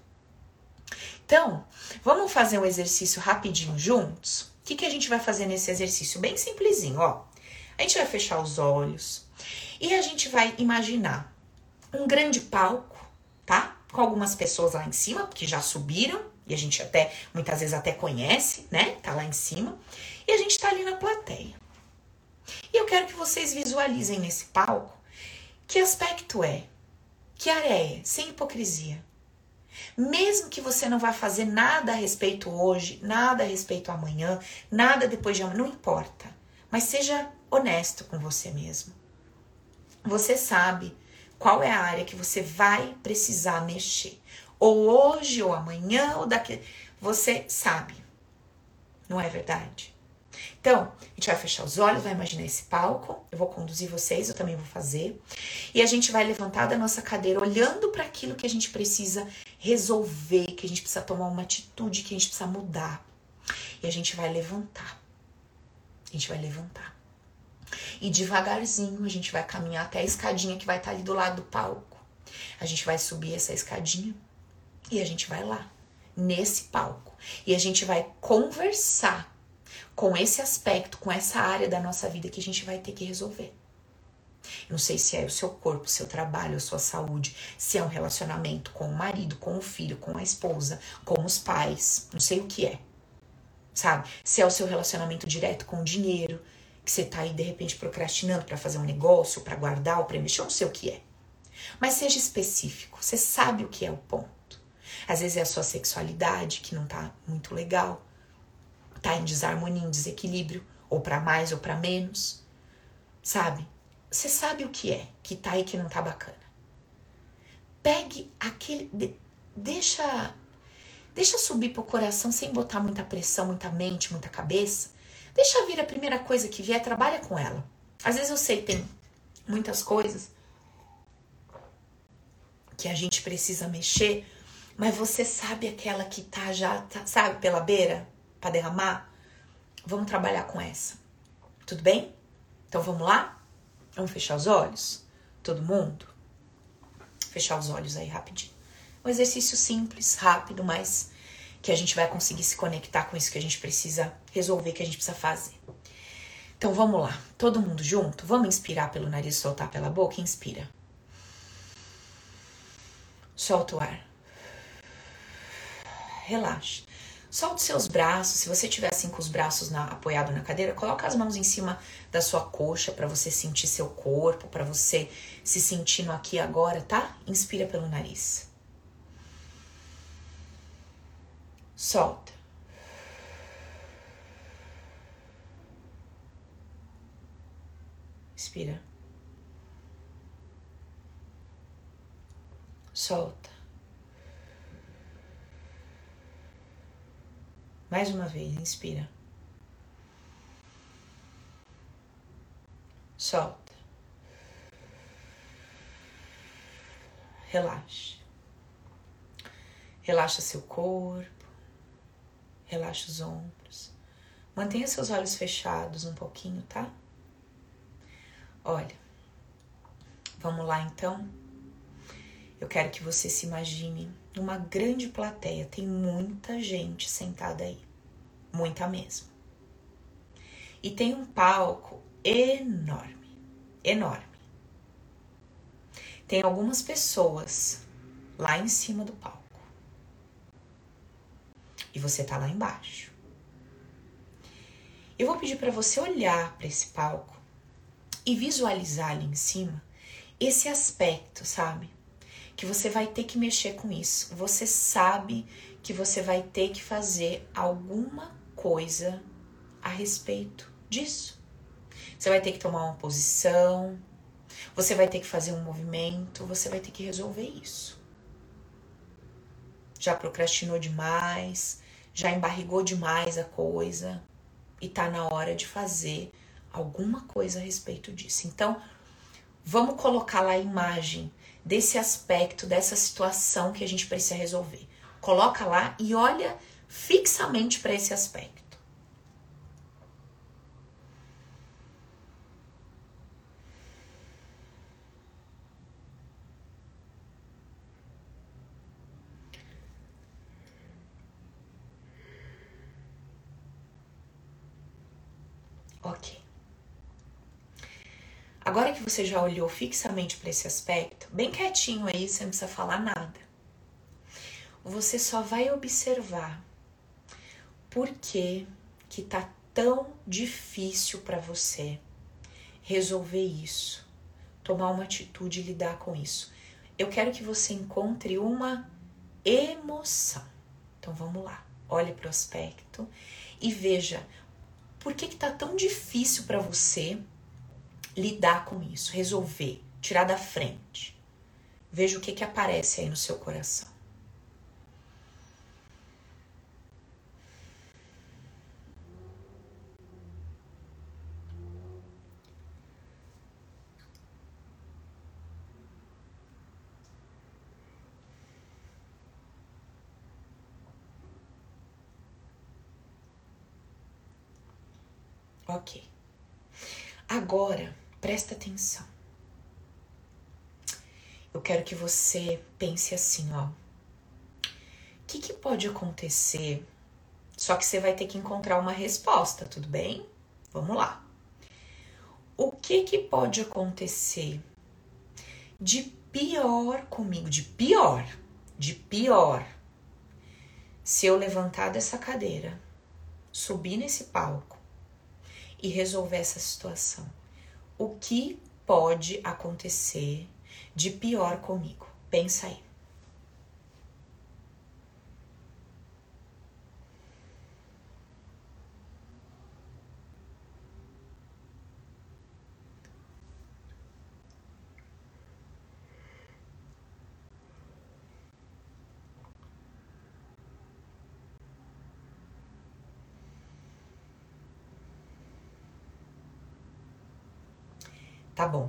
Então, 1.27 1.65
vamos 2.03 2.33
fazer 2.33 2.59
um 2.59 2.65
exercício 2.65 3.21
rapidinho 3.21 3.79
juntos? 3.79 4.43
O 4.43 4.67
que, 4.67 4.77
que 4.77 4.85
a 4.87 4.91
gente 4.91 5.09
vai 5.09 5.19
fazer 5.19 5.47
nesse 5.47 5.71
exercício? 5.71 6.21
Bem 6.21 6.37
simplesinho, 6.37 7.01
ó. 7.01 7.25
A 7.77 7.83
gente 7.83 7.97
vai 7.97 8.07
fechar 8.07 8.41
os 8.41 8.59
olhos 8.59 9.27
e 9.81 9.93
a 9.95 10.03
gente 10.03 10.29
vai 10.29 10.55
imaginar 10.59 11.35
um 11.93 12.07
grande 12.07 12.41
palco, 12.41 12.97
tá? 13.45 13.77
Com 13.93 14.01
algumas 14.01 14.35
pessoas 14.35 14.75
lá 14.75 14.87
em 14.87 14.93
cima, 14.93 15.27
que 15.29 15.47
já 15.47 15.61
subiram, 15.61 16.21
e 16.47 16.55
a 16.55 16.59
gente 16.59 16.83
até, 16.83 17.13
muitas 17.33 17.61
vezes 17.61 17.75
até 17.75 17.93
conhece, 17.93 18.67
né? 18.71 18.97
Tá 19.03 19.15
lá 19.15 19.25
em 19.25 19.33
cima. 19.33 19.79
E 20.27 20.33
a 20.33 20.39
gente 20.39 20.59
tá 20.59 20.69
ali 20.69 20.85
na 20.85 20.97
plateia. 20.97 21.55
E 22.73 22.77
eu 22.77 22.87
quero 22.87 23.07
que 23.07 23.15
vocês 23.15 23.55
visualizem 23.55 24.19
nesse 24.19 24.47
palco 24.47 24.93
que 25.67 25.79
aspecto 25.79 26.45
é, 26.45 26.65
que 27.35 27.51
é, 27.51 28.01
sem 28.05 28.29
hipocrisia. 28.29 29.03
Mesmo 29.97 30.49
que 30.49 30.61
você 30.61 30.89
não 30.89 30.99
vá 30.99 31.13
fazer 31.13 31.45
nada 31.45 31.93
a 31.93 31.97
respeito 31.97 32.51
hoje, 32.51 33.01
nada 33.03 33.43
a 33.43 33.47
respeito 33.47 33.91
amanhã, 33.91 34.39
nada 34.71 35.09
depois 35.09 35.37
de 35.37 35.43
amanhã, 35.43 35.59
não 35.59 35.67
importa. 35.67 36.27
Mas 36.71 36.85
seja 36.85 37.31
honesto 37.51 38.05
com 38.05 38.19
você 38.19 38.51
mesmo. 38.51 38.93
Você 40.05 40.37
sabe 40.37 40.97
qual 41.39 41.63
é 41.63 41.71
a 41.71 41.81
área 41.81 42.05
que 42.05 42.17
você 42.17 42.43
vai 42.43 42.95
precisar 43.03 43.65
mexer. 43.65 44.21
Ou 44.59 44.89
hoje, 44.89 45.43
ou 45.43 45.53
amanhã, 45.53 46.17
ou 46.17 46.27
daqui. 46.27 46.61
Você 47.01 47.45
sabe. 47.49 47.95
Não 49.09 49.21
é 49.21 49.29
verdade? 49.29 49.94
Então, 50.65 50.91
a 50.99 51.15
gente 51.15 51.27
vai 51.27 51.37
fechar 51.37 51.63
os 51.63 51.77
olhos, 51.77 52.03
vai 52.03 52.13
imaginar 52.13 52.43
esse 52.43 52.63
palco. 52.63 53.23
Eu 53.31 53.37
vou 53.37 53.49
conduzir 53.49 53.87
vocês, 53.87 54.31
eu 54.31 54.35
também 54.35 54.57
vou 54.57 54.65
fazer. 54.65 55.23
E 55.75 55.83
a 55.83 55.85
gente 55.85 56.11
vai 56.11 56.25
levantar 56.25 56.65
da 56.65 56.79
nossa 56.79 57.03
cadeira 57.03 57.39
olhando 57.39 57.91
para 57.91 58.03
aquilo 58.03 58.35
que 58.35 58.47
a 58.47 58.49
gente 58.49 58.71
precisa 58.71 59.29
resolver, 59.59 60.47
que 60.53 60.65
a 60.65 60.69
gente 60.71 60.81
precisa 60.81 61.05
tomar 61.05 61.29
uma 61.29 61.43
atitude, 61.43 62.01
que 62.01 62.15
a 62.15 62.19
gente 62.19 62.29
precisa 62.29 62.47
mudar. 62.47 63.07
E 63.83 63.87
a 63.87 63.93
gente 63.93 64.17
vai 64.17 64.33
levantar. 64.33 64.99
A 66.09 66.13
gente 66.13 66.31
vai 66.31 66.41
levantar. 66.41 66.97
E 68.01 68.09
devagarzinho 68.09 69.05
a 69.05 69.09
gente 69.11 69.31
vai 69.31 69.45
caminhar 69.47 69.85
até 69.85 69.99
a 69.99 70.05
escadinha 70.05 70.57
que 70.57 70.65
vai 70.65 70.79
estar 70.79 70.93
ali 70.93 71.03
do 71.03 71.13
lado 71.13 71.43
do 71.43 71.43
palco. 71.43 71.99
A 72.59 72.65
gente 72.65 72.87
vai 72.87 72.97
subir 72.97 73.35
essa 73.35 73.53
escadinha 73.53 74.15
e 74.91 74.99
a 74.99 75.05
gente 75.05 75.27
vai 75.29 75.45
lá, 75.45 75.71
nesse 76.17 76.65
palco. 76.65 77.15
E 77.47 77.55
a 77.55 77.59
gente 77.59 77.85
vai 77.85 78.11
conversar 78.19 79.34
com 79.95 80.17
esse 80.17 80.41
aspecto, 80.41 80.99
com 80.99 81.11
essa 81.11 81.41
área 81.41 81.69
da 81.69 81.81
nossa 81.81 82.09
vida 82.09 82.29
que 82.29 82.41
a 82.41 82.43
gente 82.43 82.65
vai 82.65 82.79
ter 82.79 82.93
que 82.93 83.05
resolver. 83.05 83.55
Não 84.69 84.79
sei 84.79 84.99
se 84.99 85.17
é 85.17 85.25
o 85.25 85.31
seu 85.31 85.49
corpo, 85.49 85.85
o 85.85 85.89
seu 85.89 86.07
trabalho, 86.07 86.57
a 86.57 86.61
sua 86.61 86.79
saúde, 86.79 87.37
se 87.57 87.79
é 87.79 87.83
um 87.83 87.89
relacionamento 87.89 88.73
com 88.73 88.89
o 88.89 88.95
marido, 88.95 89.37
com 89.37 89.57
o 89.57 89.63
filho, 89.63 89.97
com 89.97 90.17
a 90.17 90.23
esposa, 90.23 90.81
com 91.05 91.25
os 91.25 91.39
pais, 91.39 92.09
não 92.13 92.21
sei 92.21 92.41
o 92.41 92.47
que 92.47 92.67
é. 92.67 92.79
Sabe? 93.73 94.09
Se 94.23 94.41
é 94.41 94.47
o 94.47 94.51
seu 94.51 94.67
relacionamento 94.67 95.27
direto 95.27 95.65
com 95.65 95.81
o 95.81 95.85
dinheiro, 95.85 96.43
que 96.85 96.93
você 96.93 97.05
tá 97.05 97.21
aí 97.21 97.33
de 97.33 97.43
repente 97.43 97.77
procrastinando 97.77 98.45
para 98.45 98.57
fazer 98.57 98.79
um 98.79 98.85
negócio, 98.85 99.41
para 99.41 99.57
guardar 99.57 99.99
ou 99.99 100.05
para 100.05 100.21
mexer, 100.21 100.41
eu 100.41 100.45
não 100.45 100.51
sei 100.51 100.67
o 100.67 100.71
que 100.71 100.91
é. 100.91 101.01
Mas 101.81 101.95
seja 101.95 102.19
específico, 102.19 102.99
você 103.01 103.17
sabe 103.17 103.65
o 103.65 103.69
que 103.69 103.87
é 103.87 103.91
o 103.91 103.97
ponto. 103.97 104.61
Às 105.09 105.21
vezes 105.21 105.37
é 105.37 105.41
a 105.41 105.47
sua 105.47 105.63
sexualidade 105.63 106.61
que 106.61 106.75
não 106.75 106.87
tá 106.87 107.13
muito 107.27 107.55
legal, 107.55 108.05
tá 109.05 109.17
em 109.17 109.25
desarmonia, 109.25 109.83
em 109.83 109.91
desequilíbrio, 109.91 110.65
ou 110.89 110.99
para 110.99 111.21
mais 111.21 111.53
ou 111.53 111.59
para 111.59 111.77
menos. 111.77 112.43
Sabe? 113.23 113.69
Você 114.11 114.31
sabe 114.31 114.65
o 114.65 114.71
que 114.71 114.91
é 114.91 115.07
que 115.23 115.37
tá 115.37 115.53
aí 115.53 115.63
que 115.63 115.77
não 115.77 115.91
tá 115.91 116.01
bacana. 116.01 116.39
Pegue 117.83 118.33
aquele. 118.41 118.89
De, 118.91 119.15
deixa. 119.55 120.35
Deixa 121.15 121.37
subir 121.37 121.69
pro 121.69 121.83
coração 121.83 122.33
sem 122.33 122.51
botar 122.51 122.81
muita 122.81 123.05
pressão, 123.05 123.47
muita 123.47 123.71
mente, 123.71 124.11
muita 124.11 124.31
cabeça. 124.31 124.91
Deixa 125.35 125.67
vir 125.67 125.79
a 125.79 125.85
primeira 125.85 126.19
coisa 126.19 126.49
que 126.49 126.63
vier, 126.63 126.83
trabalha 126.83 127.21
com 127.21 127.39
ela. 127.39 127.63
Às 128.03 128.17
vezes 128.17 128.31
eu 128.31 128.37
sei 128.37 128.63
tem 128.63 128.85
muitas 129.47 129.83
coisas 129.83 130.31
que 132.77 132.89
a 132.89 132.95
gente 132.95 133.23
precisa 133.23 133.69
mexer, 133.69 134.27
mas 134.77 134.97
você 134.97 135.25
sabe 135.25 135.69
aquela 135.69 136.05
que 136.05 136.23
tá 136.23 136.53
já, 136.53 136.81
tá, 136.83 137.07
sabe, 137.07 137.39
pela 137.41 137.61
beira 137.61 138.14
para 138.45 138.51
derramar? 138.51 139.11
Vamos 139.87 140.07
trabalhar 140.07 140.43
com 140.43 140.61
essa. 140.61 140.99
Tudo 141.65 141.83
bem? 141.83 142.15
Então 142.69 142.83
vamos 142.83 143.01
lá? 143.01 143.41
Vamos 143.95 144.11
fechar 144.11 144.37
os 144.37 144.47
olhos? 144.47 145.03
Todo 145.43 145.63
mundo? 145.63 146.07
Fechar 147.31 147.59
os 147.59 147.71
olhos 147.71 147.97
aí 147.97 148.07
rapidinho. 148.07 148.53
Um 149.03 149.09
exercício 149.09 149.57
simples, 149.57 150.17
rápido, 150.17 150.63
mas 150.63 151.11
que 151.63 151.73
a 151.73 151.75
gente 151.75 151.97
vai 151.97 152.07
conseguir 152.07 152.43
se 152.43 152.55
conectar 152.55 153.05
com 153.05 153.17
isso 153.17 153.33
que 153.33 153.39
a 153.39 153.43
gente 153.43 153.59
precisa 153.59 154.13
resolver, 154.31 154.73
que 154.73 154.83
a 154.83 154.87
gente 154.87 154.99
precisa 154.99 155.17
fazer. 155.17 155.59
Então 156.59 156.75
vamos 156.75 157.01
lá, 157.01 157.19
todo 157.39 157.63
mundo 157.63 157.83
junto? 157.83 158.27
Vamos 158.27 158.49
inspirar 158.49 158.91
pelo 158.91 159.09
nariz, 159.09 159.37
soltar 159.37 159.71
pela 159.71 159.89
boca? 159.89 160.21
Inspira. 160.21 160.69
Solta 163.35 163.77
o 163.77 163.81
ar. 163.81 164.07
Relaxa. 166.27 166.94
Solte 167.35 167.65
seus 167.65 167.89
braços. 167.89 168.39
Se 168.39 168.49
você 168.49 168.69
estiver 168.69 168.95
assim 168.95 169.09
com 169.09 169.19
os 169.19 169.27
braços 169.27 169.69
na, 169.69 169.87
apoiado 169.87 170.31
na 170.31 170.41
cadeira, 170.41 170.73
coloca 170.73 171.05
as 171.05 171.17
mãos 171.17 171.35
em 171.35 171.43
cima 171.43 171.81
da 172.13 172.21
sua 172.21 172.43
coxa 172.43 172.93
para 172.93 173.09
você 173.09 173.29
sentir 173.29 173.67
seu 173.67 173.89
corpo, 173.89 174.47
para 174.47 174.63
você 174.63 175.11
se 175.43 175.61
sentir 175.61 176.05
no 176.05 176.13
aqui 176.13 176.39
agora, 176.39 176.81
tá? 176.81 177.17
Inspira 177.27 177.67
pelo 177.67 177.89
nariz. 177.89 178.49
Solta. 181.75 182.33
Inspira. 188.37 188.81
Solta. 192.93 193.44
Mais 197.95 198.13
uma 198.13 198.27
vez, 198.27 198.53
inspira. 198.55 199.09
Solta. 203.17 203.73
Relaxa. 207.47 208.17
Relaxa 210.03 210.43
seu 210.43 210.63
corpo. 210.63 211.47
Relaxa 212.67 213.13
os 213.13 213.21
ombros. 213.21 213.93
Mantenha 214.57 214.89
seus 214.89 215.11
olhos 215.11 215.37
fechados 215.37 216.05
um 216.05 216.15
pouquinho, 216.17 216.63
tá? 216.63 216.91
Olha, 218.65 218.97
vamos 220.41 220.67
lá 220.67 220.83
então. 220.83 221.29
Eu 222.61 222.67
quero 222.67 222.91
que 222.91 223.05
você 223.05 223.31
se 223.31 223.47
imagine 223.47 224.13
numa 224.35 224.59
grande 224.59 225.09
plateia. 225.09 225.67
Tem 225.67 225.87
muita 225.87 226.61
gente 226.61 227.09
sentada 227.09 227.65
aí. 227.65 227.79
Muita 228.53 228.87
mesmo. 228.89 229.29
E 230.83 230.91
tem 230.91 231.15
um 231.15 231.25
palco 231.25 232.03
enorme. 232.23 233.39
Enorme. 233.83 234.35
Tem 236.27 236.43
algumas 236.43 236.83
pessoas 236.83 237.83
lá 238.39 238.59
em 238.59 238.69
cima 238.69 239.05
do 239.05 239.13
palco. 239.13 239.43
E 241.95 241.99
você 241.99 242.25
tá 242.25 242.37
lá 242.37 242.49
embaixo. 242.49 243.13
Eu 245.19 245.29
vou 245.29 245.39
pedir 245.39 245.57
para 245.57 245.71
você 245.71 246.01
olhar 246.01 246.57
para 246.57 246.67
esse 246.67 246.89
palco 246.89 247.37
e 248.27 248.35
visualizar 248.35 249.13
ali 249.13 249.27
em 249.27 249.35
cima 249.35 249.83
esse 250.41 250.69
aspecto, 250.69 251.45
sabe? 251.45 251.89
Que 252.57 252.67
você 252.67 252.89
vai 252.89 253.07
ter 253.07 253.25
que 253.25 253.39
mexer 253.39 253.75
com 253.75 253.91
isso. 253.91 254.35
Você 254.35 254.67
sabe 254.67 255.47
que 255.83 255.93
você 255.93 256.23
vai 256.23 256.43
ter 256.43 256.71
que 256.71 256.83
fazer 256.83 257.49
alguma 257.55 258.35
coisa 258.55 259.23
a 259.83 259.89
respeito 259.89 260.73
disso. 260.89 261.43
Você 262.19 262.29
vai 262.31 262.41
ter 262.41 262.53
que 262.53 262.59
tomar 262.59 262.85
uma 262.85 262.95
posição, 262.95 263.99
você 264.75 264.95
vai 264.95 265.09
ter 265.09 265.21
que 265.21 265.27
fazer 265.27 265.53
um 265.53 265.63
movimento, 265.63 266.47
você 266.47 266.69
vai 266.69 266.81
ter 266.81 266.91
que 266.91 267.05
resolver 267.05 267.43
isso. 267.63 268.01
Já 269.99 270.15
procrastinou 270.15 270.79
demais, 270.79 271.83
já 272.13 272.31
embarrigou 272.31 272.83
demais 272.83 273.37
a 273.37 273.45
coisa 273.45 274.23
e 274.81 274.89
tá 274.89 275.11
na 275.11 275.27
hora 275.29 275.55
de 275.55 275.67
fazer 275.67 276.31
alguma 276.73 277.23
coisa 277.23 277.59
a 277.59 277.63
respeito 277.63 278.13
disso. 278.13 278.47
Então, 278.47 278.81
vamos 279.65 280.01
colocar 280.01 280.41
lá 280.41 280.53
a 280.53 280.59
imagem 280.59 281.33
desse 281.65 281.99
aspecto, 281.99 282.67
dessa 282.67 282.95
situação 282.97 283.73
que 283.73 283.83
a 283.83 283.89
gente 283.89 284.07
precisa 284.07 284.35
resolver. 284.35 284.87
Coloca 285.21 285.65
lá 285.65 285.97
e 285.99 286.15
olha 286.15 286.57
fixamente 286.89 287.81
para 287.81 287.95
esse 287.95 288.13
aspecto. 288.13 288.79
Ok. 306.03 306.44
Agora 308.65 308.95
que 308.95 309.03
você 309.03 309.27
já 309.27 309.43
olhou 309.43 309.69
fixamente 309.69 310.39
para 310.39 310.49
esse 310.49 310.67
aspecto, 310.67 311.29
bem 311.31 311.51
quietinho 311.51 312.07
aí, 312.07 312.27
você 312.27 312.45
não 312.45 312.49
precisa 312.49 312.67
falar 312.67 312.99
nada. 312.99 313.39
Você 314.83 315.19
só 315.19 315.43
vai 315.43 315.71
observar 315.71 316.65
por 317.91 318.09
que 318.09 318.67
que 319.07 319.21
tá 319.21 319.51
tão 319.75 320.07
difícil 320.27 321.21
para 321.21 321.39
você 321.39 322.01
resolver 322.83 323.45
isso, 323.45 324.09
tomar 324.63 324.91
uma 324.91 325.05
atitude 325.05 325.61
e 325.61 325.65
lidar 325.65 325.99
com 325.99 326.17
isso. 326.17 326.51
Eu 326.99 327.09
quero 327.09 327.33
que 327.33 327.43
você 327.43 327.75
encontre 327.75 328.39
uma 328.39 328.91
emoção. 329.45 330.45
Então 330.99 331.13
vamos 331.13 331.45
lá. 331.45 331.67
Olhe 331.87 332.15
para 332.15 332.29
o 332.29 332.31
aspecto 332.31 333.07
e 333.61 333.71
veja 333.71 334.27
por 334.99 335.13
que 335.13 335.29
que 335.29 335.37
tá 335.37 335.51
tão 335.51 335.77
difícil 335.77 336.45
para 336.45 336.59
você 336.59 337.19
lidar 338.17 338.65
com 338.65 338.83
isso, 338.83 339.13
resolver, 339.13 339.83
tirar 340.01 340.25
da 340.25 340.37
frente. 340.39 341.17
Veja 341.93 342.19
o 342.19 342.21
que, 342.21 342.33
que 342.33 342.45
aparece 342.45 343.01
aí 343.01 343.09
no 343.09 343.17
seu 343.17 343.37
coração. 343.39 343.89
Ok. 365.67 366.03
Agora, 367.29 367.95
presta 368.25 368.55
atenção. 368.55 369.05
Eu 371.53 371.61
quero 371.61 371.85
que 371.85 371.95
você 371.95 372.59
pense 372.79 373.15
assim, 373.15 373.53
ó. 373.53 373.67
O 373.67 373.73
que, 375.27 375.39
que 375.41 375.53
pode 375.53 375.87
acontecer? 375.87 376.83
Só 377.55 377.77
que 377.77 377.85
você 377.85 378.01
vai 378.01 378.15
ter 378.15 378.27
que 378.27 378.39
encontrar 378.39 378.79
uma 378.79 378.93
resposta, 378.93 379.67
tudo 379.67 379.87
bem? 379.89 380.27
Vamos 380.73 380.97
lá. 380.97 381.23
O 382.57 382.73
que 382.73 383.03
que 383.03 383.19
pode 383.19 383.61
acontecer 383.61 384.59
de 385.79 386.05
pior 386.33 387.05
comigo, 387.09 387.51
de 387.51 387.63
pior, 387.63 388.27
de 388.79 388.95
pior, 388.95 389.69
se 391.05 391.27
eu 391.27 391.37
levantar 391.37 391.91
dessa 391.91 392.17
cadeira, 392.17 392.81
subir 393.53 393.99
nesse 393.99 394.25
palco 394.25 394.79
e 395.79 395.89
resolver 395.89 396.39
essa 396.39 396.59
situação? 396.59 397.44
O 397.97 398.17
que 398.17 398.59
pode 398.85 399.41
acontecer 399.45 400.49
de 400.97 401.11
pior 401.11 401.61
comigo? 401.61 402.09
Pensa 402.29 402.67
aí. 402.67 402.83
Tá 428.65 428.69
bom. 428.69 428.89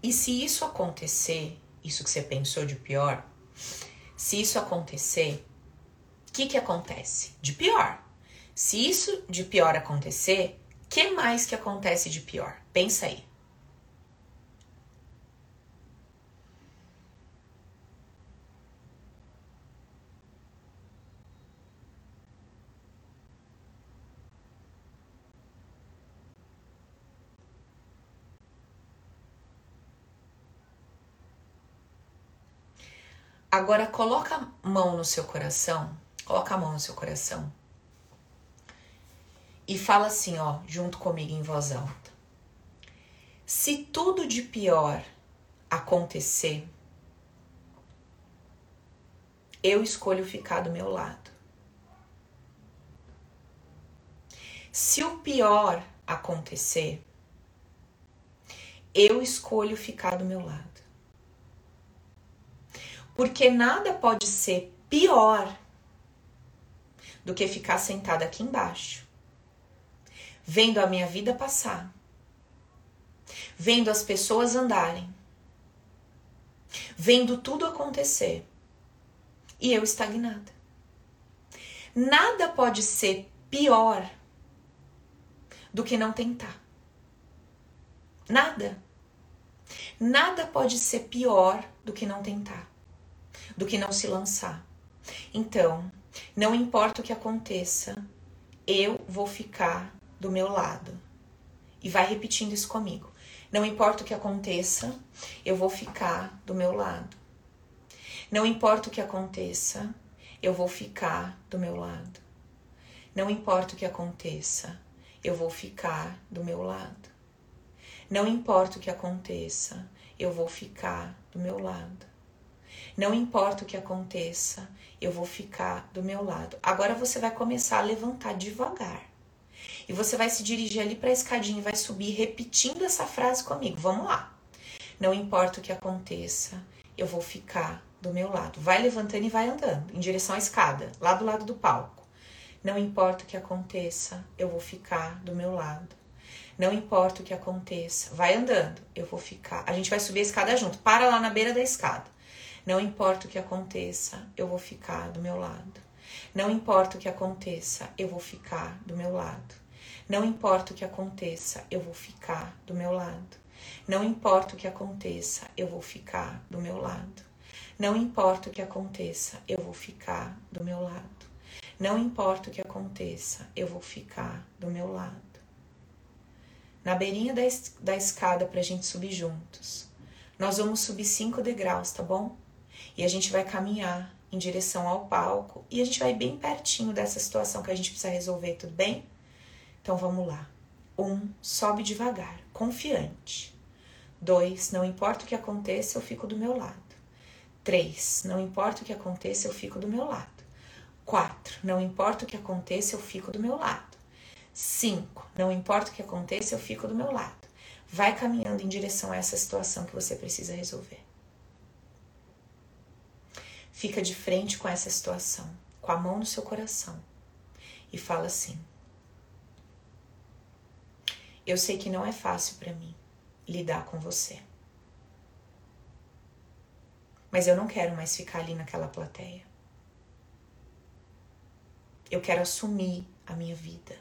E 0.00 0.12
se 0.12 0.44
isso 0.44 0.64
acontecer, 0.64 1.58
isso 1.82 2.04
que 2.04 2.10
você 2.10 2.22
pensou 2.22 2.64
de 2.64 2.76
pior, 2.76 3.26
se 4.16 4.40
isso 4.40 4.56
acontecer, 4.56 5.44
o 6.28 6.32
que 6.32 6.46
que 6.46 6.56
acontece? 6.56 7.32
De 7.42 7.54
pior. 7.54 8.00
Se 8.54 8.88
isso 8.88 9.24
de 9.28 9.42
pior 9.42 9.74
acontecer, 9.74 10.60
que 10.88 11.10
mais 11.10 11.44
que 11.44 11.56
acontece 11.56 12.08
de 12.08 12.20
pior? 12.20 12.56
Pensa 12.72 13.06
aí. 13.06 13.24
Agora 33.54 33.86
coloca 33.86 34.48
a 34.62 34.66
mão 34.66 34.96
no 34.96 35.04
seu 35.04 35.24
coração, 35.24 35.94
coloca 36.24 36.54
a 36.54 36.56
mão 36.56 36.72
no 36.72 36.80
seu 36.80 36.94
coração 36.94 37.52
e 39.68 39.78
fala 39.78 40.06
assim, 40.06 40.38
ó, 40.38 40.60
junto 40.66 40.96
comigo 40.96 41.32
em 41.32 41.42
voz 41.42 41.70
alta. 41.70 42.10
Se 43.44 43.84
tudo 43.84 44.26
de 44.26 44.40
pior 44.40 45.04
acontecer, 45.70 46.66
eu 49.62 49.82
escolho 49.82 50.24
ficar 50.24 50.62
do 50.62 50.70
meu 50.70 50.88
lado. 50.88 51.30
Se 54.72 55.04
o 55.04 55.18
pior 55.18 55.84
acontecer, 56.06 57.04
eu 58.94 59.20
escolho 59.20 59.76
ficar 59.76 60.16
do 60.16 60.24
meu 60.24 60.42
lado. 60.42 60.71
Porque 63.14 63.50
nada 63.50 63.92
pode 63.92 64.26
ser 64.26 64.74
pior 64.88 65.56
do 67.24 67.34
que 67.34 67.46
ficar 67.46 67.78
sentada 67.78 68.24
aqui 68.24 68.42
embaixo, 68.42 69.06
vendo 70.44 70.78
a 70.78 70.86
minha 70.86 71.06
vida 71.06 71.34
passar, 71.34 71.92
vendo 73.56 73.90
as 73.90 74.02
pessoas 74.02 74.56
andarem, 74.56 75.12
vendo 76.96 77.38
tudo 77.38 77.66
acontecer 77.66 78.46
e 79.60 79.72
eu 79.72 79.82
estagnada. 79.82 80.52
Nada 81.94 82.48
pode 82.48 82.82
ser 82.82 83.30
pior 83.50 84.10
do 85.72 85.84
que 85.84 85.98
não 85.98 86.12
tentar. 86.12 86.58
Nada. 88.28 88.82
Nada 90.00 90.46
pode 90.46 90.78
ser 90.78 91.00
pior 91.00 91.62
do 91.84 91.92
que 91.92 92.06
não 92.06 92.22
tentar 92.22 92.71
do 93.56 93.66
que 93.66 93.78
não 93.78 93.92
se 93.92 94.06
lançar. 94.06 94.64
Então, 95.32 95.90
não 96.36 96.54
importa 96.54 97.00
o 97.00 97.04
que 97.04 97.12
aconteça, 97.12 97.96
eu 98.66 99.00
vou 99.08 99.26
ficar 99.26 99.94
do 100.20 100.30
meu 100.30 100.48
lado. 100.48 100.96
E 101.82 101.88
vai 101.88 102.06
repetindo 102.06 102.52
isso 102.52 102.68
comigo. 102.68 103.10
Não 103.50 103.66
importa 103.66 104.02
o 104.02 104.06
que 104.06 104.14
aconteça, 104.14 104.94
eu 105.44 105.56
vou 105.56 105.68
ficar 105.68 106.40
do 106.46 106.54
meu 106.54 106.72
lado. 106.72 107.16
Não 108.30 108.46
importa 108.46 108.88
o 108.88 108.92
que 108.92 109.00
aconteça, 109.00 109.94
eu 110.42 110.54
vou 110.54 110.68
ficar 110.68 111.38
do 111.50 111.58
meu 111.58 111.76
lado. 111.76 112.20
Não 113.14 113.28
importa 113.28 113.74
o 113.74 113.76
que 113.76 113.84
aconteça, 113.84 114.80
eu 115.22 115.34
vou 115.34 115.50
ficar 115.50 116.18
do 116.30 116.42
meu 116.42 116.62
lado. 116.62 117.10
Não 118.08 118.26
importa 118.26 118.78
o 118.78 118.80
que 118.80 118.90
aconteça, 118.90 119.88
eu 120.18 120.32
vou 120.32 120.48
ficar 120.48 121.14
do 121.30 121.38
meu 121.38 121.58
lado. 121.58 122.11
Não 122.96 123.14
importa 123.14 123.64
o 123.64 123.66
que 123.66 123.76
aconteça, 123.76 124.68
eu 125.00 125.10
vou 125.10 125.24
ficar 125.24 125.88
do 125.94 126.02
meu 126.02 126.22
lado. 126.22 126.58
Agora 126.62 126.94
você 126.94 127.18
vai 127.18 127.30
começar 127.30 127.78
a 127.78 127.82
levantar 127.82 128.34
devagar. 128.34 129.02
E 129.88 129.92
você 129.92 130.16
vai 130.16 130.28
se 130.28 130.42
dirigir 130.42 130.82
ali 130.82 130.94
para 130.94 131.08
a 131.08 131.12
escadinha 131.12 131.58
e 131.58 131.62
vai 131.62 131.74
subir 131.74 132.10
repetindo 132.10 132.84
essa 132.84 133.06
frase 133.06 133.44
comigo. 133.44 133.78
Vamos 133.78 134.04
lá. 134.04 134.32
Não 135.00 135.14
importa 135.14 135.58
o 135.58 135.62
que 135.62 135.72
aconteça, 135.72 136.62
eu 136.96 137.06
vou 137.06 137.22
ficar 137.22 137.82
do 138.00 138.12
meu 138.12 138.30
lado. 138.30 138.60
Vai 138.60 138.82
levantando 138.82 139.24
e 139.24 139.30
vai 139.30 139.48
andando 139.48 139.90
em 139.94 139.98
direção 139.98 140.34
à 140.34 140.38
escada, 140.38 140.92
lá 141.00 141.14
do 141.14 141.24
lado 141.24 141.44
do 141.44 141.54
palco. 141.54 142.06
Não 142.62 142.78
importa 142.78 143.24
o 143.24 143.26
que 143.26 143.36
aconteça, 143.36 144.24
eu 144.38 144.48
vou 144.48 144.60
ficar 144.60 145.16
do 145.24 145.34
meu 145.34 145.54
lado. 145.54 145.96
Não 146.58 146.72
importa 146.72 147.22
o 147.22 147.24
que 147.24 147.34
aconteça, 147.34 148.14
vai 148.14 148.34
andando, 148.34 148.80
eu 148.94 149.06
vou 149.06 149.18
ficar. 149.18 149.64
A 149.66 149.72
gente 149.72 149.90
vai 149.90 149.98
subir 149.98 150.20
a 150.20 150.22
escada 150.22 150.56
junto. 150.56 150.78
Para 150.78 151.08
lá 151.08 151.18
na 151.18 151.30
beira 151.30 151.52
da 151.52 151.60
escada. 151.60 152.04
Não 152.64 152.78
importa 152.78 153.26
o 153.26 153.30
que 153.30 153.38
aconteça, 153.38 154.24
eu 154.36 154.46
vou 154.46 154.58
ficar 154.58 155.10
do 155.10 155.20
meu 155.20 155.36
lado. 155.36 155.80
Não 156.32 156.48
importa 156.48 156.96
o 156.96 157.00
que 157.00 157.08
aconteça, 157.08 157.90
eu 157.98 158.08
vou 158.08 158.20
ficar 158.20 158.78
do 158.86 158.96
meu 158.96 159.12
lado. 159.12 159.54
Não 160.08 160.24
importa 160.24 160.72
o 160.72 160.76
que 160.76 160.84
aconteça, 160.84 161.64
eu 161.70 161.80
vou 161.80 161.92
ficar 161.92 162.56
do 162.64 162.72
meu 162.72 162.92
lado. 162.92 163.36
Não 163.88 164.04
importa 164.04 164.54
o 164.54 164.56
que 164.56 164.68
aconteça, 164.68 165.50
eu 165.56 165.66
vou 165.66 165.82
ficar 165.82 166.40
do 166.48 166.60
meu 166.60 166.76
lado. 166.80 167.22
Não 167.78 167.96
importa 167.96 168.48
o 168.48 168.52
que 168.52 168.62
aconteça, 168.62 169.42
eu 169.48 169.60
vou 169.60 169.72
ficar 169.72 170.38
do 170.52 170.62
meu 170.62 170.80
lado. 170.80 171.26
Não 171.80 171.98
importa 171.98 172.48
o 172.48 172.52
que 172.52 172.60
aconteça, 172.60 173.48
eu 173.56 173.66
vou 173.66 173.80
ficar 173.80 174.46
do 174.58 174.70
meu 174.70 174.92
lado. 174.92 175.16
Na 176.84 176.94
beirinha 176.94 177.34
da, 177.34 177.42
da 177.80 177.96
escada 177.96 178.44
pra 178.44 178.62
gente 178.62 178.86
subir 178.86 179.10
juntos. 179.10 179.88
Nós 180.38 180.58
vamos 180.58 180.80
subir 180.80 181.04
cinco 181.04 181.42
degraus, 181.42 181.90
tá 181.92 182.02
bom? 182.02 182.36
E 182.96 183.04
a 183.04 183.08
gente 183.08 183.30
vai 183.30 183.42
caminhar 183.42 184.14
em 184.30 184.38
direção 184.38 184.86
ao 184.86 185.06
palco 185.06 185.64
e 185.70 185.80
a 185.80 185.84
gente 185.84 185.98
vai 185.98 186.14
bem 186.14 186.36
pertinho 186.36 186.92
dessa 186.92 187.20
situação 187.20 187.62
que 187.62 187.70
a 187.70 187.74
gente 187.74 187.90
precisa 187.90 188.12
resolver, 188.12 188.54
tudo 188.54 188.72
bem? 188.72 189.04
Então 189.80 189.96
vamos 189.96 190.26
lá. 190.26 190.48
Um, 190.98 191.28
sobe 191.40 191.82
devagar, 191.82 192.40
confiante. 192.52 193.54
Dois, 194.20 194.72
não 194.72 194.84
importa 194.84 195.24
o 195.24 195.28
que 195.28 195.34
aconteça, 195.34 195.98
eu 195.98 196.02
fico 196.02 196.26
do 196.26 196.36
meu 196.36 196.56
lado. 196.56 196.76
Três, 197.64 198.22
não 198.24 198.40
importa 198.40 198.82
o 198.82 198.84
que 198.84 198.92
aconteça, 198.92 199.48
eu 199.48 199.54
fico 199.54 199.78
do 199.78 199.88
meu 199.88 200.04
lado. 200.04 200.42
Quatro, 201.04 201.58
não 201.64 201.80
importa 201.80 202.24
o 202.24 202.28
que 202.28 202.36
aconteça, 202.36 202.94
eu 202.94 203.00
fico 203.00 203.30
do 203.30 203.40
meu 203.40 203.56
lado. 203.56 203.96
Cinco, 204.52 205.26
não 205.36 205.50
importa 205.50 205.90
o 205.90 205.94
que 205.94 206.02
aconteça, 206.02 206.54
eu 206.54 206.58
fico 206.58 206.86
do 206.86 206.94
meu 206.94 207.10
lado. 207.10 207.48
Vai 207.88 208.14
caminhando 208.16 208.62
em 208.62 208.68
direção 208.68 209.12
a 209.12 209.16
essa 209.16 209.36
situação 209.36 209.84
que 209.84 209.94
você 209.94 210.14
precisa 210.14 210.54
resolver 210.54 211.11
fica 213.82 214.00
de 214.00 214.14
frente 214.14 214.58
com 214.58 214.68
essa 214.68 214.88
situação, 214.88 215.50
com 215.80 215.90
a 215.90 215.96
mão 215.96 216.16
no 216.16 216.24
seu 216.24 216.44
coração 216.44 217.02
e 217.92 217.98
fala 217.98 218.26
assim: 218.26 218.56
Eu 221.44 221.58
sei 221.58 221.76
que 221.78 221.90
não 221.90 222.06
é 222.06 222.12
fácil 222.12 222.58
para 222.58 222.72
mim 222.72 222.94
lidar 223.46 223.84
com 223.86 223.98
você. 223.98 224.40
Mas 227.28 227.48
eu 227.48 227.56
não 227.56 227.66
quero 227.66 227.96
mais 227.96 228.14
ficar 228.14 228.38
ali 228.38 228.54
naquela 228.54 228.86
plateia. 228.86 229.42
Eu 232.08 232.20
quero 232.20 232.42
assumir 232.42 233.04
a 233.26 233.34
minha 233.34 233.56
vida. 233.56 233.98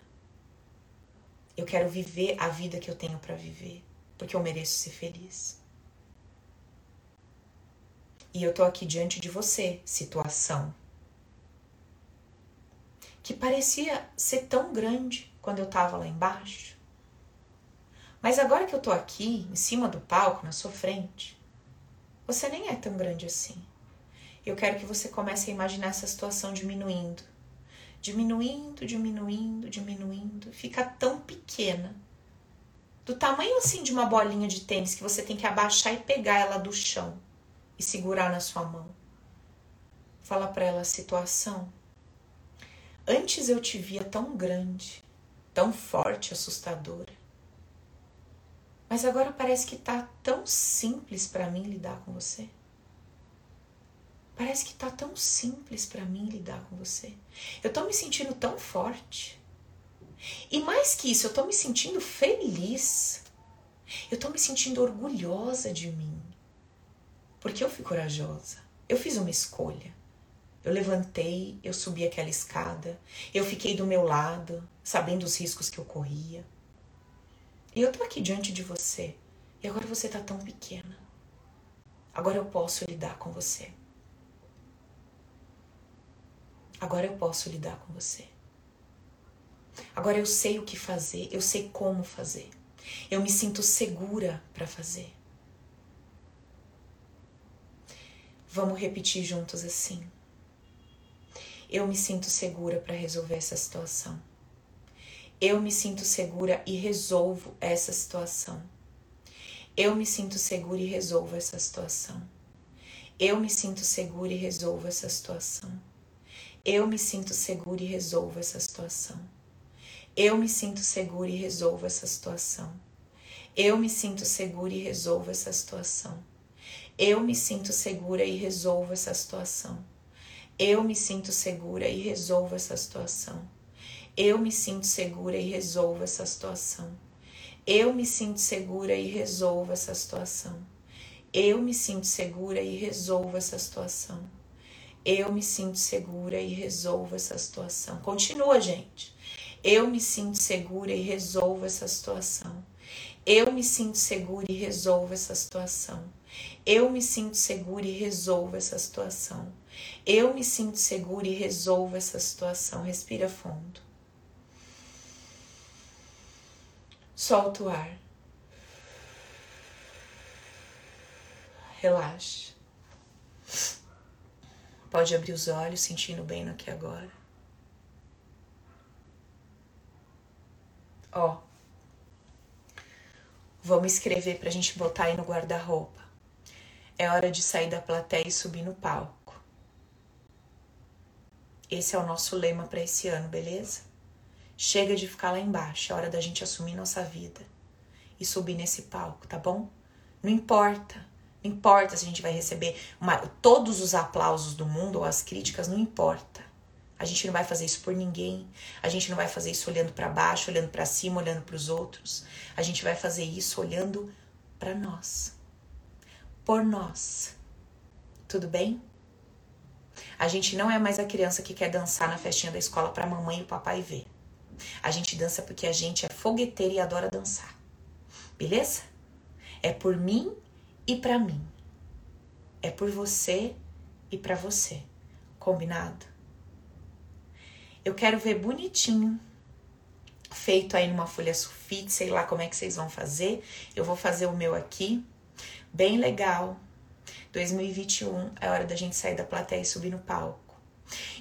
Eu 1.57 1.65
quero 1.65 1.89
viver 1.89 2.35
a 2.39 2.49
vida 2.49 2.79
que 2.79 2.91
eu 2.91 2.95
tenho 2.95 3.17
para 3.17 3.35
viver, 3.35 3.83
porque 4.15 4.35
eu 4.35 4.43
mereço 4.43 4.77
ser 4.77 4.91
feliz. 4.91 5.60
E 8.33 8.43
eu 8.43 8.53
tô 8.53 8.63
aqui 8.63 8.85
diante 8.85 9.19
de 9.19 9.29
você, 9.29 9.81
situação 9.85 10.73
que 13.23 13.33
parecia 13.33 14.05
ser 14.17 14.47
tão 14.47 14.73
grande 14.73 15.31
quando 15.41 15.59
eu 15.59 15.65
tava 15.65 15.97
lá 15.97 16.07
embaixo. 16.07 16.75
Mas 18.21 18.39
agora 18.39 18.65
que 18.65 18.73
eu 18.73 18.79
tô 18.79 18.91
aqui, 18.91 19.47
em 19.49 19.55
cima 19.55 19.87
do 19.87 19.99
palco, 19.99 20.45
na 20.45 20.51
sua 20.51 20.71
frente, 20.71 21.39
você 22.27 22.49
nem 22.49 22.67
é 22.69 22.75
tão 22.75 22.95
grande 22.97 23.25
assim. 23.25 23.55
Eu 24.45 24.55
quero 24.55 24.79
que 24.79 24.85
você 24.85 25.09
comece 25.09 25.49
a 25.49 25.53
imaginar 25.53 25.87
essa 25.87 26.07
situação 26.07 26.53
diminuindo. 26.53 27.23
Diminuindo, 27.99 28.85
diminuindo, 28.85 29.69
diminuindo. 29.69 30.51
Fica 30.51 30.83
tão 30.83 31.19
pequena. 31.21 31.95
Do 33.05 33.15
tamanho 33.15 33.57
assim 33.57 33.83
de 33.83 33.91
uma 33.91 34.05
bolinha 34.05 34.47
de 34.47 34.61
tênis 34.61 34.95
que 34.95 35.03
você 35.03 35.21
tem 35.21 35.37
que 35.37 35.45
abaixar 35.45 35.93
e 35.93 35.97
pegar 35.97 36.39
ela 36.39 36.57
do 36.57 36.73
chão 36.73 37.17
e 37.81 37.83
segurar 37.83 38.29
na 38.29 38.39
sua 38.39 38.63
mão. 38.63 38.93
Fala 40.21 40.47
para 40.47 40.65
ela 40.65 40.81
a 40.81 40.85
situação. 40.85 41.73
Antes 43.07 43.49
eu 43.49 43.59
te 43.59 43.79
via 43.79 44.03
tão 44.03 44.37
grande, 44.37 45.03
tão 45.51 45.73
forte, 45.73 46.31
assustadora. 46.31 47.11
Mas 48.87 49.03
agora 49.03 49.33
parece 49.33 49.65
que 49.65 49.75
tá 49.75 50.07
tão 50.21 50.45
simples 50.45 51.27
para 51.27 51.49
mim 51.49 51.63
lidar 51.63 51.99
com 52.05 52.13
você. 52.13 52.47
Parece 54.35 54.65
que 54.65 54.75
tá 54.75 54.91
tão 54.91 55.15
simples 55.15 55.87
para 55.87 56.05
mim 56.05 56.25
lidar 56.25 56.63
com 56.69 56.75
você. 56.75 57.15
Eu 57.63 57.73
tô 57.73 57.83
me 57.85 57.93
sentindo 57.93 58.35
tão 58.35 58.59
forte. 58.59 59.41
E 60.51 60.59
mais 60.61 60.93
que 60.93 61.09
isso, 61.09 61.25
eu 61.25 61.33
tô 61.33 61.45
me 61.45 61.53
sentindo 61.53 61.99
feliz. 61.99 63.23
Eu 64.11 64.19
tô 64.19 64.29
me 64.29 64.37
sentindo 64.37 64.83
orgulhosa 64.83 65.73
de 65.73 65.91
mim. 65.91 66.30
Porque 67.41 67.63
eu 67.63 67.69
fui 67.69 67.83
corajosa. 67.83 68.59
Eu 68.87 68.97
fiz 68.97 69.17
uma 69.17 69.29
escolha. 69.29 69.93
Eu 70.63 70.71
levantei, 70.71 71.59
eu 71.63 71.73
subi 71.73 72.05
aquela 72.05 72.29
escada, 72.29 72.99
eu 73.33 73.43
fiquei 73.43 73.75
do 73.75 73.85
meu 73.85 74.03
lado, 74.03 74.63
sabendo 74.83 75.23
os 75.23 75.35
riscos 75.39 75.69
que 75.69 75.79
eu 75.79 75.85
corria. 75.85 76.45
E 77.75 77.81
eu 77.81 77.91
tô 77.91 78.03
aqui 78.03 78.21
diante 78.21 78.53
de 78.53 78.61
você, 78.61 79.15
e 79.63 79.67
agora 79.67 79.87
você 79.87 80.07
tá 80.07 80.19
tão 80.19 80.37
pequena. 80.37 80.99
Agora 82.13 82.37
eu 82.37 82.45
posso 82.45 82.85
lidar 82.85 83.17
com 83.17 83.31
você. 83.31 83.71
Agora 86.79 87.07
eu 87.07 87.13
posso 87.17 87.49
lidar 87.49 87.77
com 87.79 87.93
você. 87.93 88.27
Agora 89.95 90.17
eu 90.17 90.25
sei 90.27 90.59
o 90.59 90.63
que 90.63 90.77
fazer, 90.77 91.27
eu 91.31 91.41
sei 91.41 91.69
como 91.69 92.03
fazer. 92.03 92.49
Eu 93.09 93.21
me 93.21 93.31
sinto 93.31 93.63
segura 93.63 94.43
para 94.53 94.67
fazer. 94.67 95.11
Vamos 98.53 98.81
repetir 98.81 99.23
juntos 99.23 99.63
assim. 99.63 100.03
Eu 101.69 101.87
me 101.87 101.95
sinto 101.95 102.25
segura 102.25 102.81
para 102.81 102.93
resolver 102.93 103.35
essa 103.35 103.55
situação. 103.55 104.21
Eu 105.39 105.61
me 105.61 105.71
sinto 105.71 106.03
segura 106.03 106.61
e 106.65 106.75
resolvo 106.75 107.55
essa 107.61 107.93
situação. 107.93 108.61
Eu 109.77 109.95
me 109.95 110.05
sinto 110.05 110.37
segura 110.37 110.81
e 110.81 110.85
resolvo 110.85 111.37
essa 111.37 111.57
situação. 111.57 112.21
Eu 113.17 113.39
me 113.39 113.49
sinto 113.49 113.85
segura 113.85 114.33
e 114.33 114.35
resolvo 114.35 114.85
essa 114.85 115.07
situação. 115.07 115.71
Eu 116.65 116.85
me 116.85 116.99
sinto 116.99 117.33
segura 117.33 117.81
e 117.81 117.85
resolvo 117.85 118.37
essa 118.37 118.59
situação. 118.59 119.17
Eu 120.13 120.37
me 120.37 120.49
sinto 120.49 120.81
segura 120.81 121.29
e 121.29 121.37
resolvo 121.37 121.85
essa 121.85 122.05
situação. 122.05 122.69
Eu 123.55 123.77
me 123.77 123.87
sinto 123.87 124.25
segura 124.25 124.73
e 124.73 124.83
resolvo 124.83 125.31
essa 125.31 125.53
situação. 125.53 126.30
Eu 127.03 127.19
me 127.19 127.33
sinto 127.33 127.73
segura 127.73 128.23
e 128.23 128.37
resolvo 128.37 128.93
essa 128.93 129.11
situação. 129.11 129.83
Eu 130.59 130.83
me 130.83 130.95
sinto 130.95 131.31
segura 131.31 131.87
e 131.87 131.99
resolvo 131.99 132.53
essa 132.53 132.77
situação. 132.77 133.41
Eu 134.15 134.37
me 134.37 134.51
sinto 134.51 134.85
segura 134.85 135.35
e 135.35 135.49
resolvo 135.49 136.03
essa 136.03 136.23
situação. 136.27 136.95
Eu 137.65 137.91
me 137.91 138.05
sinto 138.05 138.39
segura 138.39 138.93
e 138.93 139.07
resolvo 139.07 139.73
essa 139.73 139.95
situação. 139.95 140.63
Eu 141.33 141.59
me 141.59 141.73
sinto 141.73 142.05
segura 142.05 142.61
e 142.61 142.77
resolvo 142.77 143.35
essa 143.35 143.57
situação. 143.57 144.23
Eu 145.03 145.33
me 145.33 145.41
sinto 145.41 145.79
segura 145.79 146.39
e 146.39 146.53
resolvo 146.53 147.15
essa 147.15 147.35
situação. 147.35 147.97
Continua, 148.01 148.61
gente. 148.61 149.11
Eu 149.63 149.87
me 149.87 149.99
sinto 149.99 150.37
segura 150.37 150.91
e 150.93 151.01
resolvo 151.01 151.65
essa 151.65 151.87
situação. 151.87 152.63
Eu 153.25 153.51
me 153.51 153.63
sinto 153.63 153.97
segura 153.97 154.45
e 154.47 154.53
resolvo 154.53 155.15
essa 155.15 155.33
situação. 155.33 156.20
Eu 156.65 156.89
me 156.89 157.01
sinto 157.01 157.35
segura 157.35 157.85
e 157.85 157.97
resolvo 157.97 158.55
essa 158.55 158.77
situação. 158.77 159.51
Eu 160.05 160.33
me 160.33 160.43
sinto 160.43 160.77
segura 160.77 161.27
e 161.27 161.33
resolvo 161.33 161.95
essa 161.95 162.19
situação. 162.19 162.83
Respira 162.83 163.27
fundo. 163.29 163.81
Solta 167.15 167.63
o 167.63 167.69
ar. 167.69 167.97
Relaxa. 171.79 172.53
Pode 174.89 175.15
abrir 175.15 175.31
os 175.31 175.47
olhos, 175.47 175.79
sentindo 175.81 176.23
bem 176.23 176.43
no 176.43 176.51
aqui 176.51 176.69
agora. 176.69 177.09
Ó, 181.11 181.37
vamos 183.63 183.93
escrever 183.93 184.37
pra 184.39 184.49
gente 184.49 184.77
botar 184.77 185.05
aí 185.05 185.17
no 185.17 185.23
guarda-roupa. 185.23 186.00
É 187.01 187.09
hora 187.09 187.31
de 187.31 187.41
sair 187.41 187.67
da 187.67 187.81
plateia 187.81 188.27
e 188.27 188.31
subir 188.31 188.61
no 188.61 188.75
palco. 188.75 189.33
Esse 191.67 191.95
é 191.95 191.97
o 191.97 192.05
nosso 192.05 192.35
lema 192.35 192.65
para 192.65 192.79
esse 192.79 193.07
ano, 193.07 193.27
beleza? 193.27 193.81
Chega 194.55 194.95
de 194.95 195.07
ficar 195.07 195.31
lá 195.31 195.39
embaixo, 195.39 195.91
é 195.91 195.95
hora 195.95 196.11
da 196.11 196.21
gente 196.21 196.43
assumir 196.43 196.75
nossa 196.75 197.03
vida 197.03 197.41
e 198.19 198.23
subir 198.23 198.53
nesse 198.53 198.83
palco, 198.83 199.25
tá 199.25 199.39
bom? 199.39 199.67
Não 200.21 200.29
importa, 200.29 201.03
não 201.43 201.49
importa 201.49 201.97
se 201.97 202.05
a 202.05 202.07
gente 202.07 202.21
vai 202.21 202.33
receber 202.33 202.79
uma, 203.01 203.17
todos 203.17 203.81
os 203.81 203.95
aplausos 203.95 204.53
do 204.53 204.67
mundo 204.67 204.99
ou 204.99 205.03
as 205.03 205.23
críticas, 205.23 205.67
não 205.67 205.79
importa. 205.79 206.45
A 206.99 207.05
gente 207.05 207.25
não 207.25 207.33
vai 207.33 207.43
fazer 207.43 207.65
isso 207.65 207.81
por 207.81 207.95
ninguém. 207.95 208.47
A 208.83 208.89
gente 208.89 209.09
não 209.09 209.17
vai 209.17 209.27
fazer 209.27 209.49
isso 209.49 209.71
olhando 209.71 209.91
para 209.91 210.07
baixo, 210.07 210.51
olhando 210.51 210.69
para 210.69 210.85
cima, 210.85 211.19
olhando 211.19 211.41
para 211.41 211.55
os 211.55 211.67
outros. 211.67 212.25
A 212.55 212.61
gente 212.61 212.83
vai 212.83 212.95
fazer 212.95 213.23
isso 213.23 213.59
olhando 213.59 214.13
para 214.59 214.75
nós. 214.75 215.40
Por 216.45 216.63
nós. 216.65 217.35
Tudo 218.27 218.47
bem? 218.47 218.81
A 220.17 220.27
gente 220.27 220.55
não 220.55 220.69
é 220.69 220.79
mais 220.79 220.99
a 220.99 221.05
criança 221.05 221.41
que 221.41 221.53
quer 221.53 221.69
dançar 221.69 222.07
na 222.07 222.17
festinha 222.17 222.51
da 222.51 222.59
escola 222.59 222.89
para 222.89 223.05
mamãe 223.05 223.39
e 223.39 223.41
o 223.43 223.45
papai 223.45 223.81
ver. 223.81 224.05
A 224.81 224.91
gente 224.91 225.15
dança 225.15 225.41
porque 225.41 225.67
a 225.67 225.71
gente 225.71 226.05
é 226.05 226.09
fogueteira 226.09 226.73
e 226.73 226.79
adora 226.79 227.09
dançar. 227.09 227.55
Beleza? 228.37 228.83
É 229.61 229.71
por 229.71 229.95
mim 229.97 230.35
e 230.87 230.95
para 230.95 231.19
mim. 231.19 231.41
É 232.61 232.69
por 232.69 232.89
você 232.89 233.55
e 234.11 234.17
para 234.17 234.35
você. 234.35 234.81
Combinado? 235.39 236.05
Eu 237.83 237.95
quero 237.95 238.19
ver 238.19 238.35
bonitinho, 238.35 239.19
feito 240.29 240.77
aí 240.77 240.87
numa 240.87 241.07
folha 241.07 241.33
sulfite, 241.33 241.91
sei 241.91 242.09
lá 242.09 242.23
como 242.23 242.41
é 242.41 242.47
que 242.47 242.55
vocês 242.55 242.75
vão 242.75 242.89
fazer. 242.89 243.43
Eu 243.75 243.83
vou 243.83 243.95
fazer 243.95 244.27
o 244.27 244.35
meu 244.35 244.53
aqui, 244.53 245.03
bem 245.73 245.97
legal, 245.97 246.57
2021 247.31 248.31
é 248.39 248.49
hora 248.49 248.65
da 248.65 248.75
gente 248.75 248.95
sair 248.95 249.15
da 249.15 249.23
plateia 249.23 249.61
e 249.61 249.65
subir 249.65 249.89
no 249.89 249.99
palco. 249.99 250.55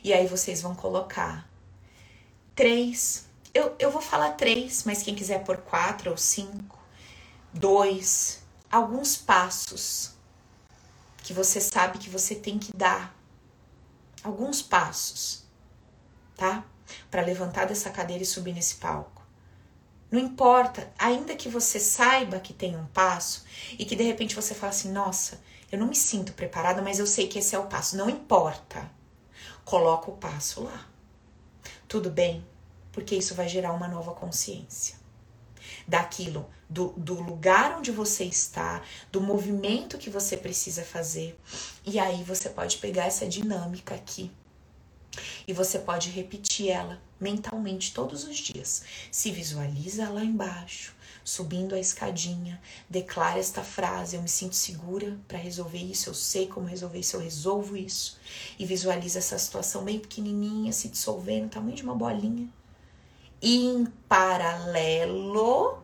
E 0.02 0.12
aí 0.12 0.26
vocês 0.26 0.60
vão 0.60 0.74
colocar 0.74 1.48
três. 2.54 3.26
Eu, 3.54 3.74
eu 3.78 3.90
vou 3.90 4.02
falar 4.02 4.32
três, 4.32 4.84
mas 4.84 5.02
quem 5.02 5.14
quiser 5.14 5.44
por 5.44 5.58
quatro 5.58 6.10
ou 6.10 6.16
cinco, 6.16 6.78
dois, 7.52 8.42
alguns 8.70 9.16
passos 9.16 10.14
que 11.22 11.32
você 11.32 11.60
sabe 11.60 11.98
que 11.98 12.10
você 12.10 12.34
tem 12.34 12.58
que 12.58 12.74
dar. 12.76 13.14
Alguns 14.22 14.60
passos, 14.60 15.44
tá? 16.36 16.64
Para 17.10 17.22
levantar 17.22 17.66
dessa 17.66 17.88
cadeira 17.88 18.22
e 18.22 18.26
subir 18.26 18.52
nesse 18.52 18.74
palco. 18.74 19.19
Não 20.10 20.18
importa, 20.18 20.92
ainda 20.98 21.36
que 21.36 21.48
você 21.48 21.78
saiba 21.78 22.40
que 22.40 22.52
tem 22.52 22.76
um 22.76 22.86
passo 22.86 23.44
e 23.78 23.84
que 23.84 23.94
de 23.94 24.02
repente 24.02 24.34
você 24.34 24.54
fala 24.54 24.70
assim: 24.70 24.90
nossa, 24.90 25.40
eu 25.70 25.78
não 25.78 25.86
me 25.86 25.94
sinto 25.94 26.32
preparada, 26.32 26.82
mas 26.82 26.98
eu 26.98 27.06
sei 27.06 27.28
que 27.28 27.38
esse 27.38 27.54
é 27.54 27.58
o 27.58 27.66
passo. 27.66 27.96
Não 27.96 28.10
importa. 28.10 28.90
Coloca 29.64 30.10
o 30.10 30.16
passo 30.16 30.64
lá. 30.64 30.86
Tudo 31.86 32.10
bem? 32.10 32.44
Porque 32.90 33.14
isso 33.14 33.34
vai 33.36 33.48
gerar 33.48 33.72
uma 33.72 33.86
nova 33.86 34.12
consciência. 34.12 34.98
Daquilo, 35.86 36.50
do, 36.68 36.88
do 36.96 37.14
lugar 37.22 37.78
onde 37.78 37.92
você 37.92 38.24
está, 38.24 38.82
do 39.12 39.20
movimento 39.20 39.98
que 39.98 40.10
você 40.10 40.36
precisa 40.36 40.82
fazer. 40.82 41.38
E 41.84 42.00
aí 42.00 42.24
você 42.24 42.48
pode 42.48 42.78
pegar 42.78 43.04
essa 43.04 43.28
dinâmica 43.28 43.94
aqui 43.94 44.32
E 45.46 45.52
você 45.52 45.78
pode 45.78 46.10
repetir 46.10 46.70
ela 46.70 47.00
mentalmente 47.18 47.92
todos 47.92 48.24
os 48.24 48.36
dias. 48.36 48.82
Se 49.10 49.30
visualiza 49.30 50.08
lá 50.08 50.24
embaixo, 50.24 50.94
subindo 51.24 51.74
a 51.74 51.78
escadinha, 51.78 52.60
declara 52.88 53.38
esta 53.38 53.62
frase: 53.62 54.16
Eu 54.16 54.22
me 54.22 54.28
sinto 54.28 54.54
segura 54.54 55.18
para 55.28 55.38
resolver 55.38 55.78
isso, 55.78 56.08
eu 56.08 56.14
sei 56.14 56.46
como 56.46 56.66
resolver 56.66 56.98
isso, 56.98 57.16
eu 57.16 57.20
resolvo 57.20 57.76
isso. 57.76 58.18
E 58.58 58.64
visualiza 58.64 59.18
essa 59.18 59.38
situação 59.38 59.84
bem 59.84 59.98
pequenininha, 59.98 60.72
se 60.72 60.88
dissolvendo, 60.88 61.50
tamanho 61.50 61.76
de 61.76 61.82
uma 61.82 61.94
bolinha. 61.94 62.48
E 63.42 63.56
em 63.56 63.86
paralelo, 64.08 65.82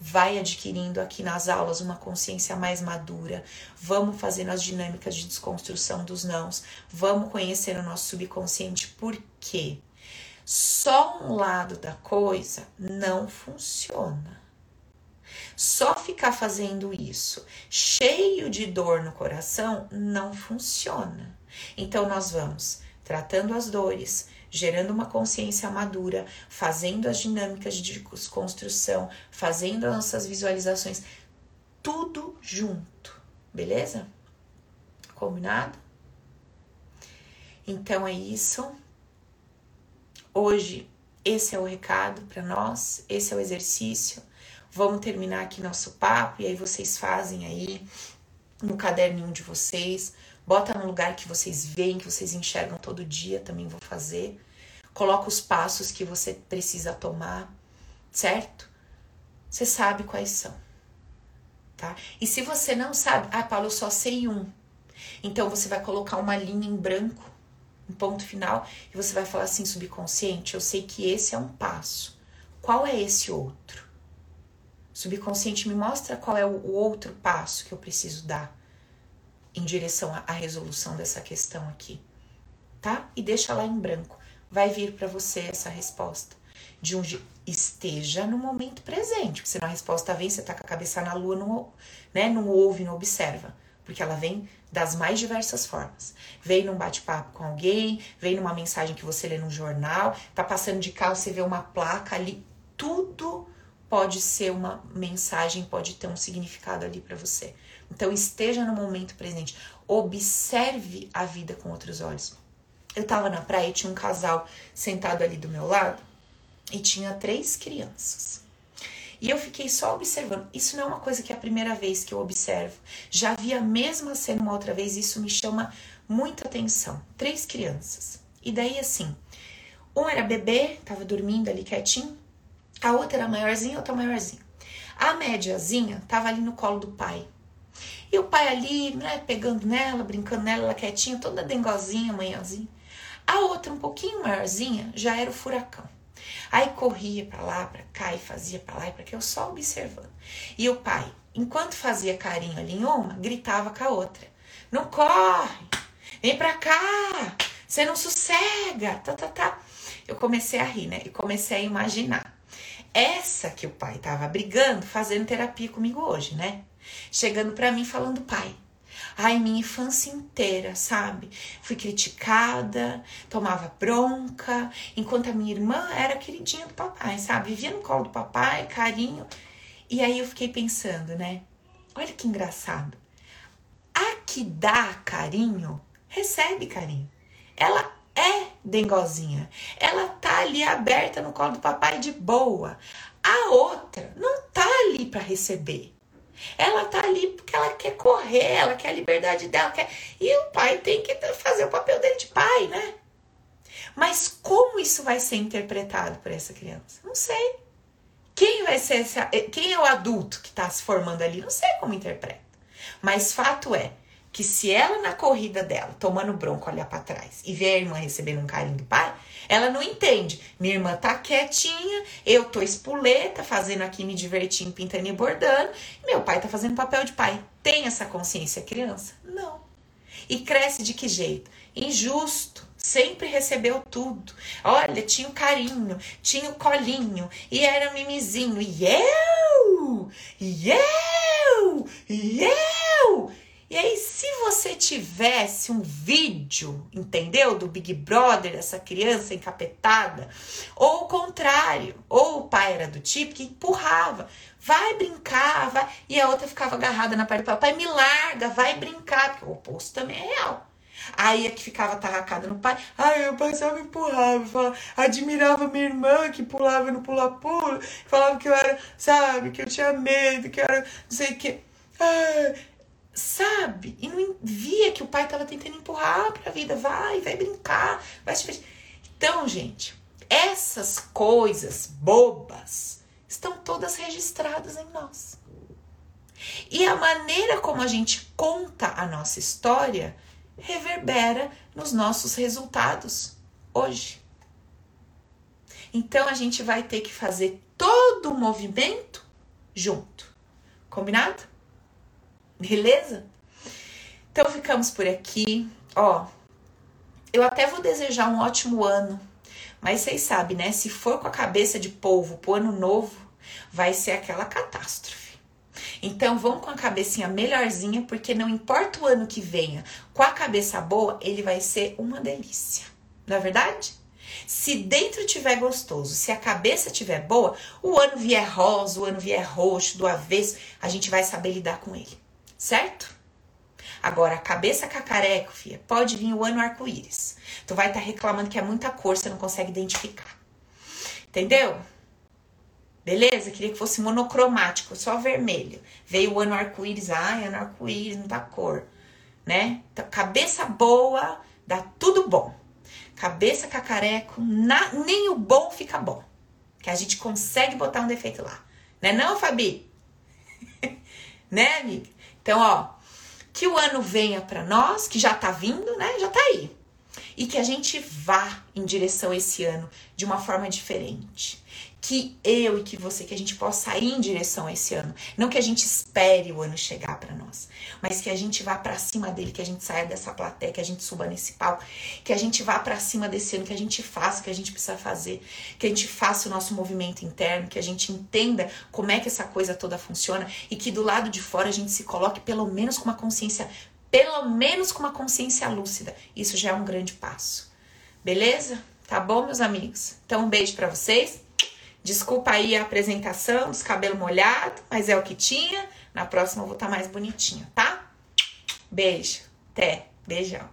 vai 0.00 0.38
adquirindo 0.38 1.00
aqui 1.00 1.22
nas 1.22 1.48
aulas 1.48 1.80
uma 1.80 1.96
consciência 1.96 2.54
mais 2.56 2.80
madura. 2.80 3.44
Vamos 3.76 4.20
fazendo 4.20 4.50
as 4.50 4.62
dinâmicas 4.62 5.14
de 5.14 5.26
desconstrução 5.26 6.04
dos 6.04 6.24
nãos. 6.24 6.62
Vamos 6.88 7.30
conhecer 7.30 7.76
o 7.76 7.82
nosso 7.82 8.10
subconsciente. 8.10 8.88
Por 8.88 9.16
quê? 9.40 9.78
Só 10.44 11.22
um 11.22 11.34
lado 11.34 11.76
da 11.76 11.92
coisa 11.94 12.68
não 12.78 13.28
funciona. 13.28 14.40
Só 15.56 15.94
ficar 15.94 16.32
fazendo 16.32 16.92
isso 16.94 17.44
cheio 17.68 18.48
de 18.48 18.66
dor 18.66 19.02
no 19.02 19.12
coração 19.12 19.88
não 19.90 20.32
funciona. 20.32 21.36
Então 21.76 22.08
nós 22.08 22.30
vamos 22.30 22.80
tratando 23.02 23.54
as 23.54 23.70
dores, 23.70 24.28
gerando 24.56 24.90
uma 24.90 25.06
consciência 25.06 25.70
madura, 25.70 26.26
fazendo 26.48 27.08
as 27.08 27.18
dinâmicas 27.18 27.74
de 27.74 28.00
desconstrução, 28.00 29.10
fazendo 29.30 29.84
as 29.86 29.94
nossas 29.94 30.26
visualizações, 30.26 31.02
tudo 31.82 32.36
junto, 32.40 33.20
beleza? 33.52 34.06
Combinado? 35.14 35.78
Então 37.66 38.06
é 38.06 38.12
isso. 38.12 38.70
Hoje, 40.32 40.88
esse 41.24 41.54
é 41.54 41.58
o 41.58 41.64
recado 41.64 42.22
para 42.22 42.42
nós, 42.42 43.04
esse 43.08 43.32
é 43.32 43.36
o 43.36 43.40
exercício. 43.40 44.22
Vamos 44.70 45.00
terminar 45.00 45.42
aqui 45.42 45.60
nosso 45.62 45.92
papo 45.92 46.42
e 46.42 46.46
aí 46.46 46.54
vocês 46.54 46.98
fazem 46.98 47.46
aí 47.46 47.86
no 48.62 48.76
caderninho 48.76 49.32
de 49.32 49.42
vocês. 49.42 50.14
Bota 50.46 50.78
no 50.78 50.86
lugar 50.86 51.16
que 51.16 51.26
vocês 51.26 51.66
veem, 51.66 51.98
que 51.98 52.04
vocês 52.04 52.32
enxergam 52.32 52.78
todo 52.78 53.04
dia, 53.04 53.40
também 53.40 53.66
vou 53.66 53.80
fazer. 53.80 54.40
Coloca 54.96 55.28
os 55.28 55.42
passos 55.42 55.92
que 55.92 56.06
você 56.06 56.32
precisa 56.32 56.94
tomar, 56.94 57.54
certo? 58.10 58.66
Você 59.50 59.66
sabe 59.66 60.04
quais 60.04 60.30
são, 60.30 60.54
tá? 61.76 61.94
E 62.18 62.26
se 62.26 62.40
você 62.40 62.74
não 62.74 62.94
sabe, 62.94 63.28
ah, 63.30 63.42
Paulo, 63.42 63.66
eu 63.66 63.70
só 63.70 63.90
sei 63.90 64.26
um. 64.26 64.50
Então 65.22 65.50
você 65.50 65.68
vai 65.68 65.82
colocar 65.82 66.16
uma 66.16 66.34
linha 66.34 66.66
em 66.66 66.74
branco, 66.74 67.30
um 67.90 67.92
ponto 67.92 68.24
final, 68.24 68.66
e 68.90 68.96
você 68.96 69.12
vai 69.12 69.26
falar 69.26 69.44
assim, 69.44 69.66
subconsciente, 69.66 70.54
eu 70.54 70.62
sei 70.62 70.80
que 70.84 71.10
esse 71.10 71.34
é 71.34 71.38
um 71.38 71.48
passo. 71.48 72.18
Qual 72.62 72.86
é 72.86 72.98
esse 72.98 73.30
outro? 73.30 73.84
subconsciente 74.94 75.68
me 75.68 75.74
mostra 75.74 76.16
qual 76.16 76.38
é 76.38 76.46
o 76.46 76.72
outro 76.72 77.12
passo 77.22 77.66
que 77.66 77.72
eu 77.72 77.76
preciso 77.76 78.26
dar 78.26 78.58
em 79.54 79.62
direção 79.62 80.10
à 80.26 80.32
resolução 80.32 80.96
dessa 80.96 81.20
questão 81.20 81.68
aqui, 81.68 82.00
tá? 82.80 83.10
E 83.14 83.20
deixa 83.20 83.52
lá 83.52 83.66
em 83.66 83.78
branco. 83.78 84.18
Vai 84.50 84.70
vir 84.70 84.92
para 84.92 85.06
você 85.06 85.40
essa 85.40 85.68
resposta 85.68 86.36
de 86.80 86.96
onde 86.96 87.20
esteja 87.46 88.26
no 88.26 88.38
momento 88.38 88.82
presente, 88.82 89.40
porque 89.40 89.48
senão 89.48 89.66
a 89.66 89.70
resposta 89.70 90.14
vem, 90.14 90.28
você 90.28 90.42
tá 90.42 90.54
com 90.54 90.64
a 90.64 90.68
cabeça 90.68 91.00
na 91.00 91.14
lua, 91.14 91.36
não, 91.36 91.72
né, 92.12 92.28
não 92.28 92.48
ouve, 92.48 92.84
não 92.84 92.94
observa, 92.94 93.54
porque 93.84 94.02
ela 94.02 94.14
vem 94.14 94.48
das 94.70 94.94
mais 94.94 95.18
diversas 95.18 95.64
formas. 95.64 96.14
Vem 96.42 96.64
num 96.64 96.74
bate-papo 96.74 97.32
com 97.32 97.44
alguém, 97.44 98.00
vem 98.20 98.36
numa 98.36 98.52
mensagem 98.52 98.94
que 98.94 99.04
você 99.04 99.28
lê 99.28 99.38
no 99.38 99.50
jornal, 99.50 100.16
tá 100.34 100.44
passando 100.44 100.80
de 100.80 100.92
carro, 100.92 101.16
você 101.16 101.32
vê 101.32 101.40
uma 101.40 101.62
placa 101.62 102.16
ali, 102.16 102.44
tudo 102.76 103.48
pode 103.88 104.20
ser 104.20 104.50
uma 104.50 104.84
mensagem, 104.92 105.64
pode 105.64 105.94
ter 105.94 106.08
um 106.08 106.16
significado 106.16 106.84
ali 106.84 107.00
para 107.00 107.16
você. 107.16 107.54
Então 107.90 108.12
esteja 108.12 108.64
no 108.64 108.74
momento 108.74 109.14
presente, 109.14 109.56
observe 109.86 111.08
a 111.14 111.24
vida 111.24 111.54
com 111.54 111.70
outros 111.70 112.00
olhos. 112.00 112.36
Eu 112.96 113.04
tava 113.04 113.28
na 113.28 113.42
praia 113.42 113.68
e 113.68 113.72
tinha 113.72 113.92
um 113.92 113.94
casal 113.94 114.48
sentado 114.74 115.22
ali 115.22 115.36
do 115.36 115.48
meu 115.48 115.66
lado 115.66 116.02
e 116.72 116.78
tinha 116.80 117.12
três 117.12 117.54
crianças. 117.54 118.40
E 119.20 119.30
eu 119.30 119.38
fiquei 119.38 119.68
só 119.68 119.94
observando. 119.94 120.48
Isso 120.52 120.76
não 120.76 120.84
é 120.84 120.86
uma 120.86 121.00
coisa 121.00 121.22
que 121.22 121.32
é 121.32 121.36
a 121.36 121.38
primeira 121.38 121.74
vez 121.74 122.04
que 122.04 122.12
eu 122.12 122.20
observo. 122.20 122.74
Já 123.10 123.34
vi 123.34 123.52
a 123.52 123.60
mesma 123.60 124.14
cena 124.14 124.42
uma 124.42 124.52
outra 124.52 124.74
vez, 124.74 124.96
e 124.96 125.00
isso 125.00 125.20
me 125.20 125.28
chama 125.28 125.72
muita 126.08 126.46
atenção. 126.46 127.00
Três 127.16 127.44
crianças. 127.44 128.20
E 128.42 128.50
daí 128.50 128.78
assim, 128.78 129.14
um 129.94 130.08
era 130.08 130.22
bebê, 130.22 130.78
tava 130.84 131.04
dormindo 131.04 131.48
ali 131.48 131.64
quietinho, 131.64 132.16
a 132.82 132.92
outra 132.92 133.18
era 133.18 133.28
maiorzinha, 133.28 133.76
outra 133.76 133.94
maiorzinha. 133.94 134.42
A 134.98 135.14
médiazinha 135.14 136.02
tava 136.08 136.28
ali 136.28 136.40
no 136.40 136.52
colo 136.52 136.80
do 136.80 136.88
pai. 136.88 137.26
E 138.10 138.18
o 138.18 138.24
pai 138.24 138.48
ali, 138.48 138.94
né, 138.94 139.18
pegando 139.26 139.66
nela, 139.66 140.02
brincando 140.02 140.42
nela, 140.42 140.64
ela 140.64 140.74
quietinha, 140.74 141.18
toda 141.18 141.42
dengozinha, 141.42 142.12
manhãzinha. 142.12 142.68
A 143.26 143.40
outra, 143.40 143.72
um 143.72 143.78
pouquinho 143.78 144.22
maiorzinha, 144.22 144.92
já 144.94 145.16
era 145.20 145.30
o 145.30 145.34
furacão. 145.34 145.88
Aí 146.50 146.70
corria 146.70 147.26
para 147.26 147.42
lá, 147.42 147.66
para 147.66 147.82
cá 147.92 148.14
e 148.14 148.18
fazia 148.18 148.58
para 148.58 148.78
lá 148.78 148.88
e 148.88 148.92
para 148.92 149.04
cá, 149.04 149.10
eu 149.12 149.20
só 149.20 149.50
observando. 149.50 150.10
E 150.56 150.68
o 150.68 150.76
pai, 150.76 151.10
enquanto 151.34 151.74
fazia 151.74 152.16
carinho 152.16 152.58
ali 152.58 152.74
em 152.74 152.84
uma, 152.84 153.14
gritava 153.14 153.70
com 153.70 153.84
a 153.84 153.88
outra: 153.88 154.26
Não 154.70 154.86
corre! 154.86 155.66
Vem 156.22 156.36
pra 156.36 156.54
cá! 156.54 157.36
Você 157.66 157.84
não 157.84 157.96
sossega! 157.96 158.94
Tá, 159.04 159.14
tá, 159.14 159.28
tá. 159.28 159.58
Eu 160.06 160.16
comecei 160.16 160.60
a 160.60 160.64
rir, 160.64 160.86
né? 160.86 161.02
E 161.04 161.10
comecei 161.10 161.58
a 161.58 161.60
imaginar 161.60 162.36
essa 162.94 163.50
que 163.50 163.66
o 163.66 163.70
pai 163.70 163.98
tava 163.98 164.26
brigando, 164.26 164.86
fazendo 164.86 165.26
terapia 165.26 165.68
comigo 165.68 166.00
hoje, 166.00 166.34
né? 166.34 166.62
Chegando 167.10 167.52
para 167.52 167.70
mim 167.70 167.84
falando, 167.84 168.22
pai, 168.22 168.54
ai, 169.16 169.38
minha 169.38 169.60
infância 169.60 170.10
inteira, 170.10 170.74
sabe? 170.74 171.30
Fui 171.62 171.74
criticada, 171.74 173.02
tomava 173.30 173.72
bronca, 173.78 174.70
enquanto 174.96 175.30
a 175.30 175.32
minha 175.32 175.54
irmã 175.54 175.88
era 175.92 176.16
queridinha 176.16 176.66
do 176.66 176.74
papai, 176.74 177.18
sabe? 177.18 177.50
Vivia 177.50 177.70
no 177.70 177.80
colo 177.80 178.04
do 178.04 178.10
papai, 178.10 178.66
carinho. 178.66 179.26
E 179.88 180.02
aí 180.02 180.18
eu 180.18 180.26
fiquei 180.26 180.48
pensando, 180.48 181.16
né? 181.16 181.42
Olha 181.94 182.12
que 182.12 182.28
engraçado. 182.28 182.98
A 183.94 184.16
que 184.26 184.44
dá 184.44 184.94
carinho, 185.04 185.80
recebe 186.08 186.66
carinho. 186.66 187.10
Ela 187.56 187.90
é 188.14 188.48
dengozinha. 188.62 189.48
Ela 189.78 190.08
tá 190.08 190.40
ali 190.40 190.62
aberta 190.62 191.22
no 191.22 191.32
colo 191.32 191.52
do 191.52 191.60
papai 191.60 191.98
de 192.00 192.12
boa. 192.12 192.78
A 193.22 193.50
outra 193.50 194.12
não 194.16 194.42
tá 194.52 194.66
ali 194.84 195.06
para 195.06 195.22
receber. 195.22 195.95
Ela 196.58 196.84
tá 196.86 197.00
ali 197.00 197.28
porque 197.28 197.54
ela 197.54 197.70
quer 197.74 197.96
correr, 197.96 198.52
ela 198.52 198.74
quer 198.74 198.88
a 198.88 198.92
liberdade 198.92 199.48
dela, 199.48 199.70
quer... 199.70 199.88
e 200.20 200.36
o 200.38 200.44
pai 200.50 200.78
tem 200.78 201.02
que 201.02 201.14
fazer 201.34 201.64
o 201.64 201.70
papel 201.70 201.98
dele 202.00 202.16
de 202.16 202.26
pai, 202.26 202.66
né? 202.68 202.94
Mas 203.94 204.38
como 204.42 204.78
isso 204.78 205.02
vai 205.02 205.18
ser 205.18 205.36
interpretado 205.36 206.18
por 206.18 206.30
essa 206.30 206.52
criança? 206.52 207.00
Não 207.02 207.14
sei. 207.14 207.56
Quem 208.34 208.64
vai 208.64 208.78
ser 208.78 208.96
esse, 208.96 209.18
quem 209.50 209.72
é 209.72 209.78
o 209.78 209.84
adulto 209.84 210.42
que 210.42 210.48
está 210.48 210.68
se 210.68 210.82
formando 210.82 211.22
ali? 211.22 211.40
Não 211.40 211.48
sei 211.48 211.70
como 211.80 211.94
interpreta. 211.94 212.40
Mas 213.00 213.32
fato 213.32 213.74
é, 213.74 213.92
que 214.36 214.44
se 214.44 214.70
ela 214.70 215.00
na 215.00 215.14
corrida 215.14 215.62
dela, 215.62 215.96
tomando 215.98 216.30
bronco, 216.34 216.70
olhar 216.70 216.84
para 216.84 217.00
trás 217.00 217.40
e 217.42 217.54
ver 217.54 217.74
a 217.76 217.78
irmã 217.78 217.96
recebendo 217.96 218.38
um 218.38 218.46
carinho 218.46 218.76
do 218.76 218.84
pai, 218.84 219.14
ela 219.48 219.70
não 219.70 219.82
entende. 219.82 220.38
Minha 220.60 220.74
irmã 220.74 220.94
tá 220.94 221.14
quietinha, 221.14 222.04
eu 222.26 222.44
tô 222.44 222.60
espuleta, 222.60 223.42
fazendo 223.42 223.80
aqui, 223.80 224.04
me 224.04 224.14
divertindo, 224.14 224.72
pintando 224.72 225.08
e 225.08 225.12
bordando, 225.12 225.70
e 226.02 226.06
meu 226.06 226.20
pai 226.20 226.38
tá 226.38 226.48
fazendo 226.48 226.74
papel 226.74 227.02
de 227.02 227.14
pai. 227.14 227.42
Tem 227.62 227.86
essa 227.86 228.04
consciência 228.04 228.60
criança? 228.60 229.14
Não. 229.24 229.58
E 230.28 230.40
cresce 230.40 230.82
de 230.82 230.92
que 230.92 231.08
jeito? 231.08 231.50
Injusto. 231.74 232.66
Sempre 232.76 233.28
recebeu 233.28 233.80
tudo. 233.90 234.34
Olha, 234.62 235.00
tinha 235.00 235.28
o 235.28 235.32
carinho, 235.32 235.98
tinha 236.22 236.50
o 236.50 236.56
colinho, 236.56 237.30
e 237.50 237.64
era 237.64 237.94
mimizinho. 237.94 238.60
E 238.60 238.84
eu! 238.84 240.10
E 240.38 240.70
eu! 240.70 241.88
E 242.06 242.44
eu! 242.44 243.32
E 243.68 243.76
aí, 243.76 243.96
se 243.96 244.26
você 244.44 244.76
tivesse 244.76 245.72
um 245.72 245.80
vídeo, 245.82 246.88
entendeu? 246.92 247.58
Do 247.58 247.66
Big 247.66 247.92
Brother, 247.94 248.54
essa 248.54 248.78
criança 248.78 249.34
encapetada, 249.34 250.28
ou 250.76 251.02
o 251.02 251.08
contrário, 251.08 251.96
ou 252.08 252.38
o 252.40 252.48
pai 252.48 252.74
era 252.74 252.86
do 252.86 253.00
tipo 253.00 253.34
que 253.34 253.42
empurrava, 253.42 254.28
vai 254.60 254.94
brincar, 254.94 255.70
vai. 255.70 255.88
E 256.08 256.20
a 256.20 256.28
outra 256.28 256.46
ficava 256.46 256.76
agarrada 256.76 257.16
na 257.16 257.26
parte 257.26 257.42
do 257.42 257.46
papai, 257.46 257.72
me 257.72 257.86
larga, 257.86 258.50
vai 258.50 258.76
brincar, 258.76 259.30
porque 259.30 259.44
o 259.46 259.52
oposto 259.52 259.94
também 259.94 260.16
é 260.16 260.34
real. 260.34 260.64
Aí 261.16 261.46
a 261.48 261.50
que 261.50 261.62
ficava 261.62 261.96
tarracada 261.96 262.46
no 262.46 262.60
pai, 262.60 262.76
ai, 262.96 263.28
o 263.30 263.36
pai 263.36 263.52
só 263.54 263.74
me 263.74 263.80
empurrava, 263.80 264.74
admirava 264.96 265.66
minha 265.66 265.86
irmã 265.86 266.30
que 266.30 266.44
pulava 266.44 266.92
no 266.92 267.02
pula-pula, 267.02 267.80
falava 268.06 268.38
que 268.38 268.48
eu 268.48 268.54
era, 268.54 268.78
sabe, 268.96 269.50
que 269.50 269.62
eu 269.62 269.66
tinha 269.66 269.92
medo, 269.92 270.50
que 270.50 270.60
eu 270.60 270.64
era 270.64 270.80
não 270.80 270.86
sei 271.08 271.32
o 271.32 271.36
que. 271.36 271.60
Ai, 271.98 272.54
sabe? 273.16 273.96
E 274.00 274.08
não 274.08 274.36
via 274.42 274.92
que 274.92 275.02
o 275.02 275.06
pai 275.06 275.24
estava 275.24 275.46
tentando 275.46 275.78
empurrar 275.78 276.32
para 276.32 276.50
a 276.50 276.52
vida, 276.52 276.76
vai, 276.76 277.20
vai 277.22 277.34
brincar, 277.34 278.04
vai 278.24 278.36
se 278.36 278.62
Então, 279.16 279.48
gente, 279.48 279.96
essas 280.28 280.98
coisas 280.98 281.86
bobas 281.86 283.00
estão 283.26 283.56
todas 283.58 283.96
registradas 283.96 284.76
em 284.76 284.84
nós. 284.90 285.38
E 286.70 286.86
a 286.86 286.94
maneira 286.94 287.58
como 287.60 287.80
a 287.80 287.86
gente 287.86 288.30
conta 288.36 288.92
a 288.96 289.06
nossa 289.06 289.38
história 289.38 290.14
reverbera 290.58 291.50
nos 291.74 291.92
nossos 291.92 292.34
resultados 292.34 293.36
hoje. 293.72 294.22
Então 295.92 296.28
a 296.28 296.34
gente 296.34 296.62
vai 296.62 296.82
ter 296.82 297.00
que 297.00 297.12
fazer 297.12 297.62
todo 297.78 298.30
o 298.30 298.38
movimento 298.38 299.24
junto. 299.74 300.34
Combinado? 300.90 301.55
Beleza? 302.58 303.26
Então 304.32 304.50
ficamos 304.50 304.90
por 304.90 305.06
aqui. 305.06 305.68
Ó, 305.94 306.26
eu 307.32 307.42
até 307.42 307.66
vou 307.66 307.82
desejar 307.82 308.28
um 308.28 308.40
ótimo 308.40 308.82
ano, 308.82 309.20
mas 309.80 310.00
vocês 310.00 310.22
sabem, 310.22 310.56
né? 310.56 310.72
Se 310.72 310.88
for 310.88 311.18
com 311.18 311.28
a 311.28 311.30
cabeça 311.30 311.78
de 311.78 311.90
polvo 311.90 312.38
pro 312.38 312.54
ano 312.54 312.72
novo, 312.72 313.14
vai 313.70 313.92
ser 313.92 314.12
aquela 314.12 314.46
catástrofe. 314.46 315.38
Então 316.02 316.38
vamos 316.38 316.64
com 316.64 316.70
a 316.70 316.74
cabecinha 316.74 317.28
melhorzinha, 317.28 318.02
porque 318.02 318.34
não 318.34 318.48
importa 318.48 319.00
o 319.00 319.06
ano 319.06 319.26
que 319.26 319.40
venha, 319.40 319.84
com 320.14 320.22
a 320.22 320.32
cabeça 320.32 320.80
boa, 320.80 321.18
ele 321.20 321.42
vai 321.42 321.60
ser 321.60 321.94
uma 321.98 322.20
delícia. 322.20 322.86
Não 323.26 323.36
é 323.36 323.40
verdade? 323.40 323.92
Se 324.46 324.76
dentro 324.76 325.26
tiver 325.26 325.56
gostoso, 325.56 326.14
se 326.14 326.32
a 326.32 326.36
cabeça 326.36 326.90
tiver 326.90 327.20
boa, 327.20 327.54
o 327.82 327.98
ano 327.98 328.16
vier 328.16 328.48
rosa, 328.50 329.00
o 329.00 329.04
ano 329.04 329.20
vier 329.20 329.46
roxo, 329.46 329.98
do 329.98 330.06
avesso, 330.06 330.56
a 330.80 330.88
gente 330.88 331.10
vai 331.10 331.22
saber 331.22 331.52
lidar 331.52 331.80
com 331.80 331.94
ele 331.94 332.25
certo? 332.56 333.14
Agora, 334.02 334.36
a 334.36 334.38
cabeça 334.38 334.86
cacareco, 334.86 335.52
filha, 335.52 335.80
pode 335.86 336.16
vir 336.16 336.32
o 336.32 336.44
ano 336.44 336.60
arco-íris. 336.60 337.36
Tu 337.66 337.74
vai 337.74 337.88
estar 337.88 338.00
tá 338.00 338.06
reclamando 338.06 338.48
que 338.48 338.58
é 338.58 338.62
muita 338.62 338.90
cor, 338.90 339.16
você 339.16 339.28
não 339.28 339.36
consegue 339.36 339.70
identificar. 339.70 340.38
Entendeu? 341.28 341.76
Beleza? 343.04 343.50
Queria 343.50 343.70
que 343.70 343.78
fosse 343.78 344.00
monocromático, 344.00 344.96
só 344.96 345.18
vermelho. 345.18 345.80
Veio 346.06 346.32
o 346.32 346.40
ano 346.40 346.54
arco-íris, 346.54 347.10
ai, 347.10 347.44
ano 347.44 347.56
arco-íris, 347.56 348.16
não 348.16 348.26
dá 348.26 348.40
cor, 348.40 348.84
né? 349.44 349.80
Então, 349.92 350.06
cabeça 350.10 350.64
boa, 350.64 351.40
dá 351.66 351.84
tudo 351.98 352.28
bom. 352.28 352.54
Cabeça 353.14 353.66
cacareco, 353.66 354.40
na, 354.40 354.92
nem 354.92 355.28
o 355.30 355.36
bom 355.36 355.70
fica 355.70 355.98
bom. 355.98 356.22
Que 356.80 356.90
a 356.90 356.94
gente 356.94 357.16
consegue 357.16 357.76
botar 357.76 358.00
um 358.00 358.06
defeito 358.06 358.42
lá. 358.42 358.64
Né 359.00 359.12
não, 359.12 359.38
Fabi? 359.38 359.90
né, 361.50 361.78
amiga? 361.78 362.08
Então, 362.46 362.60
ó, 362.60 362.90
que 363.52 363.66
o 363.66 363.76
ano 363.76 364.00
venha 364.00 364.40
para 364.40 364.64
nós, 364.64 365.08
que 365.08 365.18
já 365.18 365.34
tá 365.34 365.50
vindo, 365.50 365.96
né? 365.96 366.16
Já 366.20 366.28
tá 366.28 366.38
aí. 366.38 366.70
E 367.36 367.44
que 367.44 367.58
a 367.58 367.64
gente 367.64 367.98
vá 367.98 368.62
em 368.72 368.84
direção 368.84 369.32
a 369.32 369.36
esse 369.36 369.64
ano 369.64 369.90
de 370.14 370.24
uma 370.24 370.38
forma 370.38 370.68
diferente 370.68 371.60
que 372.00 372.38
eu 372.44 372.78
e 372.78 372.82
que 372.82 372.96
você, 372.96 373.24
que 373.24 373.34
a 373.34 373.38
gente 373.38 373.56
possa 373.56 373.96
ir 373.98 374.12
em 374.12 374.20
direção 374.20 374.66
a 374.66 374.72
esse 374.72 374.94
ano. 374.94 375.14
Não 375.36 375.48
que 375.48 375.58
a 375.58 375.62
gente 375.62 375.84
espere 375.84 376.52
o 376.52 376.62
ano 376.62 376.76
chegar 376.76 377.18
para 377.18 377.34
nós, 377.34 377.68
mas 378.00 378.20
que 378.20 378.30
a 378.30 378.36
gente 378.36 378.62
vá 378.62 378.76
para 378.76 378.96
cima 378.96 379.30
dele, 379.30 379.50
que 379.50 379.60
a 379.60 379.66
gente 379.66 379.82
saia 379.82 380.06
dessa 380.06 380.32
plateia, 380.32 380.72
que 380.72 380.80
a 380.80 380.84
gente 380.84 381.02
suba 381.02 381.26
nesse 381.26 381.54
palco, 381.54 381.82
que 382.22 382.32
a 382.32 382.36
gente 382.36 382.62
vá 382.62 382.78
para 382.78 382.98
cima 383.00 383.28
desse 383.28 383.56
ano, 383.56 383.66
que 383.66 383.72
a 383.72 383.78
gente 383.78 384.02
faça 384.02 384.40
o 384.40 384.44
que 384.44 384.50
a 384.50 384.54
gente 384.54 384.70
precisa 384.70 384.96
fazer, 384.96 385.42
que 385.78 385.86
a 385.86 385.88
gente 385.88 386.06
faça 386.06 386.48
o 386.48 386.52
nosso 386.52 386.74
movimento 386.74 387.24
interno, 387.24 387.68
que 387.68 387.78
a 387.78 387.82
gente 387.82 388.12
entenda 388.12 388.70
como 388.92 389.10
é 389.10 389.18
que 389.18 389.28
essa 389.28 389.44
coisa 389.44 389.74
toda 389.74 389.98
funciona 389.98 390.46
e 390.70 390.76
que 390.76 390.92
do 390.92 391.02
lado 391.02 391.28
de 391.28 391.40
fora 391.42 391.68
a 391.68 391.72
gente 391.72 391.90
se 391.90 392.04
coloque 392.04 392.40
pelo 392.40 392.66
menos 392.66 392.98
com 392.98 393.04
uma 393.04 393.14
consciência, 393.14 393.68
pelo 394.10 394.48
menos 394.50 394.92
com 394.92 395.00
uma 395.00 395.12
consciência 395.12 395.68
lúcida. 395.68 396.14
Isso 396.36 396.56
já 396.56 396.70
é 396.70 396.74
um 396.74 396.84
grande 396.84 397.14
passo. 397.14 397.72
Beleza? 398.24 398.82
Tá 399.08 399.20
bom, 399.20 399.46
meus 399.46 399.60
amigos? 399.60 400.16
Então, 400.24 400.44
um 400.44 400.48
beijo 400.48 400.74
para 400.74 400.88
vocês. 400.88 401.45
Desculpa 402.06 402.52
aí 402.52 402.76
a 402.76 402.82
apresentação 402.82 403.68
os 403.68 403.82
cabelos 403.82 404.16
molhados, 404.16 404.80
mas 404.88 405.08
é 405.08 405.16
o 405.16 405.24
que 405.24 405.34
tinha. 405.34 405.88
Na 406.14 406.24
próxima 406.24 406.62
eu 406.62 406.66
vou 406.66 406.76
estar 406.76 406.86
tá 406.86 406.92
mais 406.92 407.08
bonitinha, 407.08 407.68
tá? 407.74 408.06
Beijo. 408.88 409.40
Até. 409.72 410.06
Beijão. 410.24 410.68